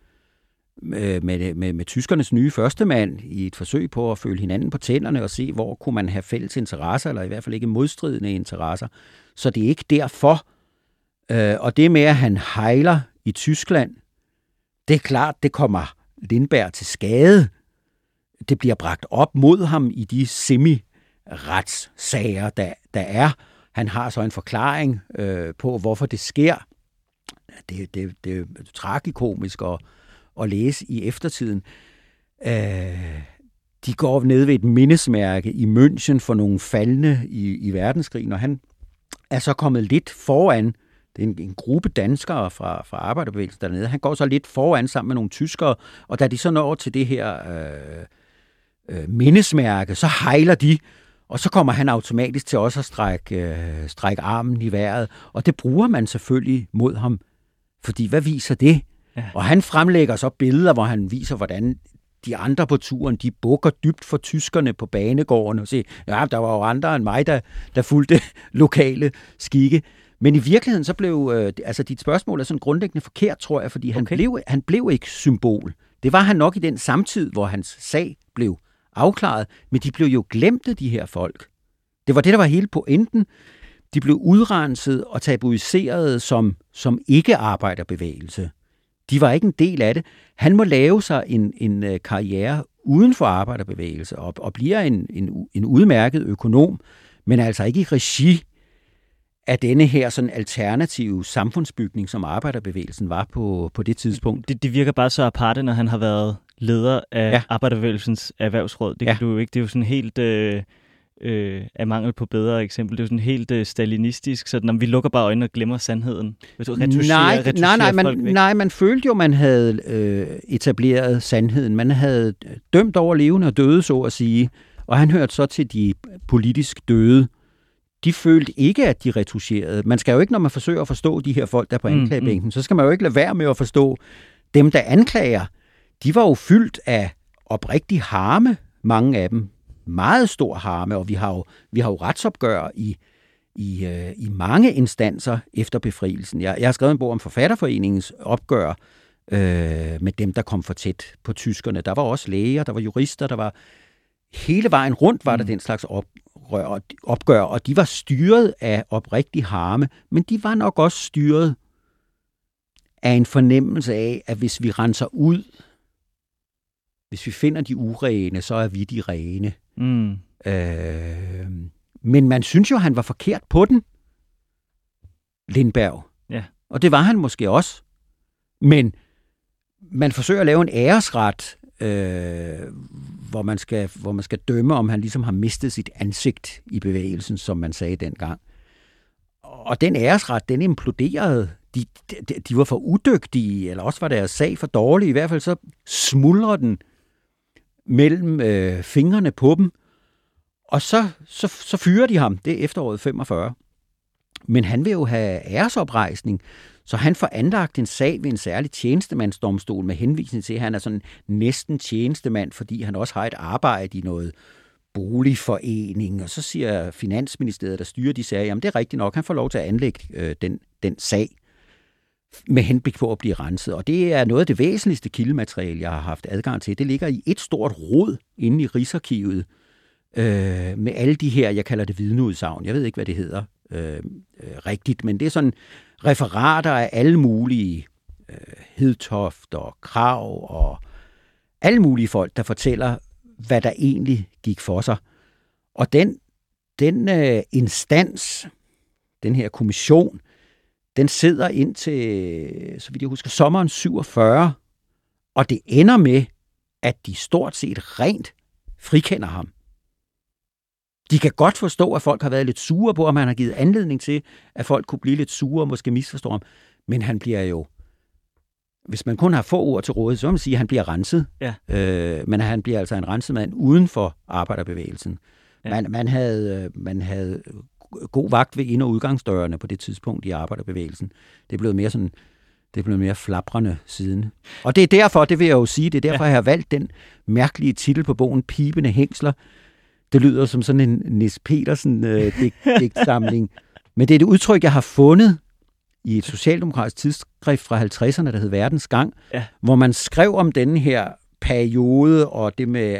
med, 0.82 1.20
med, 1.20 1.54
med, 1.54 1.72
med 1.72 1.84
tyskernes 1.84 2.32
nye 2.32 2.50
førstemand 2.50 3.20
i 3.20 3.46
et 3.46 3.56
forsøg 3.56 3.90
på 3.90 4.12
at 4.12 4.18
føle 4.18 4.40
hinanden 4.40 4.70
på 4.70 4.78
tænderne 4.78 5.22
og 5.22 5.30
se, 5.30 5.52
hvor 5.52 5.74
kunne 5.74 5.94
man 5.94 6.08
have 6.08 6.22
fælles 6.22 6.56
interesser, 6.56 7.10
eller 7.10 7.22
i 7.22 7.28
hvert 7.28 7.44
fald 7.44 7.54
ikke 7.54 7.66
modstridende 7.66 8.32
interesser. 8.32 8.88
Så 9.36 9.50
det 9.50 9.64
er 9.64 9.68
ikke 9.68 9.84
derfor. 9.90 10.46
Øh, 11.30 11.56
og 11.60 11.76
det 11.76 11.90
med, 11.90 12.02
at 12.02 12.16
han 12.16 12.36
hejler 12.54 13.00
i 13.24 13.32
Tyskland, 13.32 13.96
det 14.88 14.94
er 14.94 14.98
klart, 14.98 15.34
det 15.42 15.52
kommer 15.52 15.94
Lindberg 16.22 16.72
til 16.72 16.86
skade. 16.86 17.48
Det 18.48 18.58
bliver 18.58 18.74
bragt 18.74 19.06
op 19.10 19.34
mod 19.34 19.64
ham 19.64 19.90
i 19.94 20.04
de 20.04 20.26
semi-retssager, 20.26 22.50
der, 22.50 22.72
der 22.94 23.00
er. 23.00 23.30
Han 23.72 23.88
har 23.88 24.10
så 24.10 24.22
en 24.22 24.30
forklaring 24.30 25.00
øh, 25.18 25.54
på, 25.58 25.78
hvorfor 25.78 26.06
det 26.06 26.20
sker. 26.20 26.66
Det, 27.68 27.94
det, 27.94 28.14
det 28.24 28.38
er 28.38 28.44
tragikomisk 28.74 29.62
at, 29.62 29.78
at 30.40 30.50
læse 30.50 30.84
i 30.88 31.04
eftertiden. 31.04 31.62
Øh, 32.46 33.22
de 33.86 33.94
går 33.94 34.24
ned 34.24 34.44
ved 34.44 34.54
et 34.54 34.64
mindesmærke 34.64 35.52
i 35.52 35.64
München 35.64 36.18
for 36.18 36.34
nogle 36.34 36.58
faldende 36.58 37.20
i, 37.28 37.54
i 37.54 37.70
verdenskrigen, 37.70 38.32
og 38.32 38.40
han 38.40 38.60
er 39.30 39.38
så 39.38 39.52
kommet 39.52 39.84
lidt 39.84 40.10
foran 40.10 40.74
det 41.16 41.22
er 41.22 41.26
en, 41.26 41.34
en 41.38 41.54
gruppe 41.54 41.88
danskere 41.88 42.50
fra, 42.50 42.82
fra 42.82 42.96
arbejderbevægelsen 42.96 43.60
dernede. 43.60 43.86
Han 43.86 44.00
går 44.00 44.14
så 44.14 44.26
lidt 44.26 44.46
foran 44.46 44.88
sammen 44.88 45.08
med 45.08 45.14
nogle 45.14 45.30
tyskere, 45.30 45.74
og 46.08 46.18
da 46.18 46.28
de 46.28 46.38
så 46.38 46.50
når 46.50 46.74
til 46.74 46.94
det 46.94 47.06
her 47.06 47.34
øh, 47.50 48.04
øh, 48.88 49.08
mindesmærke, 49.08 49.94
så 49.94 50.06
hejler 50.24 50.54
de, 50.54 50.78
og 51.28 51.40
så 51.40 51.50
kommer 51.50 51.72
han 51.72 51.88
automatisk 51.88 52.46
til 52.46 52.58
også 52.58 52.78
at 52.78 52.84
strække, 52.84 53.36
øh, 53.36 53.88
strække 53.88 54.22
armen 54.22 54.62
i 54.62 54.72
vejret, 54.72 55.10
og 55.32 55.46
det 55.46 55.56
bruger 55.56 55.88
man 55.88 56.06
selvfølgelig 56.06 56.68
mod 56.72 56.96
ham, 56.96 57.20
fordi 57.84 58.06
hvad 58.06 58.20
viser 58.20 58.54
det? 58.54 58.80
Ja. 59.16 59.24
Og 59.34 59.44
han 59.44 59.62
fremlægger 59.62 60.16
så 60.16 60.28
billeder, 60.28 60.72
hvor 60.72 60.84
han 60.84 61.10
viser, 61.10 61.36
hvordan 61.36 61.76
de 62.26 62.36
andre 62.36 62.66
på 62.66 62.76
turen, 62.76 63.16
de 63.16 63.30
bukker 63.30 63.70
dybt 63.70 64.04
for 64.04 64.16
tyskerne 64.16 64.72
på 64.72 64.86
banegården 64.86 65.58
og 65.58 65.68
siger, 65.68 65.82
ja, 66.08 66.26
der 66.30 66.36
var 66.36 66.54
jo 66.54 66.62
andre 66.62 66.96
end 66.96 67.04
mig, 67.04 67.26
der, 67.26 67.40
der 67.74 67.82
fulgte 67.82 68.20
lokale 68.52 69.12
skikke. 69.38 69.82
Men 70.20 70.34
i 70.34 70.38
virkeligheden 70.38 70.84
så 70.84 70.94
blev, 70.94 71.32
øh, 71.34 71.52
altså 71.64 71.82
dit 71.82 72.00
spørgsmål 72.00 72.40
er 72.40 72.44
sådan 72.44 72.58
grundlæggende 72.58 73.00
forkert, 73.00 73.38
tror 73.38 73.60
jeg, 73.60 73.72
fordi 73.72 73.90
han, 73.90 74.02
okay. 74.02 74.16
blev, 74.16 74.38
han 74.46 74.62
blev 74.62 74.88
ikke 74.92 75.10
symbol. 75.10 75.74
Det 76.02 76.12
var 76.12 76.20
han 76.20 76.36
nok 76.36 76.56
i 76.56 76.60
den 76.60 76.78
samtid, 76.78 77.30
hvor 77.30 77.46
hans 77.46 77.76
sag 77.80 78.16
blev 78.34 78.58
afklaret, 78.96 79.46
men 79.70 79.80
de 79.80 79.90
blev 79.92 80.06
jo 80.06 80.24
glemte, 80.30 80.74
de 80.74 80.88
her 80.88 81.06
folk. 81.06 81.46
Det 82.06 82.14
var 82.14 82.20
det, 82.20 82.32
der 82.32 82.36
var 82.36 82.44
hele 82.44 82.66
pointen. 82.66 83.26
De 83.94 84.00
blev 84.00 84.18
udrenset 84.22 85.04
og 85.04 85.22
tabuiseret 85.22 86.22
som, 86.22 86.56
som 86.72 86.98
ikke-arbejderbevægelse. 87.08 88.50
De 89.10 89.20
var 89.20 89.32
ikke 89.32 89.46
en 89.46 89.54
del 89.58 89.82
af 89.82 89.94
det. 89.94 90.06
Han 90.36 90.56
må 90.56 90.64
lave 90.64 91.02
sig 91.02 91.24
en, 91.26 91.52
en 91.56 91.82
øh, 91.82 92.00
karriere 92.04 92.64
uden 92.84 93.14
for 93.14 93.26
arbejderbevægelse 93.26 94.18
og, 94.18 94.34
og 94.38 94.52
bliver 94.52 94.80
en, 94.80 95.06
en, 95.10 95.46
en 95.54 95.64
udmærket 95.64 96.22
økonom, 96.22 96.80
men 97.26 97.40
altså 97.40 97.64
ikke 97.64 97.80
i 97.80 97.84
regi 97.84 98.42
af 99.50 99.58
denne 99.58 99.86
her 99.86 100.08
sådan 100.08 100.30
alternative 100.30 101.24
samfundsbygning, 101.24 102.08
som 102.08 102.24
arbejderbevægelsen 102.24 103.08
var 103.08 103.26
på, 103.32 103.70
på 103.74 103.82
det 103.82 103.96
tidspunkt. 103.96 104.48
Det, 104.48 104.62
det 104.62 104.74
virker 104.74 104.92
bare 104.92 105.10
så 105.10 105.22
aparte, 105.22 105.62
når 105.62 105.72
han 105.72 105.88
har 105.88 105.98
været 105.98 106.36
leder 106.58 107.00
af 107.12 107.32
ja. 107.32 107.42
arbejderbevægelsens 107.48 108.32
erhvervsråd. 108.38 108.94
Det, 108.94 109.08
kan 109.08 109.16
ja. 109.20 109.26
du 109.26 109.38
ikke, 109.38 109.50
det 109.50 109.60
er 109.60 109.62
jo 109.62 109.68
sådan 109.68 109.82
helt... 109.82 110.18
Øh, 110.18 110.62
øh, 111.22 111.62
af 111.74 111.86
mangel 111.86 112.12
på 112.12 112.26
bedre 112.26 112.62
eksempel. 112.62 112.96
Det 112.96 113.02
er 113.02 113.04
jo 113.04 113.06
sådan 113.06 113.18
helt 113.18 113.50
øh, 113.50 113.66
stalinistisk, 113.66 114.48
så 114.48 114.60
når 114.62 114.72
vi 114.72 114.86
lukker 114.86 115.10
bare 115.10 115.24
øjnene 115.24 115.46
og 115.46 115.52
glemmer 115.52 115.78
sandheden. 115.78 116.36
Hvis 116.56 116.66
du 116.66 116.74
nej, 116.74 117.42
nej, 117.56 117.76
nej, 117.76 117.92
man, 117.92 118.18
nej, 118.18 118.54
man 118.54 118.70
følte 118.70 119.06
jo, 119.06 119.14
man 119.14 119.34
havde 119.34 119.80
øh, 119.86 120.26
etableret 120.48 121.22
sandheden. 121.22 121.76
Man 121.76 121.90
havde 121.90 122.34
dømt 122.72 122.96
over 122.96 123.14
levende 123.14 123.46
og 123.46 123.56
døde, 123.56 123.82
så 123.82 124.00
at 124.00 124.12
sige. 124.12 124.50
Og 124.86 124.98
han 124.98 125.10
hørte 125.10 125.34
så 125.34 125.46
til 125.46 125.72
de 125.72 125.94
politisk 126.28 126.88
døde 126.88 127.28
de 128.04 128.12
følte 128.12 128.60
ikke, 128.60 128.88
at 128.88 129.04
de 129.04 129.10
retuscherede. 129.10 129.82
Man 129.86 129.98
skal 129.98 130.12
jo 130.12 130.20
ikke, 130.20 130.32
når 130.32 130.38
man 130.38 130.50
forsøger 130.50 130.80
at 130.80 130.88
forstå 130.88 131.20
de 131.20 131.32
her 131.32 131.46
folk, 131.46 131.70
der 131.70 131.76
er 131.76 131.78
på 131.78 131.88
mm, 131.88 132.00
anklagebænken, 132.00 132.44
mm. 132.44 132.50
så 132.50 132.62
skal 132.62 132.76
man 132.76 132.84
jo 132.84 132.90
ikke 132.90 133.02
lade 133.02 133.14
være 133.14 133.34
med 133.34 133.50
at 133.50 133.56
forstå 133.56 133.96
dem, 134.54 134.70
der 134.70 134.82
anklager. 134.86 135.46
De 136.02 136.14
var 136.14 136.22
jo 136.22 136.34
fyldt 136.34 136.80
af 136.86 137.10
oprigtig 137.46 138.02
harme, 138.02 138.56
mange 138.82 139.18
af 139.18 139.28
dem. 139.28 139.48
Meget 139.84 140.30
stor 140.30 140.54
harme, 140.54 140.96
og 140.96 141.08
vi 141.08 141.14
har 141.14 141.30
jo, 141.30 141.44
vi 141.72 141.80
har 141.80 141.90
jo 141.90 141.96
retsopgør 141.96 142.68
i, 142.74 142.96
i, 143.54 143.86
øh, 143.86 144.12
i 144.16 144.28
mange 144.28 144.72
instanser 144.72 145.38
efter 145.54 145.78
befrielsen. 145.78 146.40
Jeg, 146.40 146.56
jeg 146.58 146.68
har 146.68 146.72
skrevet 146.72 146.90
en 146.90 146.98
bog 146.98 147.10
om 147.10 147.20
forfatterforeningens 147.20 148.12
opgør 148.20 148.74
øh, 149.32 149.38
med 150.00 150.12
dem, 150.12 150.32
der 150.32 150.42
kom 150.42 150.62
for 150.62 150.74
tæt 150.74 151.04
på 151.24 151.32
tyskerne. 151.32 151.80
Der 151.80 151.94
var 151.94 152.02
også 152.02 152.30
læger, 152.30 152.64
der 152.64 152.72
var 152.72 152.80
jurister, 152.80 153.26
der 153.26 153.36
var 153.36 153.54
hele 154.34 154.70
vejen 154.70 154.94
rundt 154.94 155.26
var 155.26 155.36
der 155.36 155.44
mm. 155.44 155.48
den 155.48 155.60
slags 155.60 155.84
op, 155.84 156.04
oprør, 156.52 156.80
opgør, 157.02 157.40
og 157.40 157.66
de 157.66 157.76
var 157.76 157.84
styret 157.84 158.54
af 158.60 158.84
oprigtig 158.90 159.44
harme, 159.44 159.88
men 160.10 160.22
de 160.22 160.44
var 160.44 160.54
nok 160.54 160.78
også 160.78 160.98
styret 160.98 161.56
af 163.02 163.12
en 163.12 163.26
fornemmelse 163.26 163.94
af, 163.94 164.22
at 164.26 164.36
hvis 164.36 164.62
vi 164.62 164.70
renser 164.70 165.14
ud, 165.14 165.42
hvis 167.08 167.26
vi 167.26 167.30
finder 167.30 167.60
de 167.60 167.76
urene, 167.76 168.42
så 168.42 168.54
er 168.54 168.68
vi 168.68 168.84
de 168.84 169.00
rene. 169.00 169.52
Mm. 169.76 170.10
Øh, 170.46 171.50
men 172.02 172.28
man 172.28 172.42
synes 172.42 172.70
jo, 172.70 172.76
han 172.76 172.96
var 172.96 173.02
forkert 173.02 173.42
på 173.48 173.64
den, 173.64 173.82
Lindberg. 175.48 176.06
Ja. 176.30 176.44
Og 176.70 176.82
det 176.82 176.90
var 176.92 177.02
han 177.02 177.18
måske 177.18 177.50
også. 177.50 177.82
Men 178.60 178.94
man 179.80 180.12
forsøger 180.12 180.40
at 180.40 180.46
lave 180.46 180.62
en 180.62 180.68
æresret 180.72 181.56
øh, 181.80 182.58
hvor, 183.30 183.42
man 183.42 183.58
skal, 183.58 183.90
hvor 183.94 184.12
man 184.12 184.22
skal 184.22 184.38
dømme, 184.38 184.74
om 184.74 184.88
han 184.88 185.00
ligesom 185.00 185.22
har 185.22 185.32
mistet 185.32 185.72
sit 185.72 185.90
ansigt 185.94 186.62
i 186.70 186.80
bevægelsen, 186.80 187.38
som 187.38 187.56
man 187.56 187.72
sagde 187.72 187.96
dengang. 187.96 188.40
Og 189.42 189.80
den 189.80 189.96
æresret, 189.96 190.48
den 190.48 190.62
imploderede. 190.62 191.50
De, 191.74 191.84
de, 192.10 192.34
de 192.48 192.56
var 192.56 192.64
for 192.64 192.76
udygtige, 192.76 193.70
eller 193.70 193.82
også 193.82 194.00
var 194.00 194.08
deres 194.08 194.30
sag 194.30 194.58
for 194.58 194.66
dårlig. 194.66 195.08
I 195.08 195.12
hvert 195.12 195.30
fald 195.30 195.40
så 195.40 195.56
smuldrer 195.86 196.56
den 196.56 196.78
mellem 197.86 198.40
øh, 198.40 198.82
fingrene 198.82 199.30
på 199.30 199.54
dem, 199.58 199.72
og 200.70 200.82
så, 200.82 201.08
så, 201.26 201.48
så 201.48 201.76
fyrer 201.76 202.06
de 202.06 202.16
ham. 202.16 202.38
Det 202.38 202.60
er 202.60 202.64
efteråret 202.64 203.00
45. 203.00 203.54
Men 204.44 204.64
han 204.64 204.84
vil 204.84 204.92
jo 204.92 205.04
have 205.04 205.40
æresoprejsning, 205.46 206.40
så 206.90 206.96
han 206.96 207.14
får 207.14 207.28
anlagt 207.32 207.78
en 207.78 207.86
sag 207.86 208.18
ved 208.22 208.30
en 208.30 208.36
særlig 208.36 208.70
tjenestemandsdomstol 208.70 209.84
med 209.84 209.94
henvisning 209.94 210.44
til, 210.44 210.54
at 210.54 210.60
han 210.60 210.74
er 210.74 210.78
sådan 210.78 211.02
næsten 211.26 211.78
tjenestemand, 211.78 212.52
fordi 212.52 212.82
han 212.82 212.96
også 212.96 213.14
har 213.14 213.26
et 213.26 213.34
arbejde 213.36 213.98
i 213.98 214.00
noget 214.00 214.32
boligforening. 214.94 216.22
Og 216.22 216.30
så 216.30 216.42
siger 216.42 216.90
Finansministeriet, 216.90 217.78
der 217.78 217.84
styrer 217.84 218.12
de 218.12 218.24
sager, 218.24 218.44
jamen 218.44 218.62
det 218.62 218.68
er 218.68 218.74
rigtigt 218.74 218.98
nok, 218.98 219.14
han 219.14 219.24
får 219.24 219.34
lov 219.34 219.50
til 219.50 219.58
at 219.58 219.64
anlægge 219.64 220.00
øh, 220.14 220.34
den, 220.42 220.60
den 220.82 220.98
sag 220.98 221.28
med 222.48 222.62
henblik 222.62 222.98
på 222.98 223.12
at 223.12 223.18
blive 223.18 223.34
renset. 223.34 223.74
Og 223.74 223.86
det 223.86 224.12
er 224.12 224.24
noget 224.24 224.40
af 224.40 224.46
det 224.46 224.58
væsentligste 224.58 225.08
kildemateriale, 225.08 225.80
jeg 225.80 225.90
har 225.90 226.00
haft 226.00 226.26
adgang 226.30 226.62
til. 226.62 226.78
Det 226.78 226.86
ligger 226.86 227.06
i 227.06 227.22
et 227.26 227.40
stort 227.40 227.72
rod 227.78 228.16
inde 228.38 228.64
i 228.64 228.66
Rigsarkivet, 228.66 229.44
øh, 230.16 230.78
med 230.78 230.92
alle 230.94 231.14
de 231.14 231.28
her, 231.28 231.50
jeg 231.50 231.64
kalder 231.64 231.84
det 231.84 231.98
vidneudsagn. 231.98 232.64
Jeg 232.64 232.74
ved 232.74 232.84
ikke, 232.84 232.96
hvad 232.96 233.06
det 233.06 233.16
hedder 233.16 233.42
øh, 233.70 233.96
øh, 233.96 234.58
rigtigt, 234.66 235.04
men 235.04 235.20
det 235.20 235.26
er 235.26 235.30
sådan 235.30 235.52
referater 236.04 236.72
af 236.72 236.90
alle 236.92 237.16
mulige 237.16 237.86
øh, 238.28 238.36
Hedtoft 238.74 239.54
og 239.54 239.76
Krav 239.80 240.50
og 240.50 240.78
alle 241.60 241.80
mulige 241.80 242.08
folk, 242.08 242.36
der 242.36 242.42
fortæller, 242.42 242.98
hvad 243.22 243.60
der 243.60 243.72
egentlig 243.78 244.28
gik 244.42 244.60
for 244.60 244.80
sig. 244.80 244.96
Og 245.74 245.92
den, 245.92 246.18
den 246.78 247.08
øh, 247.08 247.42
instans, 247.52 248.48
den 249.22 249.34
her 249.34 249.48
kommission, 249.48 250.20
den 250.96 251.08
sidder 251.08 251.48
ind 251.48 251.74
til, 251.74 252.76
så 252.78 252.92
vidt 252.92 253.02
jeg 253.02 253.08
husker, 253.08 253.30
sommeren 253.30 253.68
47, 253.68 254.52
og 255.34 255.50
det 255.50 255.60
ender 255.66 255.96
med, 255.96 256.24
at 256.82 257.06
de 257.06 257.14
stort 257.14 257.56
set 257.56 258.00
rent 258.00 258.34
frikender 258.78 259.28
ham. 259.28 259.48
De 261.10 261.18
kan 261.18 261.30
godt 261.36 261.58
forstå, 261.58 261.92
at 261.92 262.02
folk 262.02 262.22
har 262.22 262.30
været 262.30 262.46
lidt 262.46 262.58
sure 262.58 262.94
på, 262.94 263.08
at 263.08 263.14
man 263.14 263.26
har 263.26 263.34
givet 263.34 263.52
anledning 263.52 264.00
til, 264.00 264.22
at 264.54 264.66
folk 264.66 264.86
kunne 264.86 264.98
blive 264.98 265.16
lidt 265.16 265.30
sure 265.30 265.62
og 265.62 265.68
måske 265.68 265.90
misforstå 265.90 266.30
ham. 266.30 266.40
Men 266.88 267.02
han 267.02 267.18
bliver 267.18 267.42
jo, 267.42 267.66
hvis 268.88 269.06
man 269.06 269.16
kun 269.16 269.32
har 269.32 269.42
få 269.42 269.60
ord 269.60 269.82
til 269.82 269.92
rådighed, 269.92 270.18
så 270.18 270.26
må 270.26 270.30
man 270.30 270.38
sige, 270.38 270.54
at 270.54 270.58
han 270.58 270.66
bliver 270.66 270.88
renset. 270.88 271.26
Ja. 271.40 271.54
Øh, 271.68 272.28
men 272.28 272.40
han 272.40 272.62
bliver 272.62 272.78
altså 272.78 272.94
en 272.94 273.08
renset 273.08 273.34
mand 273.34 273.52
uden 273.54 273.88
for 273.88 274.16
arbejderbevægelsen. 274.28 275.18
Ja. 275.64 275.70
Man, 275.70 275.86
man, 275.90 276.08
havde, 276.08 276.70
man 276.74 277.02
havde 277.02 277.42
god 278.12 278.30
vagt 278.30 278.56
ved 278.56 278.64
ind- 278.64 278.82
og 278.82 278.90
udgangsdørene 278.90 279.58
på 279.58 279.66
det 279.66 279.80
tidspunkt 279.80 280.26
i 280.26 280.30
arbejderbevægelsen. 280.30 281.12
Det 281.50 281.58
blev 281.58 281.74
mere 281.74 281.90
sådan 281.90 282.10
det 282.74 282.80
er 282.80 282.84
blevet 282.84 283.00
mere 283.00 283.14
flabrende 283.14 283.76
siden. 283.86 284.24
Og 284.64 284.76
det 284.76 284.82
er 284.82 284.86
derfor, 284.86 285.24
det 285.24 285.38
vil 285.38 285.46
jeg 285.46 285.54
jo 285.54 285.66
sige, 285.66 285.90
det 285.90 286.04
er 286.04 286.10
derfor, 286.10 286.24
ja. 286.24 286.28
jeg 286.28 286.36
har 286.36 286.42
valgt 286.42 286.70
den 286.70 286.90
mærkelige 287.26 287.72
titel 287.72 288.04
på 288.04 288.14
bogen, 288.14 288.42
Pibende 288.42 288.90
Hængsler. 288.90 289.32
Det 290.12 290.22
lyder 290.22 290.46
som 290.46 290.62
sådan 290.62 290.80
en 290.80 291.02
Nis 291.04 291.38
Petersen-digtsamling. 291.44 293.42
Øh, 293.42 293.58
Men 293.96 294.08
det 294.08 294.14
er 294.14 294.18
et 294.18 294.22
udtryk, 294.22 294.62
jeg 294.62 294.72
har 294.72 294.80
fundet 294.80 295.38
i 296.04 296.18
et 296.18 296.24
socialdemokratisk 296.24 296.96
tidsskrift 296.96 297.62
fra 297.62 297.80
50'erne, 297.80 298.32
der 298.32 298.38
hed 298.38 298.48
Verdens 298.48 298.88
Gang, 298.88 299.14
ja. 299.34 299.44
hvor 299.60 299.74
man 299.74 299.92
skrev 299.92 300.34
om 300.34 300.52
denne 300.52 300.78
her 300.78 301.08
periode, 301.40 302.28
og 302.28 302.58
det 302.58 302.68
med, 302.68 302.98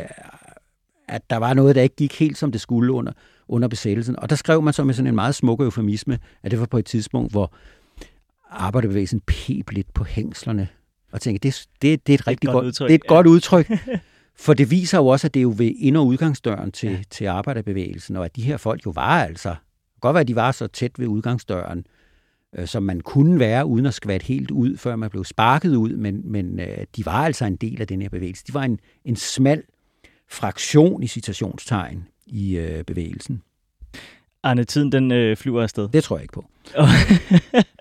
at 1.08 1.22
der 1.30 1.36
var 1.36 1.54
noget, 1.54 1.76
der 1.76 1.82
ikke 1.82 1.96
gik 1.96 2.18
helt, 2.18 2.38
som 2.38 2.52
det 2.52 2.60
skulle 2.60 2.92
under, 2.92 3.12
under 3.48 3.68
besættelsen. 3.68 4.18
Og 4.18 4.30
der 4.30 4.36
skrev 4.36 4.62
man 4.62 4.72
så 4.72 4.84
med 4.84 4.94
sådan 4.94 5.06
en 5.06 5.14
meget 5.14 5.34
smuk 5.34 5.60
eufemisme, 5.60 6.18
at 6.42 6.50
det 6.50 6.60
var 6.60 6.66
på 6.66 6.78
et 6.78 6.84
tidspunkt, 6.84 7.32
hvor 7.32 7.52
arbejderbevægelsen 8.50 9.20
pep 9.20 9.70
lidt 9.70 9.94
på 9.94 10.04
hængslerne. 10.04 10.68
Og 11.12 11.20
tænkte, 11.20 11.48
det, 11.48 11.66
det, 11.82 12.06
det 12.06 12.12
er 12.12 12.18
et 12.18 12.26
rigtig 12.26 12.46
godt, 12.46 12.54
godt 12.54 12.66
udtryk. 12.66 12.88
Det 12.88 12.94
er 12.94 12.98
et 12.98 13.04
ja. 13.04 13.14
godt 13.14 13.26
udtryk. 13.26 13.70
For 14.40 14.54
det 14.54 14.70
viser 14.70 14.98
jo 14.98 15.06
også, 15.06 15.26
at 15.26 15.34
det 15.34 15.40
er 15.40 15.42
jo 15.42 15.54
ved 15.56 15.72
ind- 15.78 15.96
og 15.96 16.06
udgangsdøren 16.06 16.72
til, 16.72 16.90
ja. 16.90 17.02
til 17.10 17.24
arbejderbevægelsen, 17.24 18.16
og 18.16 18.24
at 18.24 18.36
de 18.36 18.42
her 18.42 18.56
folk 18.56 18.86
jo 18.86 18.90
var 18.90 19.24
altså, 19.24 19.54
godt 20.00 20.14
være, 20.14 20.20
at 20.20 20.28
de 20.28 20.36
var 20.36 20.52
så 20.52 20.66
tæt 20.66 20.98
ved 20.98 21.06
udgangsdøren, 21.06 21.86
øh, 22.56 22.66
som 22.66 22.82
man 22.82 23.00
kunne 23.00 23.38
være, 23.38 23.66
uden 23.66 23.86
at 23.86 23.94
skvatte 23.94 24.26
helt 24.26 24.50
ud, 24.50 24.76
før 24.76 24.96
man 24.96 25.10
blev 25.10 25.24
sparket 25.24 25.76
ud, 25.76 25.96
men, 25.96 26.20
men 26.24 26.60
øh, 26.60 26.78
de 26.96 27.06
var 27.06 27.24
altså 27.24 27.44
en 27.44 27.56
del 27.56 27.80
af 27.80 27.86
den 27.86 28.02
her 28.02 28.08
bevægelse. 28.08 28.44
De 28.46 28.54
var 28.54 28.62
en, 28.62 28.80
en 29.04 29.16
smal 29.16 29.62
fraktion 30.28 31.02
i 31.02 31.06
citationstegn 31.06 32.04
i 32.26 32.56
øh, 32.56 32.84
bevægelsen. 32.84 33.42
Arne, 34.42 34.64
tiden 34.64 34.92
den 34.92 35.12
øh, 35.12 35.36
flyver 35.36 35.62
afsted. 35.62 35.88
Det 35.88 36.04
tror 36.04 36.16
jeg 36.16 36.22
ikke 36.22 36.32
på. 36.32 36.44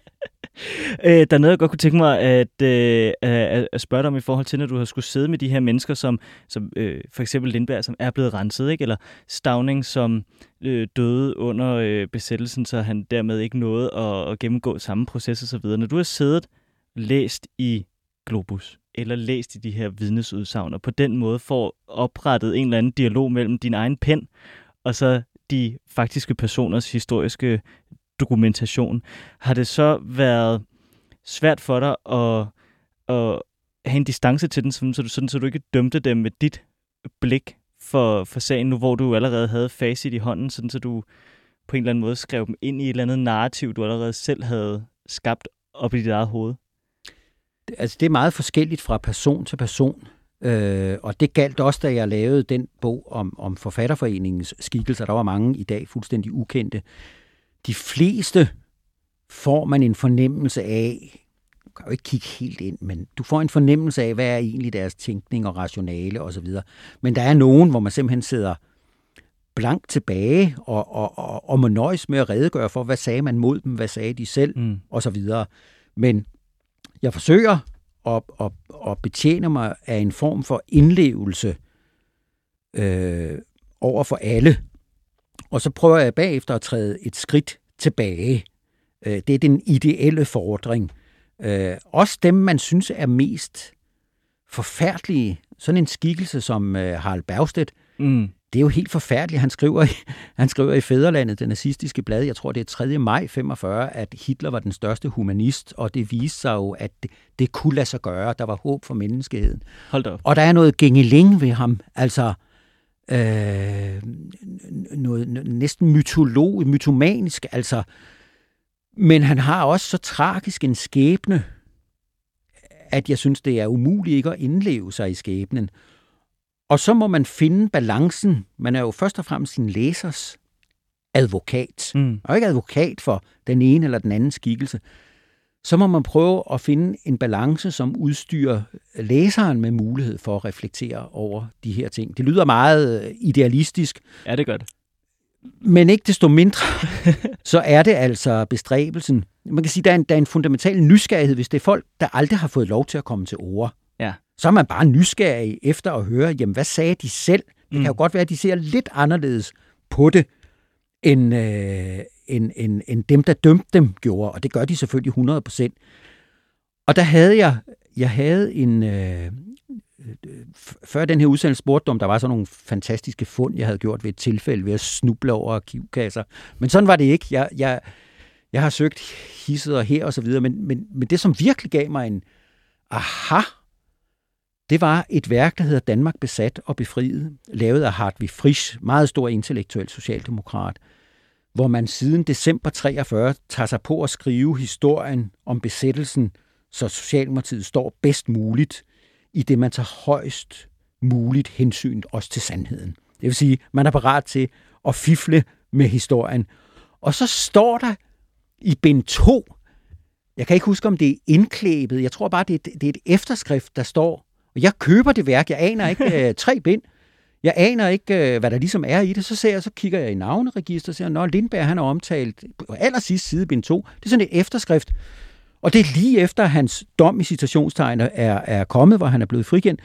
øh, 1.05 1.28
der 1.30 1.34
er 1.34 1.38
noget, 1.38 1.51
jeg 1.51 1.60
godt 1.60 1.72
kunne 1.72 1.78
tænke 1.78 1.97
mig 1.97 2.20
at, 2.20 2.62
øh, 2.62 3.14
at, 3.22 3.68
at 3.74 3.82
spørge 3.82 4.03
dig 4.03 4.07
om 4.07 4.16
i 4.16 4.20
forhold 4.20 4.45
til, 4.45 4.60
når 4.60 4.66
du 4.66 4.78
har 4.78 4.86
skulle 4.86 5.05
sidde 5.05 5.28
med 5.28 5.38
de 5.38 5.49
her 5.49 5.60
mennesker, 5.60 5.93
som, 5.93 6.20
som 6.47 6.72
øh, 6.76 7.01
for 7.14 7.22
eksempel 7.22 7.51
Lindberg, 7.51 7.86
som 7.86 7.95
er 7.99 8.12
blevet 8.12 8.34
renset, 8.34 8.72
ikke? 8.72 8.82
eller 8.82 8.95
Stavning, 9.28 9.86
som 9.86 10.24
øh, 10.64 10.88
døde 10.95 11.38
under 11.38 11.76
øh, 11.76 12.07
besættelsen, 12.07 12.66
så 12.66 12.82
han 12.82 13.03
dermed 13.03 13.39
ikke 13.39 13.60
nåede 13.60 13.93
at, 13.93 14.32
at 14.32 14.39
gennemgå 14.39 14.80
samme 14.80 15.05
proces 15.05 15.43
osv. 15.43 15.66
Når 15.66 15.88
du 15.88 15.95
har 15.95 16.03
siddet 16.03 16.47
læst 16.95 17.47
i 17.57 17.86
Globus, 18.26 18.80
eller 18.95 19.16
læst 19.16 19.55
i 19.55 19.57
de 19.57 19.72
her 19.72 19.89
vidnesudsagn, 19.89 20.74
og 20.74 20.82
på 20.82 20.91
den 20.91 21.18
måde 21.18 21.39
får 21.39 21.76
oprettet 21.88 22.57
en 22.57 22.68
eller 22.68 22.78
anden 22.78 22.91
dialog 22.91 23.32
mellem 23.32 23.60
din 23.60 23.74
egen 23.74 23.97
pen, 23.97 24.28
og 24.84 24.95
så 24.95 25.22
de 25.51 25.78
faktiske 25.88 26.36
personers 26.36 26.91
historiske 26.91 27.62
dokumentation. 28.20 29.01
Har 29.39 29.53
det 29.53 29.67
så 29.67 29.99
været 30.03 30.61
svært 31.26 31.61
for 31.61 31.80
dig 31.80 31.95
at, 32.11 32.47
at 33.15 33.41
have 33.86 33.97
en 33.97 34.03
distance 34.03 34.47
til 34.47 34.63
den, 34.63 34.72
sådan, 34.72 34.93
så, 34.93 35.01
du, 35.01 35.09
sådan, 35.09 35.30
så 35.30 35.39
du 35.39 35.45
ikke 35.45 35.61
dømte 35.74 35.99
dem 35.99 36.17
med 36.17 36.32
dit 36.41 36.63
blik 37.22 37.55
for, 37.82 38.24
for 38.24 38.39
sagen 38.39 38.70
nu, 38.70 38.78
hvor 38.78 38.95
du 38.95 39.15
allerede 39.15 39.47
havde 39.47 39.70
facit 39.70 40.13
i 40.13 40.17
hånden, 40.17 40.49
sådan 40.49 40.70
så 40.70 40.80
du 40.80 41.03
på 41.67 41.76
en 41.76 41.84
eller 41.84 41.89
anden 41.89 42.01
måde 42.01 42.15
skrev 42.15 42.45
dem 42.45 42.55
ind 42.61 42.82
i 42.82 42.86
et 42.86 42.89
eller 42.89 43.03
andet 43.03 43.20
narrativ, 43.20 43.74
du 43.74 43.84
allerede 43.84 44.13
selv 44.13 44.43
havde 44.43 44.86
skabt 45.07 45.47
op 45.74 45.93
i 45.93 45.97
dit 45.97 46.07
eget 46.07 46.28
hoved? 46.28 46.53
Altså, 47.78 47.97
det 47.99 48.05
er 48.05 48.09
meget 48.09 48.34
forskelligt 48.34 48.82
fra 48.82 48.97
person 48.97 49.45
til 49.45 49.57
person. 49.57 50.07
Øh, 50.43 50.97
og 51.03 51.20
det 51.20 51.34
galt 51.34 51.59
også, 51.59 51.80
da 51.84 51.93
jeg 51.93 52.07
lavede 52.07 52.43
den 52.43 52.67
bog 52.82 53.07
om, 53.11 53.39
om 53.39 53.57
forfatterforeningens 53.57 54.53
skikkelser. 54.59 55.05
Der 55.05 55.13
var 55.13 55.24
mange 55.24 55.57
i 55.57 55.63
dag 55.63 55.88
fuldstændig 55.88 56.32
ukendte 56.32 56.82
de 57.66 57.74
fleste 57.74 58.49
får 59.30 59.66
man 59.66 59.84
en 59.84 59.95
fornemmelse 59.95 60.64
af, 60.64 61.20
du 61.66 61.70
kan 61.70 61.86
jo 61.86 61.91
ikke 61.91 62.03
kigge 62.03 62.28
helt 62.28 62.62
ind, 62.62 62.78
men 62.82 63.07
du 63.18 63.24
får 63.24 63.41
en 63.41 63.49
fornemmelse 63.49 64.03
af, 64.03 64.14
hvad 64.14 64.26
er 64.26 64.38
egentlig 64.38 64.74
deres 64.74 64.95
tænkning 64.95 65.47
og 65.47 65.55
rationale 65.55 66.22
osv. 66.22 66.47
Men 67.01 67.16
der 67.16 67.22
er 67.22 67.34
nogen, 67.34 67.70
hvor 67.70 67.80
man 67.80 67.91
simpelthen 67.91 68.22
sidder 68.22 68.55
blank 69.55 69.88
tilbage 69.88 70.55
og, 70.57 70.95
og, 70.95 71.18
og, 71.18 71.49
og 71.49 71.60
må 71.60 71.68
nøjes 71.68 72.10
med 72.10 72.20
at 72.20 72.30
redegøre 72.30 72.70
for, 72.70 72.84
hvad 72.84 72.97
sagde 72.97 73.22
man 73.22 73.38
mod 73.38 73.60
dem, 73.60 73.74
hvad 73.74 73.88
sagde 73.88 74.14
de 74.14 74.26
selv, 74.26 74.60
mm. 74.60 74.80
og 74.89 75.03
så 75.03 75.10
videre. 75.10 75.45
Men 75.95 76.26
jeg 77.01 77.14
forsøger 77.14 77.57
at, 78.05 78.24
at, 78.39 78.51
at 78.88 78.97
betjene 78.97 79.49
mig 79.49 79.76
af 79.86 79.97
en 79.97 80.12
form 80.12 80.43
for 80.43 80.62
indlevelse 80.68 81.55
øh, 82.74 83.38
over 83.82 84.03
for 84.03 84.16
alle, 84.16 84.57
og 85.52 85.62
så 85.62 85.70
prøver 85.70 85.97
jeg 85.97 86.16
bagefter 86.16 86.56
at 86.56 86.62
træde 86.62 86.97
et 87.02 87.16
skridt 87.16 87.60
tilbage. 87.78 88.43
Øh, 89.06 89.22
det 89.28 89.36
er 89.36 89.39
den 89.39 89.62
ideelle 89.66 90.26
fordring. 90.26 90.91
Øh, 91.41 91.78
også 91.86 92.20
dem, 92.24 92.34
man 92.34 92.60
synes 92.60 92.91
er 92.95 93.08
mest 93.08 93.72
forfærdelige. 94.50 95.39
Sådan 95.60 95.78
en 95.78 95.88
skikkelse 95.88 96.41
som 96.41 96.76
øh, 96.76 97.00
Harald 97.00 97.24
Bergstedt, 97.24 97.72
mm. 98.00 98.30
det 98.54 98.60
er 98.60 98.62
jo 98.62 98.68
helt 98.68 98.91
forfærdeligt. 98.91 99.39
Han 99.39 99.50
skriver, 99.50 99.84
i, 99.84 99.88
han 100.41 100.50
skriver 100.50 100.74
i 100.74 100.82
Fæderlandet, 100.82 101.39
den 101.39 101.50
nazistiske 101.50 102.02
blad, 102.02 102.24
jeg 102.24 102.36
tror 102.36 102.52
det 102.52 102.62
er 102.62 102.66
3. 102.66 102.97
maj 102.97 103.28
45, 103.28 103.95
at 103.95 104.16
Hitler 104.28 104.50
var 104.50 104.60
den 104.60 104.72
største 104.72 105.10
humanist, 105.10 105.74
og 105.78 105.93
det 105.93 106.12
viste 106.12 106.39
sig 106.39 106.54
jo, 106.54 106.72
at 106.72 106.91
det, 107.04 107.12
det 107.39 107.52
kunne 107.52 107.76
lade 107.76 107.86
sig 107.86 108.02
gøre. 108.02 108.34
Der 108.39 108.45
var 108.45 108.56
håb 108.56 108.86
for 108.86 108.93
menneskeheden. 108.93 109.64
Hold 109.89 110.04
da 110.04 110.10
op. 110.10 110.22
Og 110.24 110.36
der 110.36 110.41
er 110.41 110.52
noget 110.52 110.78
gængeling 110.78 111.41
ved 111.41 111.52
ham. 111.52 111.80
Altså, 111.95 112.34
øh, 113.12 114.03
noget, 114.97 115.28
næsten 115.47 115.93
mytolog, 115.93 116.68
mytomanisk, 116.68 117.45
altså. 117.51 117.84
Men 118.97 119.24
han 119.24 119.38
har 119.38 119.64
også 119.64 119.88
så 119.88 119.97
tragisk 119.97 120.64
en 120.64 120.76
skæbne, 120.76 121.43
at 122.89 123.10
jeg 123.10 123.18
synes, 123.18 123.41
det 123.41 123.60
er 123.60 123.68
umuligt 123.68 124.16
ikke 124.16 124.30
at 124.30 124.39
indleve 124.39 124.91
sig 124.91 125.12
i 125.12 125.14
skæbnen. 125.14 125.70
Og 126.70 126.80
så 126.80 126.93
må 126.93 127.07
man 127.07 127.26
finde 127.26 127.70
balancen. 127.70 128.45
Man 128.57 128.76
er 128.76 128.80
jo 128.80 128.91
først 128.91 129.20
og 129.20 129.26
fremmest 129.26 129.53
sin 129.53 129.70
læsers 129.70 130.38
advokat. 131.14 131.91
Mm. 131.95 132.22
Og 132.24 132.36
ikke 132.36 132.47
advokat 132.47 133.01
for 133.01 133.24
den 133.47 133.62
ene 133.62 133.86
eller 133.86 133.99
den 133.99 134.12
anden 134.12 134.32
skikkelse 134.32 134.80
så 135.64 135.78
må 135.78 135.88
man 135.88 136.03
prøve 136.03 136.43
at 136.51 136.62
finde 136.62 136.97
en 137.05 137.18
balance, 137.18 137.72
som 137.72 137.95
udstyrer 137.95 138.62
læseren 138.95 139.62
med 139.62 139.72
mulighed 139.72 140.18
for 140.18 140.36
at 140.36 140.45
reflektere 140.45 141.10
over 141.12 141.45
de 141.64 141.72
her 141.72 141.89
ting. 141.89 142.18
Det 142.18 142.26
lyder 142.26 142.45
meget 142.45 143.03
øh, 143.03 143.12
idealistisk. 143.22 143.99
Ja, 144.26 144.36
det 144.36 144.45
gør 144.45 144.57
det. 144.57 144.68
Men 145.62 145.89
ikke 145.89 146.03
desto 146.07 146.28
mindre, 146.28 146.66
så 147.43 147.60
er 147.60 147.84
det 147.84 147.93
altså 147.93 148.45
bestræbelsen. 148.45 149.26
Man 149.45 149.64
kan 149.64 149.70
sige, 149.70 149.84
der 149.84 149.91
er 149.91 149.95
en, 149.95 150.03
der 150.03 150.16
er 150.16 150.20
en 150.20 150.26
fundamental 150.26 150.84
nysgerrighed, 150.84 151.36
hvis 151.36 151.49
det 151.49 151.57
er 151.57 151.64
folk, 151.64 151.86
der 151.99 152.07
aldrig 152.14 152.39
har 152.39 152.47
fået 152.47 152.68
lov 152.68 152.86
til 152.86 152.97
at 152.97 153.03
komme 153.03 153.26
til 153.26 153.38
ord. 153.39 153.74
Ja. 153.99 154.14
Så 154.38 154.47
er 154.47 154.51
man 154.51 154.66
bare 154.66 154.86
nysgerrig 154.86 155.60
efter 155.64 155.91
at 155.91 156.05
høre, 156.05 156.36
jamen 156.39 156.53
hvad 156.53 156.64
sagde 156.64 156.95
de 156.95 157.10
selv? 157.10 157.43
Det 157.43 157.78
mm. 157.78 157.78
kan 157.78 157.88
jo 157.88 157.95
godt 157.97 158.14
være, 158.14 158.22
at 158.22 158.30
de 158.30 158.38
ser 158.38 158.55
lidt 158.55 158.89
anderledes 158.91 159.53
på 159.89 160.10
det, 160.10 160.26
end, 161.04 161.36
øh, 161.36 162.00
end, 162.28 162.52
end, 162.56 162.82
end 162.88 163.04
dem, 163.04 163.24
der 163.24 163.34
dømte 163.34 163.66
dem, 163.74 163.93
gjorde. 164.02 164.32
Og 164.32 164.43
det 164.43 164.54
gør 164.54 164.66
de 164.66 164.78
selvfølgelig 164.78 165.10
100 165.10 165.41
procent. 165.41 165.74
Og 166.88 166.95
der 166.95 167.02
havde 167.02 167.38
jeg, 167.38 167.58
jeg 167.97 168.10
havde 168.10 168.54
en, 168.54 168.84
øh, 168.84 169.26
øh 169.26 169.32
før 170.84 171.06
den 171.06 171.20
her 171.20 171.28
udsendelse 171.28 171.60
spurgte 171.60 171.89
om, 171.89 172.00
der 172.00 172.06
var 172.06 172.18
sådan 172.18 172.32
nogle 172.32 172.45
fantastiske 172.45 173.26
fund, 173.26 173.56
jeg 173.58 173.66
havde 173.66 173.78
gjort 173.78 174.04
ved 174.04 174.10
et 174.10 174.18
tilfælde 174.18 174.66
ved 174.66 174.74
at 174.74 174.80
snuble 174.80 175.34
over 175.34 175.54
arkivkasser. 175.54 176.24
Men 176.60 176.70
sådan 176.70 176.88
var 176.88 176.95
det 176.95 177.06
ikke. 177.06 177.26
Jeg, 177.32 177.50
jeg, 177.58 177.80
jeg 178.54 178.62
har 178.62 178.70
søgt 178.70 179.00
hisset 179.47 179.78
og 179.78 179.84
her 179.84 180.06
og 180.06 180.14
så 180.14 180.22
videre, 180.22 180.41
men, 180.41 180.68
men, 180.68 180.88
men 180.95 181.08
det, 181.08 181.20
som 181.20 181.36
virkelig 181.39 181.72
gav 181.72 181.91
mig 181.91 182.08
en 182.08 182.24
aha, 182.91 183.41
det 184.70 184.82
var 184.82 185.05
et 185.09 185.30
værk, 185.30 185.57
der 185.57 185.63
hedder 185.63 185.80
Danmark 185.80 186.15
besat 186.22 186.61
og 186.65 186.76
befriet, 186.76 187.38
lavet 187.47 187.84
af 187.84 187.93
Hartwig 187.93 188.30
Frisch, 188.30 188.78
meget 188.82 189.09
stor 189.09 189.28
intellektuel 189.28 189.89
socialdemokrat, 189.89 190.80
hvor 191.53 191.67
man 191.67 191.88
siden 191.88 192.24
december 192.24 192.70
43 192.70 193.34
tager 193.49 193.67
sig 193.67 193.82
på 193.82 194.03
at 194.03 194.09
skrive 194.09 194.59
historien 194.59 195.32
om 195.45 195.61
besættelsen, 195.61 196.32
så 196.72 196.88
Socialdemokratiet 196.88 197.65
står 197.65 197.93
bedst 198.01 198.30
muligt 198.30 198.84
i 199.34 199.43
det, 199.43 199.59
man 199.59 199.72
tager 199.72 200.05
højst 200.05 200.70
muligt 201.01 201.47
hensyn 201.47 202.01
også 202.11 202.30
til 202.30 202.41
sandheden. 202.41 202.89
Det 202.89 203.22
vil 203.22 203.36
sige, 203.36 203.57
man 203.72 203.88
er 203.88 203.91
parat 203.91 204.26
til 204.26 204.49
at 204.88 204.95
fifle 204.95 205.43
med 205.72 205.88
historien. 205.88 206.45
Og 207.01 207.13
så 207.13 207.28
står 207.28 207.78
der 207.78 207.95
i 208.61 208.76
bind 208.82 209.03
2, 209.03 209.45
jeg 210.38 210.47
kan 210.47 210.53
ikke 210.53 210.65
huske, 210.65 210.88
om 210.88 210.97
det 210.97 211.09
er 211.09 211.15
indklæbet, 211.28 212.01
jeg 212.01 212.11
tror 212.11 212.28
bare, 212.28 212.43
det 212.43 212.53
er, 212.53 212.72
det 212.74 212.84
er 212.84 212.89
et 212.89 213.13
efterskrift, 213.13 213.76
der 213.76 213.84
står, 213.84 214.29
jeg 214.64 214.72
køber 214.80 215.12
det 215.12 215.28
værk, 215.28 215.49
jeg 215.49 215.57
aner 215.60 215.88
ikke 215.88 216.28
øh, 216.28 216.34
tre 216.36 216.60
bind, 216.60 216.82
jeg 217.43 217.53
aner 217.57 217.88
ikke, 217.88 218.34
øh, 218.34 218.39
hvad 218.39 218.51
der 218.51 218.57
ligesom 218.57 218.84
er 218.88 218.99
i 218.99 219.14
det. 219.14 219.26
Så 219.26 219.36
ser 219.36 219.51
jeg, 219.51 219.64
så 219.64 219.72
kigger 219.76 219.99
jeg 219.99 220.12
i 220.12 220.16
navneregister 220.16 220.91
og 220.91 220.95
siger, 220.95 221.10
når 221.10 221.26
Lindberg 221.26 221.66
han 221.66 221.78
har 221.78 221.86
omtalt 221.86 222.43
på 222.57 222.76
allersidst 222.80 223.28
side 223.28 223.45
bind 223.45 223.64
2. 223.64 223.86
Det 223.99 224.05
er 224.05 224.10
sådan 224.10 224.28
et 224.32 224.39
efterskrift. 224.39 224.91
Og 225.62 225.74
det 225.74 225.82
er 225.82 225.86
lige 225.95 226.20
efter, 226.20 226.43
at 226.43 226.49
hans 226.49 226.84
dom 226.99 227.20
i 227.20 227.24
citationstegn 227.24 228.01
er, 228.01 228.07
er 228.45 228.64
kommet, 228.64 228.97
hvor 228.97 229.07
han 229.07 229.22
er 229.22 229.26
blevet 229.26 229.45
frikendt. 229.45 229.82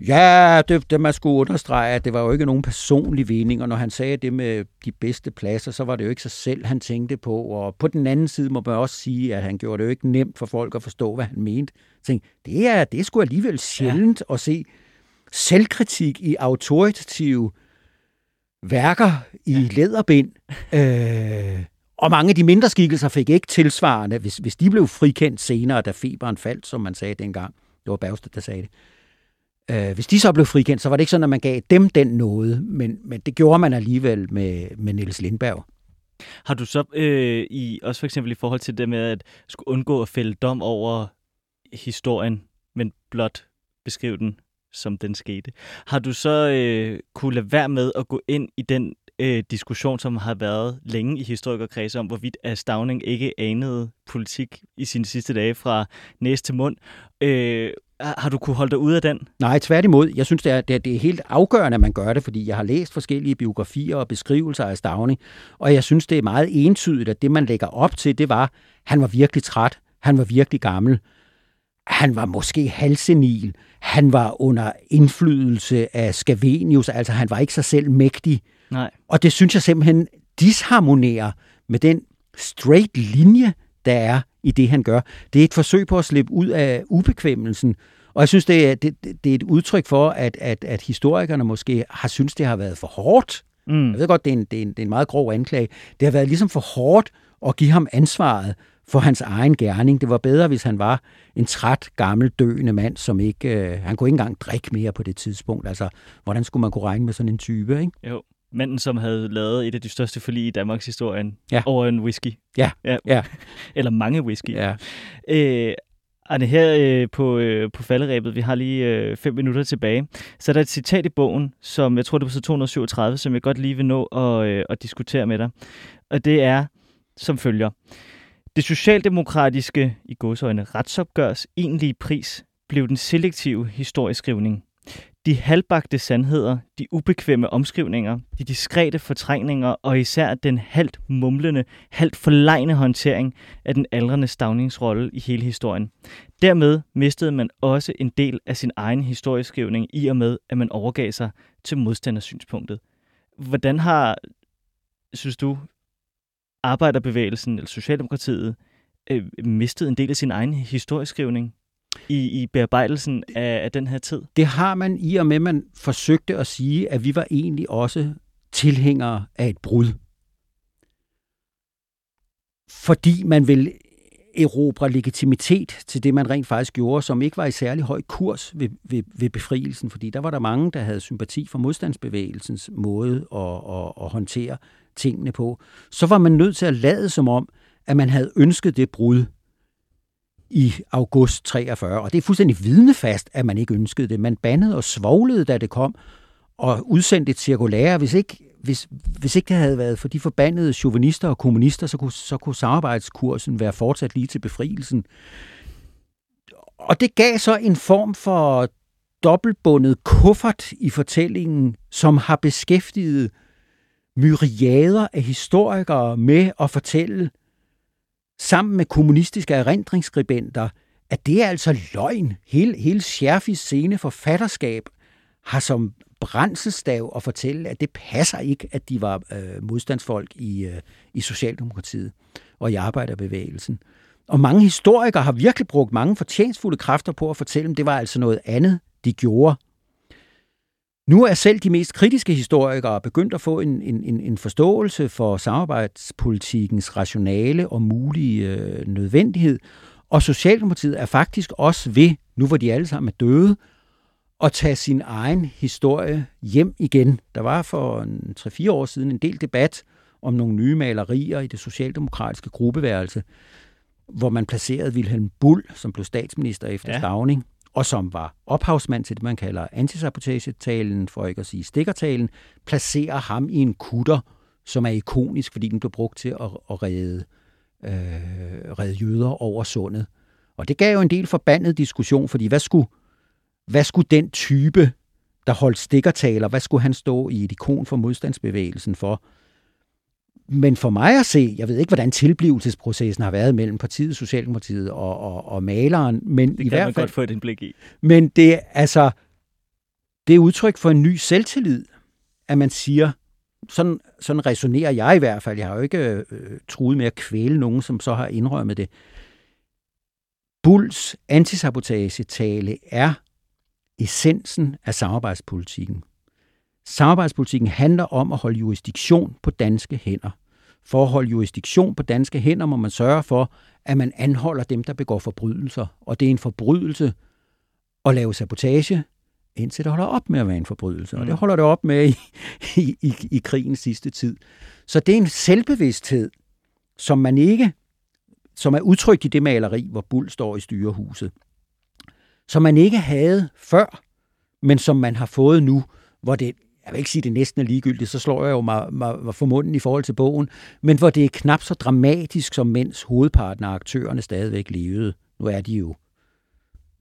Ja, 0.00 0.62
det, 0.68 0.90
det 0.90 1.00
man 1.00 1.12
skulle 1.12 1.34
understrege, 1.34 1.94
at 1.94 2.04
det 2.04 2.12
var 2.12 2.20
jo 2.20 2.32
ikke 2.32 2.46
nogen 2.46 2.62
personlig 2.62 3.28
vinding, 3.28 3.62
og 3.62 3.68
når 3.68 3.76
han 3.76 3.90
sagde 3.90 4.16
det 4.16 4.32
med 4.32 4.64
de 4.84 4.92
bedste 4.92 5.30
pladser, 5.30 5.70
så 5.70 5.84
var 5.84 5.96
det 5.96 6.04
jo 6.04 6.10
ikke 6.10 6.22
sig 6.22 6.30
selv, 6.30 6.66
han 6.66 6.80
tænkte 6.80 7.16
på. 7.16 7.42
Og 7.42 7.74
på 7.74 7.88
den 7.88 8.06
anden 8.06 8.28
side 8.28 8.50
må 8.50 8.62
man 8.66 8.74
også 8.74 8.96
sige, 8.96 9.36
at 9.36 9.42
han 9.42 9.58
gjorde 9.58 9.78
det 9.78 9.84
jo 9.84 9.90
ikke 9.90 10.08
nemt 10.08 10.38
for 10.38 10.46
folk 10.46 10.74
at 10.74 10.82
forstå, 10.82 11.14
hvad 11.14 11.24
han 11.24 11.42
mente. 11.42 11.72
Tænkte, 12.06 12.28
det 12.46 12.66
er, 12.66 12.84
det 12.84 13.00
er 13.00 13.04
sgu 13.04 13.20
alligevel 13.20 13.58
sjældent 13.58 14.22
ja. 14.28 14.34
at 14.34 14.40
se 14.40 14.64
selvkritik 15.32 16.20
i 16.20 16.34
autoritative 16.34 17.50
værker 18.62 19.12
i 19.46 19.52
ja. 19.52 19.68
læderbind. 19.72 20.30
Øh, 20.72 21.64
og 21.96 22.10
mange 22.10 22.28
af 22.28 22.34
de 22.34 22.44
mindre 22.44 22.68
skikkelser 22.68 23.08
fik 23.08 23.30
ikke 23.30 23.46
tilsvarende, 23.46 24.18
hvis, 24.18 24.36
hvis 24.36 24.56
de 24.56 24.70
blev 24.70 24.88
frikendt 24.88 25.40
senere, 25.40 25.82
da 25.82 25.90
feberen 25.90 26.36
faldt, 26.36 26.66
som 26.66 26.80
man 26.80 26.94
sagde 26.94 27.14
dengang. 27.14 27.54
Det 27.84 27.90
var 27.90 27.96
Bergsted, 27.96 28.30
der 28.34 28.40
sagde 28.40 28.62
det. 28.62 28.70
Øh, 29.70 29.94
hvis 29.94 30.06
de 30.06 30.20
så 30.20 30.32
blev 30.32 30.46
frikendt, 30.46 30.82
så 30.82 30.88
var 30.88 30.96
det 30.96 31.02
ikke 31.02 31.10
sådan, 31.10 31.24
at 31.24 31.30
man 31.30 31.40
gav 31.40 31.60
dem 31.70 31.88
den 31.88 32.06
noget, 32.06 32.64
men, 32.64 32.98
men 33.04 33.20
det 33.20 33.34
gjorde 33.34 33.58
man 33.58 33.72
alligevel 33.72 34.32
med, 34.32 34.68
med 34.76 34.92
Niels 34.92 35.22
Lindberg. 35.22 35.64
Har 36.44 36.54
du 36.54 36.64
så, 36.64 36.84
øh, 36.94 37.46
i, 37.50 37.80
også 37.82 38.00
for 38.00 38.06
eksempel 38.06 38.32
i 38.32 38.34
forhold 38.34 38.60
til 38.60 38.78
det 38.78 38.88
med 38.88 38.98
at 38.98 39.24
skulle 39.48 39.68
undgå 39.68 40.02
at 40.02 40.08
fælde 40.08 40.34
dom 40.34 40.62
over 40.62 41.06
historien, 41.74 42.44
men 42.74 42.92
blot 43.10 43.46
beskrive 43.84 44.16
den, 44.16 44.40
som 44.72 44.98
den 44.98 45.14
skete, 45.14 45.52
har 45.86 45.98
du 45.98 46.12
så 46.12 46.48
øh, 46.48 47.00
kunne 47.14 47.34
lade 47.34 47.52
være 47.52 47.68
med 47.68 47.92
at 47.94 48.08
gå 48.08 48.20
ind 48.28 48.48
i 48.56 48.62
den 48.62 48.94
øh, 49.18 49.42
diskussion, 49.50 49.98
som 49.98 50.16
har 50.16 50.34
været 50.34 50.80
længe 50.82 51.18
i 51.18 51.22
historikerkredse 51.22 51.98
om, 51.98 52.06
hvorvidt 52.06 52.36
at 52.44 52.58
Stavning 52.58 53.08
ikke 53.08 53.32
anede 53.38 53.90
politik 54.06 54.62
i 54.76 54.84
sine 54.84 55.04
sidste 55.04 55.34
dage 55.34 55.54
fra 55.54 55.84
næste 56.20 56.46
til 56.46 56.54
mund. 56.54 56.76
Øh, 57.20 57.70
har 58.00 58.28
du 58.28 58.38
kunne 58.38 58.56
holde 58.56 58.70
dig 58.70 58.78
ud 58.78 58.92
af 58.92 59.02
den? 59.02 59.28
Nej, 59.40 59.58
tværtimod. 59.58 60.12
Jeg 60.16 60.26
synes, 60.26 60.42
det 60.42 60.52
er, 60.52 60.60
det, 60.60 60.74
er, 60.74 60.78
det 60.78 60.94
er 60.94 60.98
helt 60.98 61.20
afgørende, 61.28 61.74
at 61.74 61.80
man 61.80 61.92
gør 61.92 62.12
det, 62.12 62.22
fordi 62.22 62.46
jeg 62.46 62.56
har 62.56 62.62
læst 62.62 62.92
forskellige 62.92 63.34
biografier 63.34 63.96
og 63.96 64.08
beskrivelser 64.08 64.64
af 64.64 64.78
Stavning, 64.78 65.20
og 65.58 65.74
jeg 65.74 65.84
synes, 65.84 66.06
det 66.06 66.18
er 66.18 66.22
meget 66.22 66.66
entydigt, 66.66 67.08
at 67.08 67.22
det, 67.22 67.30
man 67.30 67.46
lægger 67.46 67.66
op 67.66 67.96
til, 67.96 68.18
det 68.18 68.28
var, 68.28 68.42
at 68.42 68.50
han 68.84 69.00
var 69.00 69.06
virkelig 69.06 69.42
træt, 69.42 69.78
han 70.00 70.18
var 70.18 70.24
virkelig 70.24 70.60
gammel, 70.60 70.98
han 71.86 72.16
var 72.16 72.26
måske 72.26 72.68
halsenil, 72.68 73.54
han 73.80 74.12
var 74.12 74.40
under 74.42 74.72
indflydelse 74.90 75.96
af 75.96 76.14
Scavenius, 76.14 76.88
altså 76.88 77.12
han 77.12 77.30
var 77.30 77.38
ikke 77.38 77.54
sig 77.54 77.64
selv 77.64 77.90
mægtig. 77.90 78.42
Nej. 78.70 78.90
Og 79.08 79.22
det 79.22 79.32
synes 79.32 79.54
jeg 79.54 79.62
simpelthen 79.62 80.08
disharmonerer 80.40 81.32
med 81.68 81.78
den 81.78 82.00
straight 82.36 82.96
linje, 82.96 83.52
der 83.84 83.92
er 83.92 84.20
i 84.42 84.50
det, 84.50 84.68
han 84.68 84.82
gør. 84.82 85.00
Det 85.32 85.40
er 85.40 85.44
et 85.44 85.54
forsøg 85.54 85.86
på 85.86 85.98
at 85.98 86.04
slippe 86.04 86.32
ud 86.32 86.46
af 86.46 86.82
ubekvemmelsen. 86.90 87.76
Og 88.14 88.20
jeg 88.20 88.28
synes, 88.28 88.44
det 88.44 88.70
er, 88.70 88.74
det, 88.74 88.94
det 89.24 89.30
er 89.30 89.34
et 89.34 89.42
udtryk 89.42 89.86
for, 89.86 90.10
at, 90.10 90.36
at, 90.40 90.64
at 90.64 90.82
historikerne 90.82 91.44
måske 91.44 91.84
har 91.90 92.08
synes 92.08 92.34
det 92.34 92.46
har 92.46 92.56
været 92.56 92.78
for 92.78 92.86
hårdt. 92.86 93.44
Mm. 93.66 93.90
Jeg 93.90 93.98
ved 93.98 94.08
godt, 94.08 94.24
det 94.24 94.30
er, 94.30 94.34
en, 94.34 94.44
det, 94.44 94.58
er 94.58 94.62
en, 94.62 94.68
det 94.68 94.78
er 94.78 94.82
en 94.82 94.88
meget 94.88 95.08
grov 95.08 95.32
anklage. 95.32 95.68
Det 96.00 96.06
har 96.06 96.12
været 96.12 96.28
ligesom 96.28 96.48
for 96.48 96.60
hårdt 96.60 97.10
at 97.46 97.56
give 97.56 97.70
ham 97.70 97.86
ansvaret 97.92 98.54
for 98.88 98.98
hans 98.98 99.20
egen 99.20 99.56
gerning. 99.56 100.00
Det 100.00 100.08
var 100.08 100.18
bedre, 100.18 100.48
hvis 100.48 100.62
han 100.62 100.78
var 100.78 101.02
en 101.36 101.44
træt, 101.44 101.88
gammel, 101.96 102.28
døende 102.28 102.72
mand, 102.72 102.96
som 102.96 103.20
ikke... 103.20 103.48
Øh, 103.48 103.82
han 103.82 103.96
kunne 103.96 104.08
ikke 104.08 104.14
engang 104.14 104.40
drikke 104.40 104.68
mere 104.72 104.92
på 104.92 105.02
det 105.02 105.16
tidspunkt. 105.16 105.68
Altså, 105.68 105.88
hvordan 106.24 106.44
skulle 106.44 106.60
man 106.60 106.70
kunne 106.70 106.84
regne 106.84 107.04
med 107.04 107.12
sådan 107.12 107.28
en 107.28 107.38
type, 107.38 107.80
ikke? 107.80 107.92
Jo 108.10 108.22
manden, 108.54 108.78
som 108.78 108.96
havde 108.96 109.28
lavet 109.28 109.68
et 109.68 109.74
af 109.74 109.80
de 109.80 109.88
største 109.88 110.20
forlig 110.20 110.46
i 110.46 110.50
Danmarks 110.50 110.86
historie 110.86 111.24
ja. 111.52 111.62
over 111.66 111.86
en 111.86 112.00
whisky. 112.00 112.32
Ja, 112.58 112.70
ja. 112.84 112.96
ja. 113.06 113.22
Eller 113.76 113.90
mange 113.90 114.22
whisky. 114.22 114.50
Ja. 114.50 114.74
Øh, 115.28 115.74
Arne, 116.26 116.46
her 116.46 116.76
øh, 116.80 117.08
på, 117.12 117.38
øh, 117.38 117.70
på 117.72 117.82
falderæbet, 117.82 118.34
vi 118.34 118.40
har 118.40 118.54
lige 118.54 118.86
øh, 118.86 119.16
fem 119.16 119.34
minutter 119.34 119.62
tilbage, 119.62 120.08
så 120.40 120.52
er 120.52 120.52
der 120.52 120.60
et 120.60 120.68
citat 120.68 121.06
i 121.06 121.08
bogen, 121.08 121.54
som 121.62 121.96
jeg 121.96 122.06
tror, 122.06 122.18
det 122.18 122.26
er 122.26 122.38
på 122.38 122.40
237, 122.40 123.18
som 123.18 123.34
jeg 123.34 123.42
godt 123.42 123.58
lige 123.58 123.74
vil 123.74 123.86
nå 123.86 124.04
at, 124.04 124.46
øh, 124.46 124.64
at 124.68 124.82
diskutere 124.82 125.26
med 125.26 125.38
dig. 125.38 125.50
Og 126.10 126.24
det 126.24 126.42
er 126.42 126.66
som 127.16 127.38
følger. 127.38 127.70
Det 128.56 128.64
socialdemokratiske, 128.64 129.96
i 130.04 130.14
godsøjne, 130.14 130.64
retsopgørs 130.64 131.46
egentlige 131.56 131.94
pris 131.94 132.44
blev 132.68 132.88
den 132.88 132.96
selektive 132.96 133.68
historieskrivning. 133.68 134.64
De 135.26 135.34
halvbagte 135.34 135.98
sandheder, 135.98 136.58
de 136.78 136.86
ubekvemme 136.92 137.50
omskrivninger, 137.50 138.18
de 138.38 138.44
diskrete 138.44 138.98
fortrængninger 138.98 139.68
og 139.68 140.00
især 140.00 140.34
den 140.34 140.58
halvt 140.58 141.00
mumlende, 141.08 141.64
halvt 141.90 142.16
forlegne 142.16 142.74
håndtering 142.74 143.34
af 143.64 143.74
den 143.74 143.86
aldrende 143.92 144.26
stavningsrolle 144.26 145.10
i 145.12 145.20
hele 145.20 145.42
historien. 145.42 145.90
Dermed 146.42 146.80
mistede 146.94 147.32
man 147.32 147.50
også 147.60 147.92
en 147.98 148.08
del 148.08 148.40
af 148.46 148.56
sin 148.56 148.70
egen 148.76 149.02
historieskrivning 149.02 149.86
i 149.92 150.06
og 150.06 150.16
med, 150.16 150.38
at 150.50 150.58
man 150.58 150.72
overgav 150.72 151.12
sig 151.12 151.30
til 151.64 151.78
modstandersynspunktet. 151.78 152.80
Hvordan 153.38 153.78
har, 153.78 154.16
synes 155.14 155.36
du, 155.36 155.58
arbejderbevægelsen 156.64 157.58
eller 157.58 157.68
Socialdemokratiet 157.68 158.56
øh, 159.10 159.24
mistet 159.44 159.88
en 159.88 159.94
del 159.94 160.10
af 160.10 160.16
sin 160.16 160.30
egen 160.30 160.54
historieskrivning 160.54 161.54
i, 162.08 162.42
i 162.42 162.46
bearbejdelsen 162.46 163.24
af, 163.36 163.64
af 163.64 163.72
den 163.72 163.86
her 163.86 163.98
tid? 163.98 164.22
Det 164.36 164.46
har 164.46 164.74
man 164.74 164.98
i 164.98 165.16
og 165.16 165.26
med, 165.26 165.36
at 165.36 165.42
man 165.42 165.64
forsøgte 165.76 166.36
at 166.36 166.46
sige, 166.46 166.92
at 166.92 167.04
vi 167.04 167.14
var 167.14 167.26
egentlig 167.30 167.70
også 167.70 168.14
tilhængere 168.52 169.26
af 169.36 169.48
et 169.48 169.58
brud. 169.58 169.86
Fordi 172.70 173.22
man 173.22 173.48
vil 173.48 173.72
erobre 174.36 174.90
legitimitet 174.90 175.78
til 175.86 176.02
det, 176.02 176.14
man 176.14 176.30
rent 176.30 176.46
faktisk 176.46 176.72
gjorde, 176.72 177.02
som 177.02 177.22
ikke 177.22 177.36
var 177.36 177.44
i 177.44 177.50
særlig 177.50 177.84
høj 177.84 178.02
kurs 178.02 178.52
ved, 178.54 178.68
ved, 178.84 179.02
ved 179.14 179.30
befrielsen, 179.30 179.90
fordi 179.90 180.10
der 180.10 180.20
var 180.20 180.30
der 180.30 180.38
mange, 180.38 180.70
der 180.70 180.80
havde 180.80 181.00
sympati 181.00 181.46
for 181.46 181.58
modstandsbevægelsens 181.58 182.70
måde 182.72 183.26
at, 183.34 183.40
at, 183.40 183.92
at 184.04 184.10
håndtere 184.10 184.56
tingene 184.96 185.32
på. 185.32 185.58
Så 185.90 186.06
var 186.06 186.18
man 186.18 186.32
nødt 186.32 186.56
til 186.56 186.66
at 186.66 186.74
lade 186.74 187.08
som 187.08 187.28
om, 187.28 187.48
at 187.86 187.96
man 187.96 188.08
havde 188.08 188.30
ønsket 188.36 188.76
det 188.76 188.90
brud 188.90 189.24
i 190.50 190.72
august 190.92 191.44
43, 191.44 192.00
og 192.00 192.12
det 192.12 192.18
er 192.18 192.22
fuldstændig 192.22 192.56
vidnefast, 192.64 193.30
at 193.32 193.46
man 193.46 193.58
ikke 193.58 193.74
ønskede 193.74 194.08
det. 194.08 194.20
Man 194.20 194.36
bandede 194.36 194.76
og 194.76 194.84
svoglede, 194.84 195.44
da 195.44 195.58
det 195.58 195.70
kom, 195.70 195.94
og 196.58 196.90
udsendte 196.90 197.30
et 197.30 197.38
cirkulære. 197.38 197.98
Hvis 197.98 198.14
ikke, 198.14 198.38
hvis, 198.62 198.88
hvis 199.18 199.36
ikke 199.36 199.48
det 199.48 199.56
havde 199.56 199.78
været 199.78 199.98
for 199.98 200.08
de 200.08 200.20
forbandede 200.20 200.72
chauvinister 200.72 201.28
og 201.28 201.38
kommunister, 201.38 201.86
så 201.86 201.96
kunne, 201.96 202.12
så 202.12 202.38
kunne 202.38 202.54
samarbejdskursen 202.54 203.60
være 203.60 203.72
fortsat 203.72 204.14
lige 204.14 204.26
til 204.26 204.38
befrielsen. 204.38 205.04
Og 206.78 207.00
det 207.00 207.14
gav 207.14 207.38
så 207.38 207.56
en 207.56 207.76
form 207.76 208.14
for 208.14 208.68
dobbeltbundet 209.22 210.04
kuffert 210.04 210.72
i 210.72 210.90
fortællingen, 210.90 211.76
som 211.90 212.16
har 212.16 212.36
beskæftiget 212.36 213.30
myriader 214.16 215.08
af 215.12 215.22
historikere 215.22 216.16
med 216.16 216.50
at 216.60 216.70
fortælle 216.70 217.30
sammen 218.38 218.76
med 218.76 218.84
kommunistiske 218.84 219.54
erindringsskribenter, 219.54 220.68
at 221.10 221.26
det 221.26 221.42
er 221.42 221.48
altså 221.48 221.76
løgn. 221.94 222.36
Hele, 222.46 222.76
hele 222.78 223.00
Scherfis 223.00 223.58
scene 223.58 223.98
forfatterskab 223.98 224.82
har 225.44 225.60
som 225.60 225.92
brændselsstav 226.24 227.12
at 227.16 227.22
fortælle, 227.22 227.68
at 227.68 227.80
det 227.80 227.90
passer 227.90 228.38
ikke, 228.38 228.68
at 228.72 228.88
de 228.88 229.00
var 229.00 229.22
øh, 229.32 229.68
modstandsfolk 229.68 230.36
i, 230.36 230.64
øh, 230.64 230.80
i 231.14 231.20
Socialdemokratiet 231.20 232.12
og 232.58 232.72
i 232.72 232.74
arbejderbevægelsen. 232.74 233.78
Og 234.28 234.40
mange 234.40 234.62
historikere 234.62 235.22
har 235.22 235.32
virkelig 235.32 235.68
brugt 235.68 235.92
mange 235.92 236.16
fortjenstfulde 236.16 236.76
kræfter 236.76 237.12
på 237.12 237.30
at 237.30 237.36
fortælle, 237.36 237.70
at 237.70 237.76
det 237.76 237.86
var 237.86 237.98
altså 237.98 238.20
noget 238.20 238.40
andet, 238.44 238.80
de 239.04 239.12
gjorde. 239.12 239.56
Nu 241.08 241.24
er 241.24 241.34
selv 241.34 241.58
de 241.58 241.70
mest 241.70 241.94
kritiske 241.94 242.34
historikere 242.34 243.00
begyndt 243.00 243.34
at 243.34 243.40
få 243.40 243.60
en, 243.60 243.82
en, 243.82 244.20
en 244.20 244.38
forståelse 244.38 245.08
for 245.08 245.36
samarbejdspolitikens 245.36 246.96
rationale 246.96 247.68
og 247.68 247.82
mulige 247.82 248.48
øh, 248.48 248.88
nødvendighed, 248.88 249.58
og 250.10 250.22
Socialdemokratiet 250.22 251.00
er 251.00 251.06
faktisk 251.06 251.52
også 251.58 251.90
ved, 251.90 252.10
nu 252.36 252.46
hvor 252.46 252.56
de 252.56 252.72
alle 252.72 252.86
sammen 252.86 253.08
er 253.08 253.16
døde, 253.20 253.56
at 254.44 254.52
tage 254.52 254.76
sin 254.76 255.02
egen 255.04 255.44
historie 255.44 256.26
hjem 256.42 256.74
igen. 256.78 257.20
Der 257.34 257.40
var 257.40 257.62
for 257.62 258.06
3-4 258.40 258.70
år 258.70 258.84
siden 258.86 259.10
en 259.10 259.18
del 259.18 259.40
debat 259.40 259.82
om 260.22 260.34
nogle 260.34 260.54
nye 260.54 260.74
malerier 260.74 261.40
i 261.40 261.46
det 261.46 261.58
socialdemokratiske 261.60 262.50
gruppeværelse, 262.50 263.22
hvor 264.08 264.28
man 264.28 264.46
placerede 264.46 264.92
Wilhelm 264.94 265.30
Bull, 265.40 265.62
som 265.74 265.92
blev 265.92 266.04
statsminister 266.04 266.68
efter 266.68 266.92
ja. 266.92 266.98
Stavning, 266.98 267.44
og 267.74 267.86
som 267.86 268.12
var 268.12 268.34
ophavsmand 268.46 269.04
til 269.04 269.16
det, 269.16 269.22
man 269.22 269.36
kalder 269.36 269.66
antisabotagetalen, 269.72 271.08
for 271.08 271.26
ikke 271.26 271.40
at 271.40 271.46
sige 271.46 271.64
stikkertalen, 271.64 272.28
placerer 272.66 273.16
ham 273.16 273.48
i 273.48 273.56
en 273.56 273.74
kutter, 273.74 274.20
som 274.66 274.86
er 274.86 274.90
ikonisk, 274.90 275.52
fordi 275.52 275.68
den 275.68 275.80
blev 275.80 275.90
brugt 275.90 276.18
til 276.18 276.28
at, 276.28 276.50
at 276.70 276.82
redde, 276.82 277.24
øh, 277.84 277.92
redde 278.78 278.92
jøder 278.92 279.42
over 279.42 279.64
sundet. 279.64 280.06
Og 280.56 280.68
det 280.68 280.76
gav 280.76 280.94
jo 280.94 281.00
en 281.00 281.10
del 281.10 281.26
forbandet 281.26 281.78
diskussion, 281.78 282.28
fordi 282.28 282.46
hvad 282.46 282.58
skulle, 282.58 282.86
hvad 283.66 283.84
skulle 283.84 284.06
den 284.10 284.30
type, 284.30 284.92
der 285.46 285.52
holdt 285.52 285.78
stikkertaler, 285.78 286.48
hvad 286.48 286.60
skulle 286.60 286.82
han 286.82 286.94
stå 286.94 287.28
i 287.28 287.44
et 287.44 287.52
ikon 287.52 287.86
for 287.86 287.96
modstandsbevægelsen 287.96 288.94
for? 288.94 289.22
Men 290.48 290.76
for 290.76 290.90
mig 290.90 291.18
at 291.18 291.26
se, 291.26 291.54
jeg 291.58 291.68
ved 291.68 291.78
ikke, 291.78 291.90
hvordan 291.90 292.10
tilblivelsesprocessen 292.10 293.24
har 293.24 293.30
været 293.30 293.54
mellem 293.54 293.78
partiet, 293.78 294.16
Socialdemokratiet 294.16 294.90
og, 294.90 295.18
og, 295.18 295.44
og 295.44 295.62
maleren, 295.62 296.20
men 296.22 296.56
det 296.56 296.64
i 296.64 296.68
hvert 296.68 296.94
fald... 296.94 296.94
godt 296.94 297.10
få 297.10 297.22
et 297.22 297.30
indblik 297.30 297.62
i. 297.62 297.74
Men 298.00 298.28
det, 298.28 298.60
altså, 298.72 299.10
det 300.26 300.34
er 300.34 300.38
udtryk 300.38 300.76
for 300.76 300.90
en 300.90 301.02
ny 301.02 301.16
selvtillid, 301.16 301.84
at 302.48 302.58
man 302.58 302.70
siger, 302.70 303.12
sådan, 303.68 304.00
sådan 304.20 304.46
resonerer 304.46 304.90
jeg 304.90 305.16
i 305.16 305.18
hvert 305.18 305.42
fald, 305.42 305.58
jeg 305.58 305.66
har 305.66 305.74
jo 305.74 305.80
ikke 305.80 306.24
øh, 306.30 306.58
truet 306.68 306.96
med 306.96 307.06
at 307.06 307.14
kvæle 307.14 307.60
nogen, 307.60 307.82
som 307.82 308.00
så 308.00 308.14
har 308.14 308.26
indrømmet 308.26 308.76
det. 308.76 308.88
Bulls 310.62 311.16
antisabotagetale 311.28 312.78
er 312.90 313.14
essensen 313.98 314.76
af 314.84 314.94
samarbejdspolitikken. 314.94 316.02
Samarbejdspolitikken 316.86 317.68
handler 317.68 318.04
om 318.04 318.32
at 318.32 318.38
holde 318.38 318.58
jurisdiktion 318.58 319.36
på 319.42 319.50
danske 319.50 320.00
hænder. 320.04 320.30
For 320.84 321.02
at 321.02 321.08
holde 321.08 321.30
jurisdiktion 321.30 321.94
på 321.94 322.02
danske 322.02 322.40
hænder 322.40 322.66
må 322.66 322.76
man 322.76 322.90
sørge 322.90 323.22
for, 323.22 323.52
at 323.84 323.96
man 323.96 324.12
anholder 324.16 324.64
dem, 324.64 324.84
der 324.84 324.92
begår 324.92 325.18
forbrydelser. 325.18 325.86
Og 326.00 326.20
det 326.20 326.26
er 326.26 326.30
en 326.30 326.38
forbrydelse 326.38 327.12
at 328.04 328.14
lave 328.14 328.34
sabotage, 328.34 329.04
indtil 329.56 329.84
det 329.84 329.92
holder 329.92 330.06
op 330.06 330.30
med 330.30 330.40
at 330.40 330.48
være 330.48 330.56
en 330.56 330.66
forbrydelse. 330.66 331.16
Mm. 331.16 331.20
Og 331.20 331.26
det 331.26 331.32
mm. 331.32 331.38
holder 331.38 331.56
det 331.56 331.64
op 331.64 331.84
med 331.84 332.08
i, 332.08 332.16
i, 332.76 332.96
i, 333.02 333.14
i 333.30 333.40
krigens 333.44 333.78
sidste 333.78 334.10
tid. 334.10 334.36
Så 334.86 335.00
det 335.00 335.12
er 335.12 335.16
en 335.16 335.26
selvbevidsthed, 335.26 336.30
som 336.98 337.18
man 337.18 337.38
ikke, 337.38 337.72
som 338.56 338.74
er 338.74 338.80
udtrykt 338.80 339.24
i 339.24 339.28
det 339.28 339.42
maleri, 339.42 339.88
hvor 339.90 340.00
Bull 340.00 340.30
står 340.30 340.56
i 340.56 340.60
styrehuset, 340.60 341.32
som 342.48 342.62
man 342.62 342.76
ikke 342.76 342.98
havde 342.98 343.48
før, 343.56 344.02
men 344.62 344.78
som 344.78 344.96
man 344.96 345.16
har 345.16 345.26
fået 345.26 345.62
nu, 345.62 345.84
hvor 346.22 346.36
det, 346.36 346.54
jeg 346.84 346.92
vil 346.92 346.98
ikke 346.98 347.10
sige, 347.10 347.22
det 347.22 347.32
næsten 347.32 347.60
er 347.60 347.64
ligegyldigt, 347.64 348.10
så 348.10 348.18
slår 348.18 348.44
jeg 348.44 348.52
jo 348.52 348.60
mig, 348.60 348.94
mig, 348.94 349.18
mig 349.18 349.34
for 349.34 349.46
munden 349.46 349.74
i 349.74 349.78
forhold 349.78 350.04
til 350.04 350.12
bogen, 350.12 350.48
men 350.82 350.98
hvor 350.98 351.10
det 351.10 351.24
er 351.24 351.28
knap 351.32 351.62
så 351.62 351.74
dramatisk, 351.74 352.54
som 352.54 352.66
mens 352.66 353.02
hovedparten 353.02 353.64
af 353.64 353.68
aktørerne 353.68 354.22
stadigvæk 354.22 354.70
levede. 354.70 355.14
Nu 355.40 355.46
er 355.46 355.60
de 355.60 355.76
jo 355.76 355.94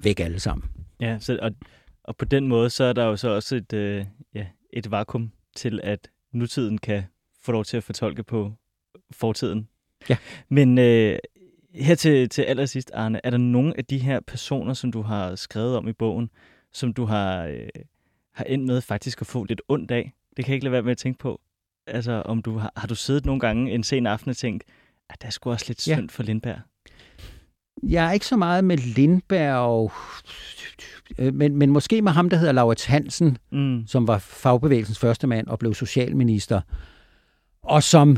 væk 0.04 0.20
alle 0.20 0.40
sammen. 0.40 0.70
Ja, 1.00 1.18
så, 1.20 1.40
og, 1.42 1.52
og 2.04 2.18
på 2.18 2.26
den 2.26 2.48
måde, 2.48 2.70
så 2.70 2.84
er 2.84 2.94
der 2.94 3.06
jo 3.06 3.16
så 3.16 3.30
også 3.30 3.56
et, 3.56 3.74
øh, 3.74 4.06
ja, 4.34 4.46
et 4.74 4.92
vakuum 4.92 5.32
til, 5.56 5.80
at 5.84 6.10
nutiden 6.34 6.78
kan 6.78 7.04
få 7.42 7.52
lov 7.52 7.66
til 7.66 7.78
at 7.78 7.84
fortolke 7.84 8.24
på 8.24 8.52
fortiden. 9.12 9.68
Ja. 10.10 10.18
Men 10.50 10.78
øh, 10.78 11.18
her 11.74 11.96
til, 11.96 12.30
til 12.30 12.42
allersidst, 12.42 12.92
Arne, 12.94 13.20
er 13.24 13.30
der 13.30 13.38
nogle 13.38 13.78
af 13.78 13.86
de 13.86 13.98
her 13.98 14.20
personer, 14.20 14.74
som 14.74 14.92
du 14.92 15.02
har 15.02 15.36
skrevet 15.36 15.78
om 15.78 15.88
i 15.88 15.94
bogen, 15.94 16.30
som 16.74 16.94
du 16.94 17.06
har, 17.06 17.46
øh, 17.46 17.68
har 18.34 18.44
endt 18.44 18.66
med 18.66 18.82
faktisk 18.82 19.22
at 19.22 19.28
få 19.28 19.44
lidt 19.44 19.62
ondt 19.68 19.92
af? 19.92 20.14
Det 20.38 20.46
kan 20.46 20.52
jeg 20.52 20.56
ikke 20.56 20.66
lade 20.66 20.72
være 20.72 20.82
med 20.82 20.92
at 20.92 20.98
tænke 20.98 21.20
på. 21.20 21.42
Altså, 21.88 22.12
om 22.26 22.42
du 22.42 22.58
har, 22.58 22.72
har 22.78 22.88
du 22.88 22.96
siddet 22.96 23.26
nogle 23.26 23.40
gange 23.40 23.72
en 23.72 23.84
sen 23.84 24.08
aften 24.08 24.30
og 24.30 24.38
tænkt, 24.38 24.64
at 25.10 25.22
der 25.22 25.28
er 25.28 25.32
sgu 25.32 25.52
også 25.52 25.66
lidt 25.68 25.82
synd 25.82 26.02
ja. 26.02 26.08
for 26.10 26.24
Lindberg? 26.24 26.60
Jeg 27.84 28.08
er 28.08 28.12
ikke 28.12 28.26
så 28.26 28.38
meget 28.38 28.64
med 28.64 28.78
Lindberg, 28.78 29.56
og, 29.56 29.92
øh, 31.18 31.34
men, 31.34 31.56
men 31.56 31.70
måske 31.70 32.02
med 32.02 32.12
ham, 32.12 32.30
der 32.30 32.38
hedder 32.38 32.54
Laurits 32.54 32.86
Hansen, 32.86 33.38
mm. 33.52 33.88
som 33.88 34.08
var 34.08 34.18
fagbevægelsens 34.18 35.00
første 35.00 35.28
mand 35.28 35.48
og 35.48 35.60
blev 35.60 35.74
socialminister, 35.74 36.62
og 37.64 37.84
som 37.84 38.18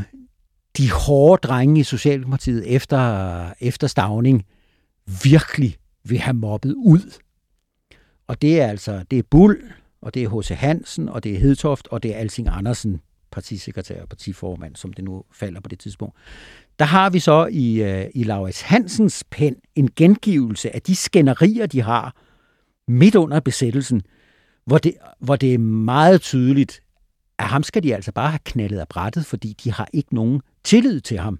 de 0.78 0.92
hårde 0.92 1.48
drenge 1.48 1.80
i 1.80 1.84
Socialdemokratiet 1.84 2.76
efter, 2.76 3.54
efter 3.60 3.88
Stavning 3.88 4.46
virkelig 5.24 5.76
vil 6.04 6.18
have 6.18 6.34
mobbet 6.34 6.74
ud. 6.78 7.20
Og 8.28 8.42
det 8.42 8.62
er 8.62 8.68
altså, 8.68 9.04
det 9.12 9.20
er 9.20 9.24
Bull, 9.30 9.58
og 10.02 10.14
det 10.14 10.24
er 10.24 10.42
H.C. 10.42 10.50
Hansen, 10.50 11.10
og 11.10 11.24
det 11.24 11.36
er 11.36 11.40
Hedtoft, 11.40 11.88
og 11.88 12.04
det 12.04 12.16
er 12.16 12.20
Alsing 12.20 12.48
Andersen, 12.52 13.02
partisekretær 13.32 14.02
og 14.02 14.10
partiformand, 14.10 14.76
som 14.76 14.94
det 14.94 15.04
nu 15.06 15.24
falder 15.32 15.62
på 15.62 15.70
det 15.70 15.80
tidspunkt. 15.80 16.16
Der 16.80 16.86
har 16.86 17.10
vi 17.10 17.20
så 17.20 17.46
i, 17.52 17.84
øh, 17.84 18.06
i 18.14 18.24
Laurits 18.24 18.62
Hansens 18.62 19.24
pen 19.32 19.56
en 19.76 19.90
gengivelse 19.96 20.76
af 20.76 20.82
de 20.82 20.96
skænderier, 20.96 21.66
de 21.66 21.82
har 21.82 22.16
midt 22.88 23.16
under 23.16 23.40
besættelsen, 23.40 24.02
hvor 24.66 24.78
det, 24.78 24.94
hvor 25.20 25.36
det 25.36 25.54
er 25.54 25.58
meget 25.58 26.22
tydeligt, 26.22 26.82
at 27.38 27.46
ham 27.46 27.64
skal 27.64 27.84
de 27.84 27.96
altså 27.96 28.12
bare 28.12 28.30
have 28.30 28.40
knaldet 28.46 28.80
af 28.80 28.88
brættet, 28.88 29.26
fordi 29.26 29.56
de 29.64 29.72
har 29.72 29.88
ikke 29.94 30.16
nogen 30.16 30.42
tillid 30.66 31.02
til 31.02 31.20
ham. 31.20 31.40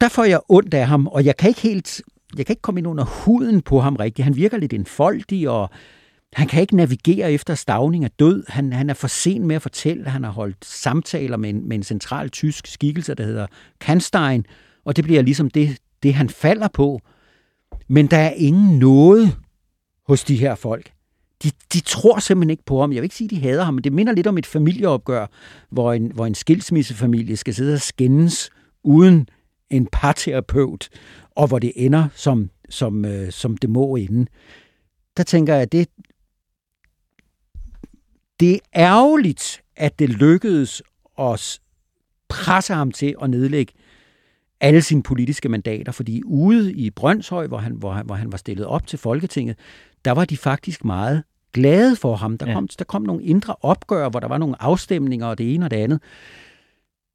Der 0.00 0.08
får 0.08 0.24
jeg 0.24 0.40
ondt 0.48 0.74
af 0.74 0.86
ham, 0.86 1.06
og 1.06 1.24
jeg 1.24 1.36
kan 1.36 1.48
ikke 1.48 1.60
helt, 1.60 2.02
jeg 2.36 2.46
kan 2.46 2.52
ikke 2.52 2.62
komme 2.62 2.80
ind 2.80 2.86
under 2.86 3.04
huden 3.04 3.62
på 3.62 3.80
ham 3.80 3.96
rigtigt. 3.96 4.24
Han 4.24 4.36
virker 4.36 4.58
lidt 4.58 4.72
enfoldig, 4.72 5.48
og 5.48 5.70
han 6.32 6.48
kan 6.48 6.60
ikke 6.60 6.76
navigere 6.76 7.32
efter 7.32 7.54
stavning 7.54 8.04
af 8.04 8.10
død. 8.10 8.44
Han, 8.48 8.72
han 8.72 8.90
er 8.90 8.94
for 8.94 9.08
sen 9.08 9.46
med 9.46 9.56
at 9.56 9.62
fortælle. 9.62 10.08
Han 10.08 10.24
har 10.24 10.30
holdt 10.30 10.64
samtaler 10.64 11.36
med 11.36 11.50
en, 11.50 11.68
med 11.68 11.76
en 11.76 11.82
central 11.82 12.30
tysk 12.30 12.66
skikkelse, 12.66 13.14
der 13.14 13.24
hedder 13.24 13.46
Kanstein, 13.80 14.46
og 14.84 14.96
det 14.96 15.04
bliver 15.04 15.22
ligesom 15.22 15.50
det, 15.50 15.78
det, 16.02 16.14
han 16.14 16.28
falder 16.28 16.68
på. 16.68 17.00
Men 17.88 18.06
der 18.06 18.18
er 18.18 18.30
ingen 18.30 18.78
noget 18.78 19.36
hos 20.06 20.24
de 20.24 20.36
her 20.36 20.54
folk. 20.54 20.95
De, 21.42 21.50
de 21.72 21.80
tror 21.80 22.18
simpelthen 22.18 22.50
ikke 22.50 22.64
på 22.64 22.80
ham. 22.80 22.92
Jeg 22.92 23.02
vil 23.02 23.04
ikke 23.04 23.16
sige, 23.16 23.26
at 23.26 23.30
de 23.30 23.40
hader 23.40 23.64
ham, 23.64 23.74
men 23.74 23.84
det 23.84 23.92
minder 23.92 24.12
lidt 24.12 24.26
om 24.26 24.38
et 24.38 24.46
familieopgør, 24.46 25.26
hvor 25.70 25.92
en, 25.92 26.12
hvor 26.12 26.26
en 26.26 26.34
skilsmissefamilie 26.34 27.36
skal 27.36 27.54
sidde 27.54 27.74
og 27.74 27.80
skændes 27.80 28.50
uden 28.84 29.28
en 29.70 29.88
parterapeut, 29.92 30.88
og 31.30 31.48
hvor 31.48 31.58
det 31.58 31.72
ender, 31.76 32.08
som, 32.14 32.50
som, 32.68 33.04
øh, 33.04 33.32
som 33.32 33.56
det 33.56 33.70
må 33.70 33.96
ende. 33.96 34.26
Der 35.16 35.22
tænker 35.22 35.54
jeg, 35.54 35.62
at 35.62 35.72
det, 35.72 35.88
det 38.40 38.54
er 38.54 38.58
ærgerligt, 38.74 39.62
at 39.76 39.98
det 39.98 40.08
lykkedes 40.08 40.82
os 41.16 41.60
presse 42.28 42.74
ham 42.74 42.92
til 42.92 43.14
at 43.22 43.30
nedlægge 43.30 43.72
alle 44.60 44.82
sine 44.82 45.02
politiske 45.02 45.48
mandater, 45.48 45.92
fordi 45.92 46.22
ude 46.24 46.72
i 46.72 46.90
Brøndshøj, 46.90 47.46
hvor 47.46 47.58
han, 47.58 47.72
hvor 47.72 47.92
han, 47.92 48.06
hvor 48.06 48.14
han 48.14 48.32
var 48.32 48.38
stillet 48.38 48.66
op 48.66 48.86
til 48.86 48.98
Folketinget, 48.98 49.58
der 50.06 50.12
var 50.12 50.24
de 50.24 50.36
faktisk 50.36 50.84
meget 50.84 51.22
glade 51.52 51.96
for 51.96 52.16
ham. 52.16 52.38
Der, 52.38 52.46
ja. 52.46 52.54
kom, 52.54 52.68
der 52.68 52.84
kom 52.84 53.02
nogle 53.02 53.24
indre 53.24 53.54
opgør, 53.60 54.08
hvor 54.08 54.20
der 54.20 54.28
var 54.28 54.38
nogle 54.38 54.62
afstemninger 54.62 55.26
og 55.26 55.38
det 55.38 55.54
ene 55.54 55.66
og 55.66 55.70
det 55.70 55.76
andet. 55.76 56.00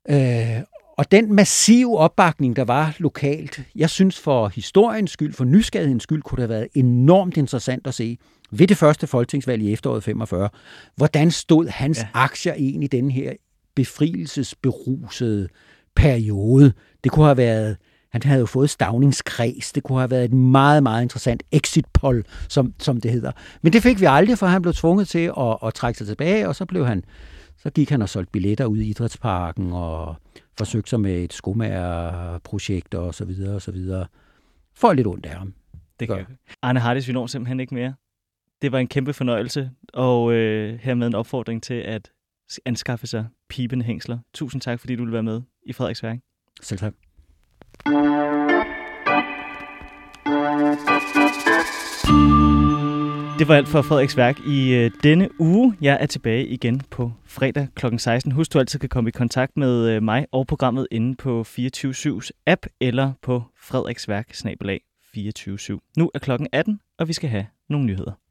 Øh, 0.09 0.63
og 0.97 1.11
den 1.11 1.33
massive 1.33 1.97
opbakning, 1.97 2.55
der 2.55 2.63
var 2.63 2.95
lokalt, 2.97 3.61
jeg 3.75 3.89
synes 3.89 4.19
for 4.19 4.47
historiens 4.47 5.11
skyld, 5.11 5.33
for 5.33 5.45
nysgerrighedens 5.45 6.03
skyld, 6.03 6.21
kunne 6.21 6.35
det 6.37 6.49
have 6.49 6.49
været 6.49 6.67
enormt 6.73 7.37
interessant 7.37 7.87
at 7.87 7.93
se 7.93 8.17
ved 8.51 8.67
det 8.67 8.77
første 8.77 9.07
folketingsvalg 9.07 9.61
i 9.61 9.73
efteråret 9.73 10.03
45, 10.03 10.49
hvordan 10.95 11.31
stod 11.31 11.67
hans 11.67 11.99
ja. 11.99 12.07
aktier 12.13 12.53
egentlig 12.53 12.93
i 12.93 12.97
den 12.97 13.11
her 13.11 13.33
befrielsesberusede 13.75 15.47
periode. 15.95 16.73
Det 17.03 17.11
kunne 17.11 17.25
have 17.25 17.37
været 17.37 17.77
han 18.11 18.23
havde 18.23 18.39
jo 18.39 18.45
fået 18.45 18.69
stavningskreds. 18.69 19.73
Det 19.73 19.83
kunne 19.83 19.99
have 19.99 20.11
været 20.11 20.25
et 20.25 20.33
meget, 20.33 20.83
meget 20.83 21.03
interessant 21.03 21.43
exit 21.51 21.85
poll, 21.93 22.25
som, 22.49 22.73
som 22.79 23.01
det 23.01 23.11
hedder. 23.11 23.31
Men 23.61 23.73
det 23.73 23.83
fik 23.83 23.99
vi 23.99 24.05
aldrig, 24.09 24.37
for 24.37 24.45
han 24.45 24.61
blev 24.61 24.73
tvunget 24.73 25.07
til 25.07 25.31
at, 25.37 25.57
at 25.63 25.73
trække 25.73 25.97
sig 25.97 26.07
tilbage, 26.07 26.47
og 26.47 26.55
så 26.55 26.65
blev 26.65 26.85
han 26.85 27.03
så 27.61 27.69
gik 27.69 27.89
han 27.89 28.01
og 28.01 28.09
solgte 28.09 28.31
billetter 28.31 28.65
ud 28.65 28.77
i 28.77 28.89
idrætsparken 28.89 29.71
og 29.71 30.15
forsøgte 30.57 30.89
sig 30.89 30.99
med 30.99 31.23
et 31.23 31.33
skomagerprojekt 31.33 32.93
og 32.93 33.15
så 33.15 33.25
videre 33.25 33.55
og 33.55 33.61
så 33.61 33.71
videre. 33.71 34.07
For 34.73 34.93
lidt 34.93 35.07
ondt 35.07 35.25
af 35.25 35.35
ham. 35.35 35.53
Det 35.99 36.07
gør. 36.07 36.23
Arne 36.61 36.79
Hardis, 36.79 37.07
vi 37.07 37.13
når 37.13 37.27
simpelthen 37.27 37.59
ikke 37.59 37.75
mere. 37.75 37.93
Det 38.61 38.71
var 38.71 38.79
en 38.79 38.87
kæmpe 38.87 39.13
fornøjelse, 39.13 39.71
og 39.93 40.33
øh, 40.33 40.79
hermed 40.79 41.07
en 41.07 41.15
opfordring 41.15 41.63
til 41.63 41.73
at 41.73 42.11
anskaffe 42.65 43.07
sig 43.07 43.27
pibende 43.49 43.85
hængsler. 43.85 44.19
Tusind 44.33 44.61
tak, 44.61 44.79
fordi 44.79 44.95
du 44.95 45.03
ville 45.03 45.13
være 45.13 45.23
med 45.23 45.41
i 45.65 45.73
Frederiksværk. 45.73 46.19
Selv 46.61 46.79
tak. 46.79 46.93
Det 53.39 53.47
var 53.47 53.55
alt 53.55 53.67
for 53.67 53.81
Frederiks 53.81 54.17
værk 54.17 54.39
i 54.47 54.73
øh, 54.73 54.91
denne 55.03 55.29
uge. 55.39 55.75
Jeg 55.81 55.97
er 56.01 56.05
tilbage 56.05 56.47
igen 56.47 56.81
på 56.89 57.11
fredag 57.25 57.67
kl. 57.75 57.85
16. 57.97 58.31
Husk, 58.31 58.53
du 58.53 58.59
altid 58.59 58.79
kan 58.79 58.89
komme 58.89 59.07
i 59.07 59.11
kontakt 59.11 59.57
med 59.57 59.89
øh, 59.89 60.03
mig 60.03 60.25
og 60.31 60.47
programmet 60.47 60.87
inde 60.91 61.15
på 61.15 61.45
24-7's 61.47 62.29
app 62.47 62.65
eller 62.81 63.13
på 63.21 63.43
frederiksværk 63.61 64.27
24 65.13 65.57
/7. 65.61 65.93
Nu 65.97 66.11
er 66.13 66.19
klokken 66.19 66.47
18, 66.51 66.79
og 66.99 67.07
vi 67.07 67.13
skal 67.13 67.29
have 67.29 67.45
nogle 67.69 67.85
nyheder. 67.85 68.21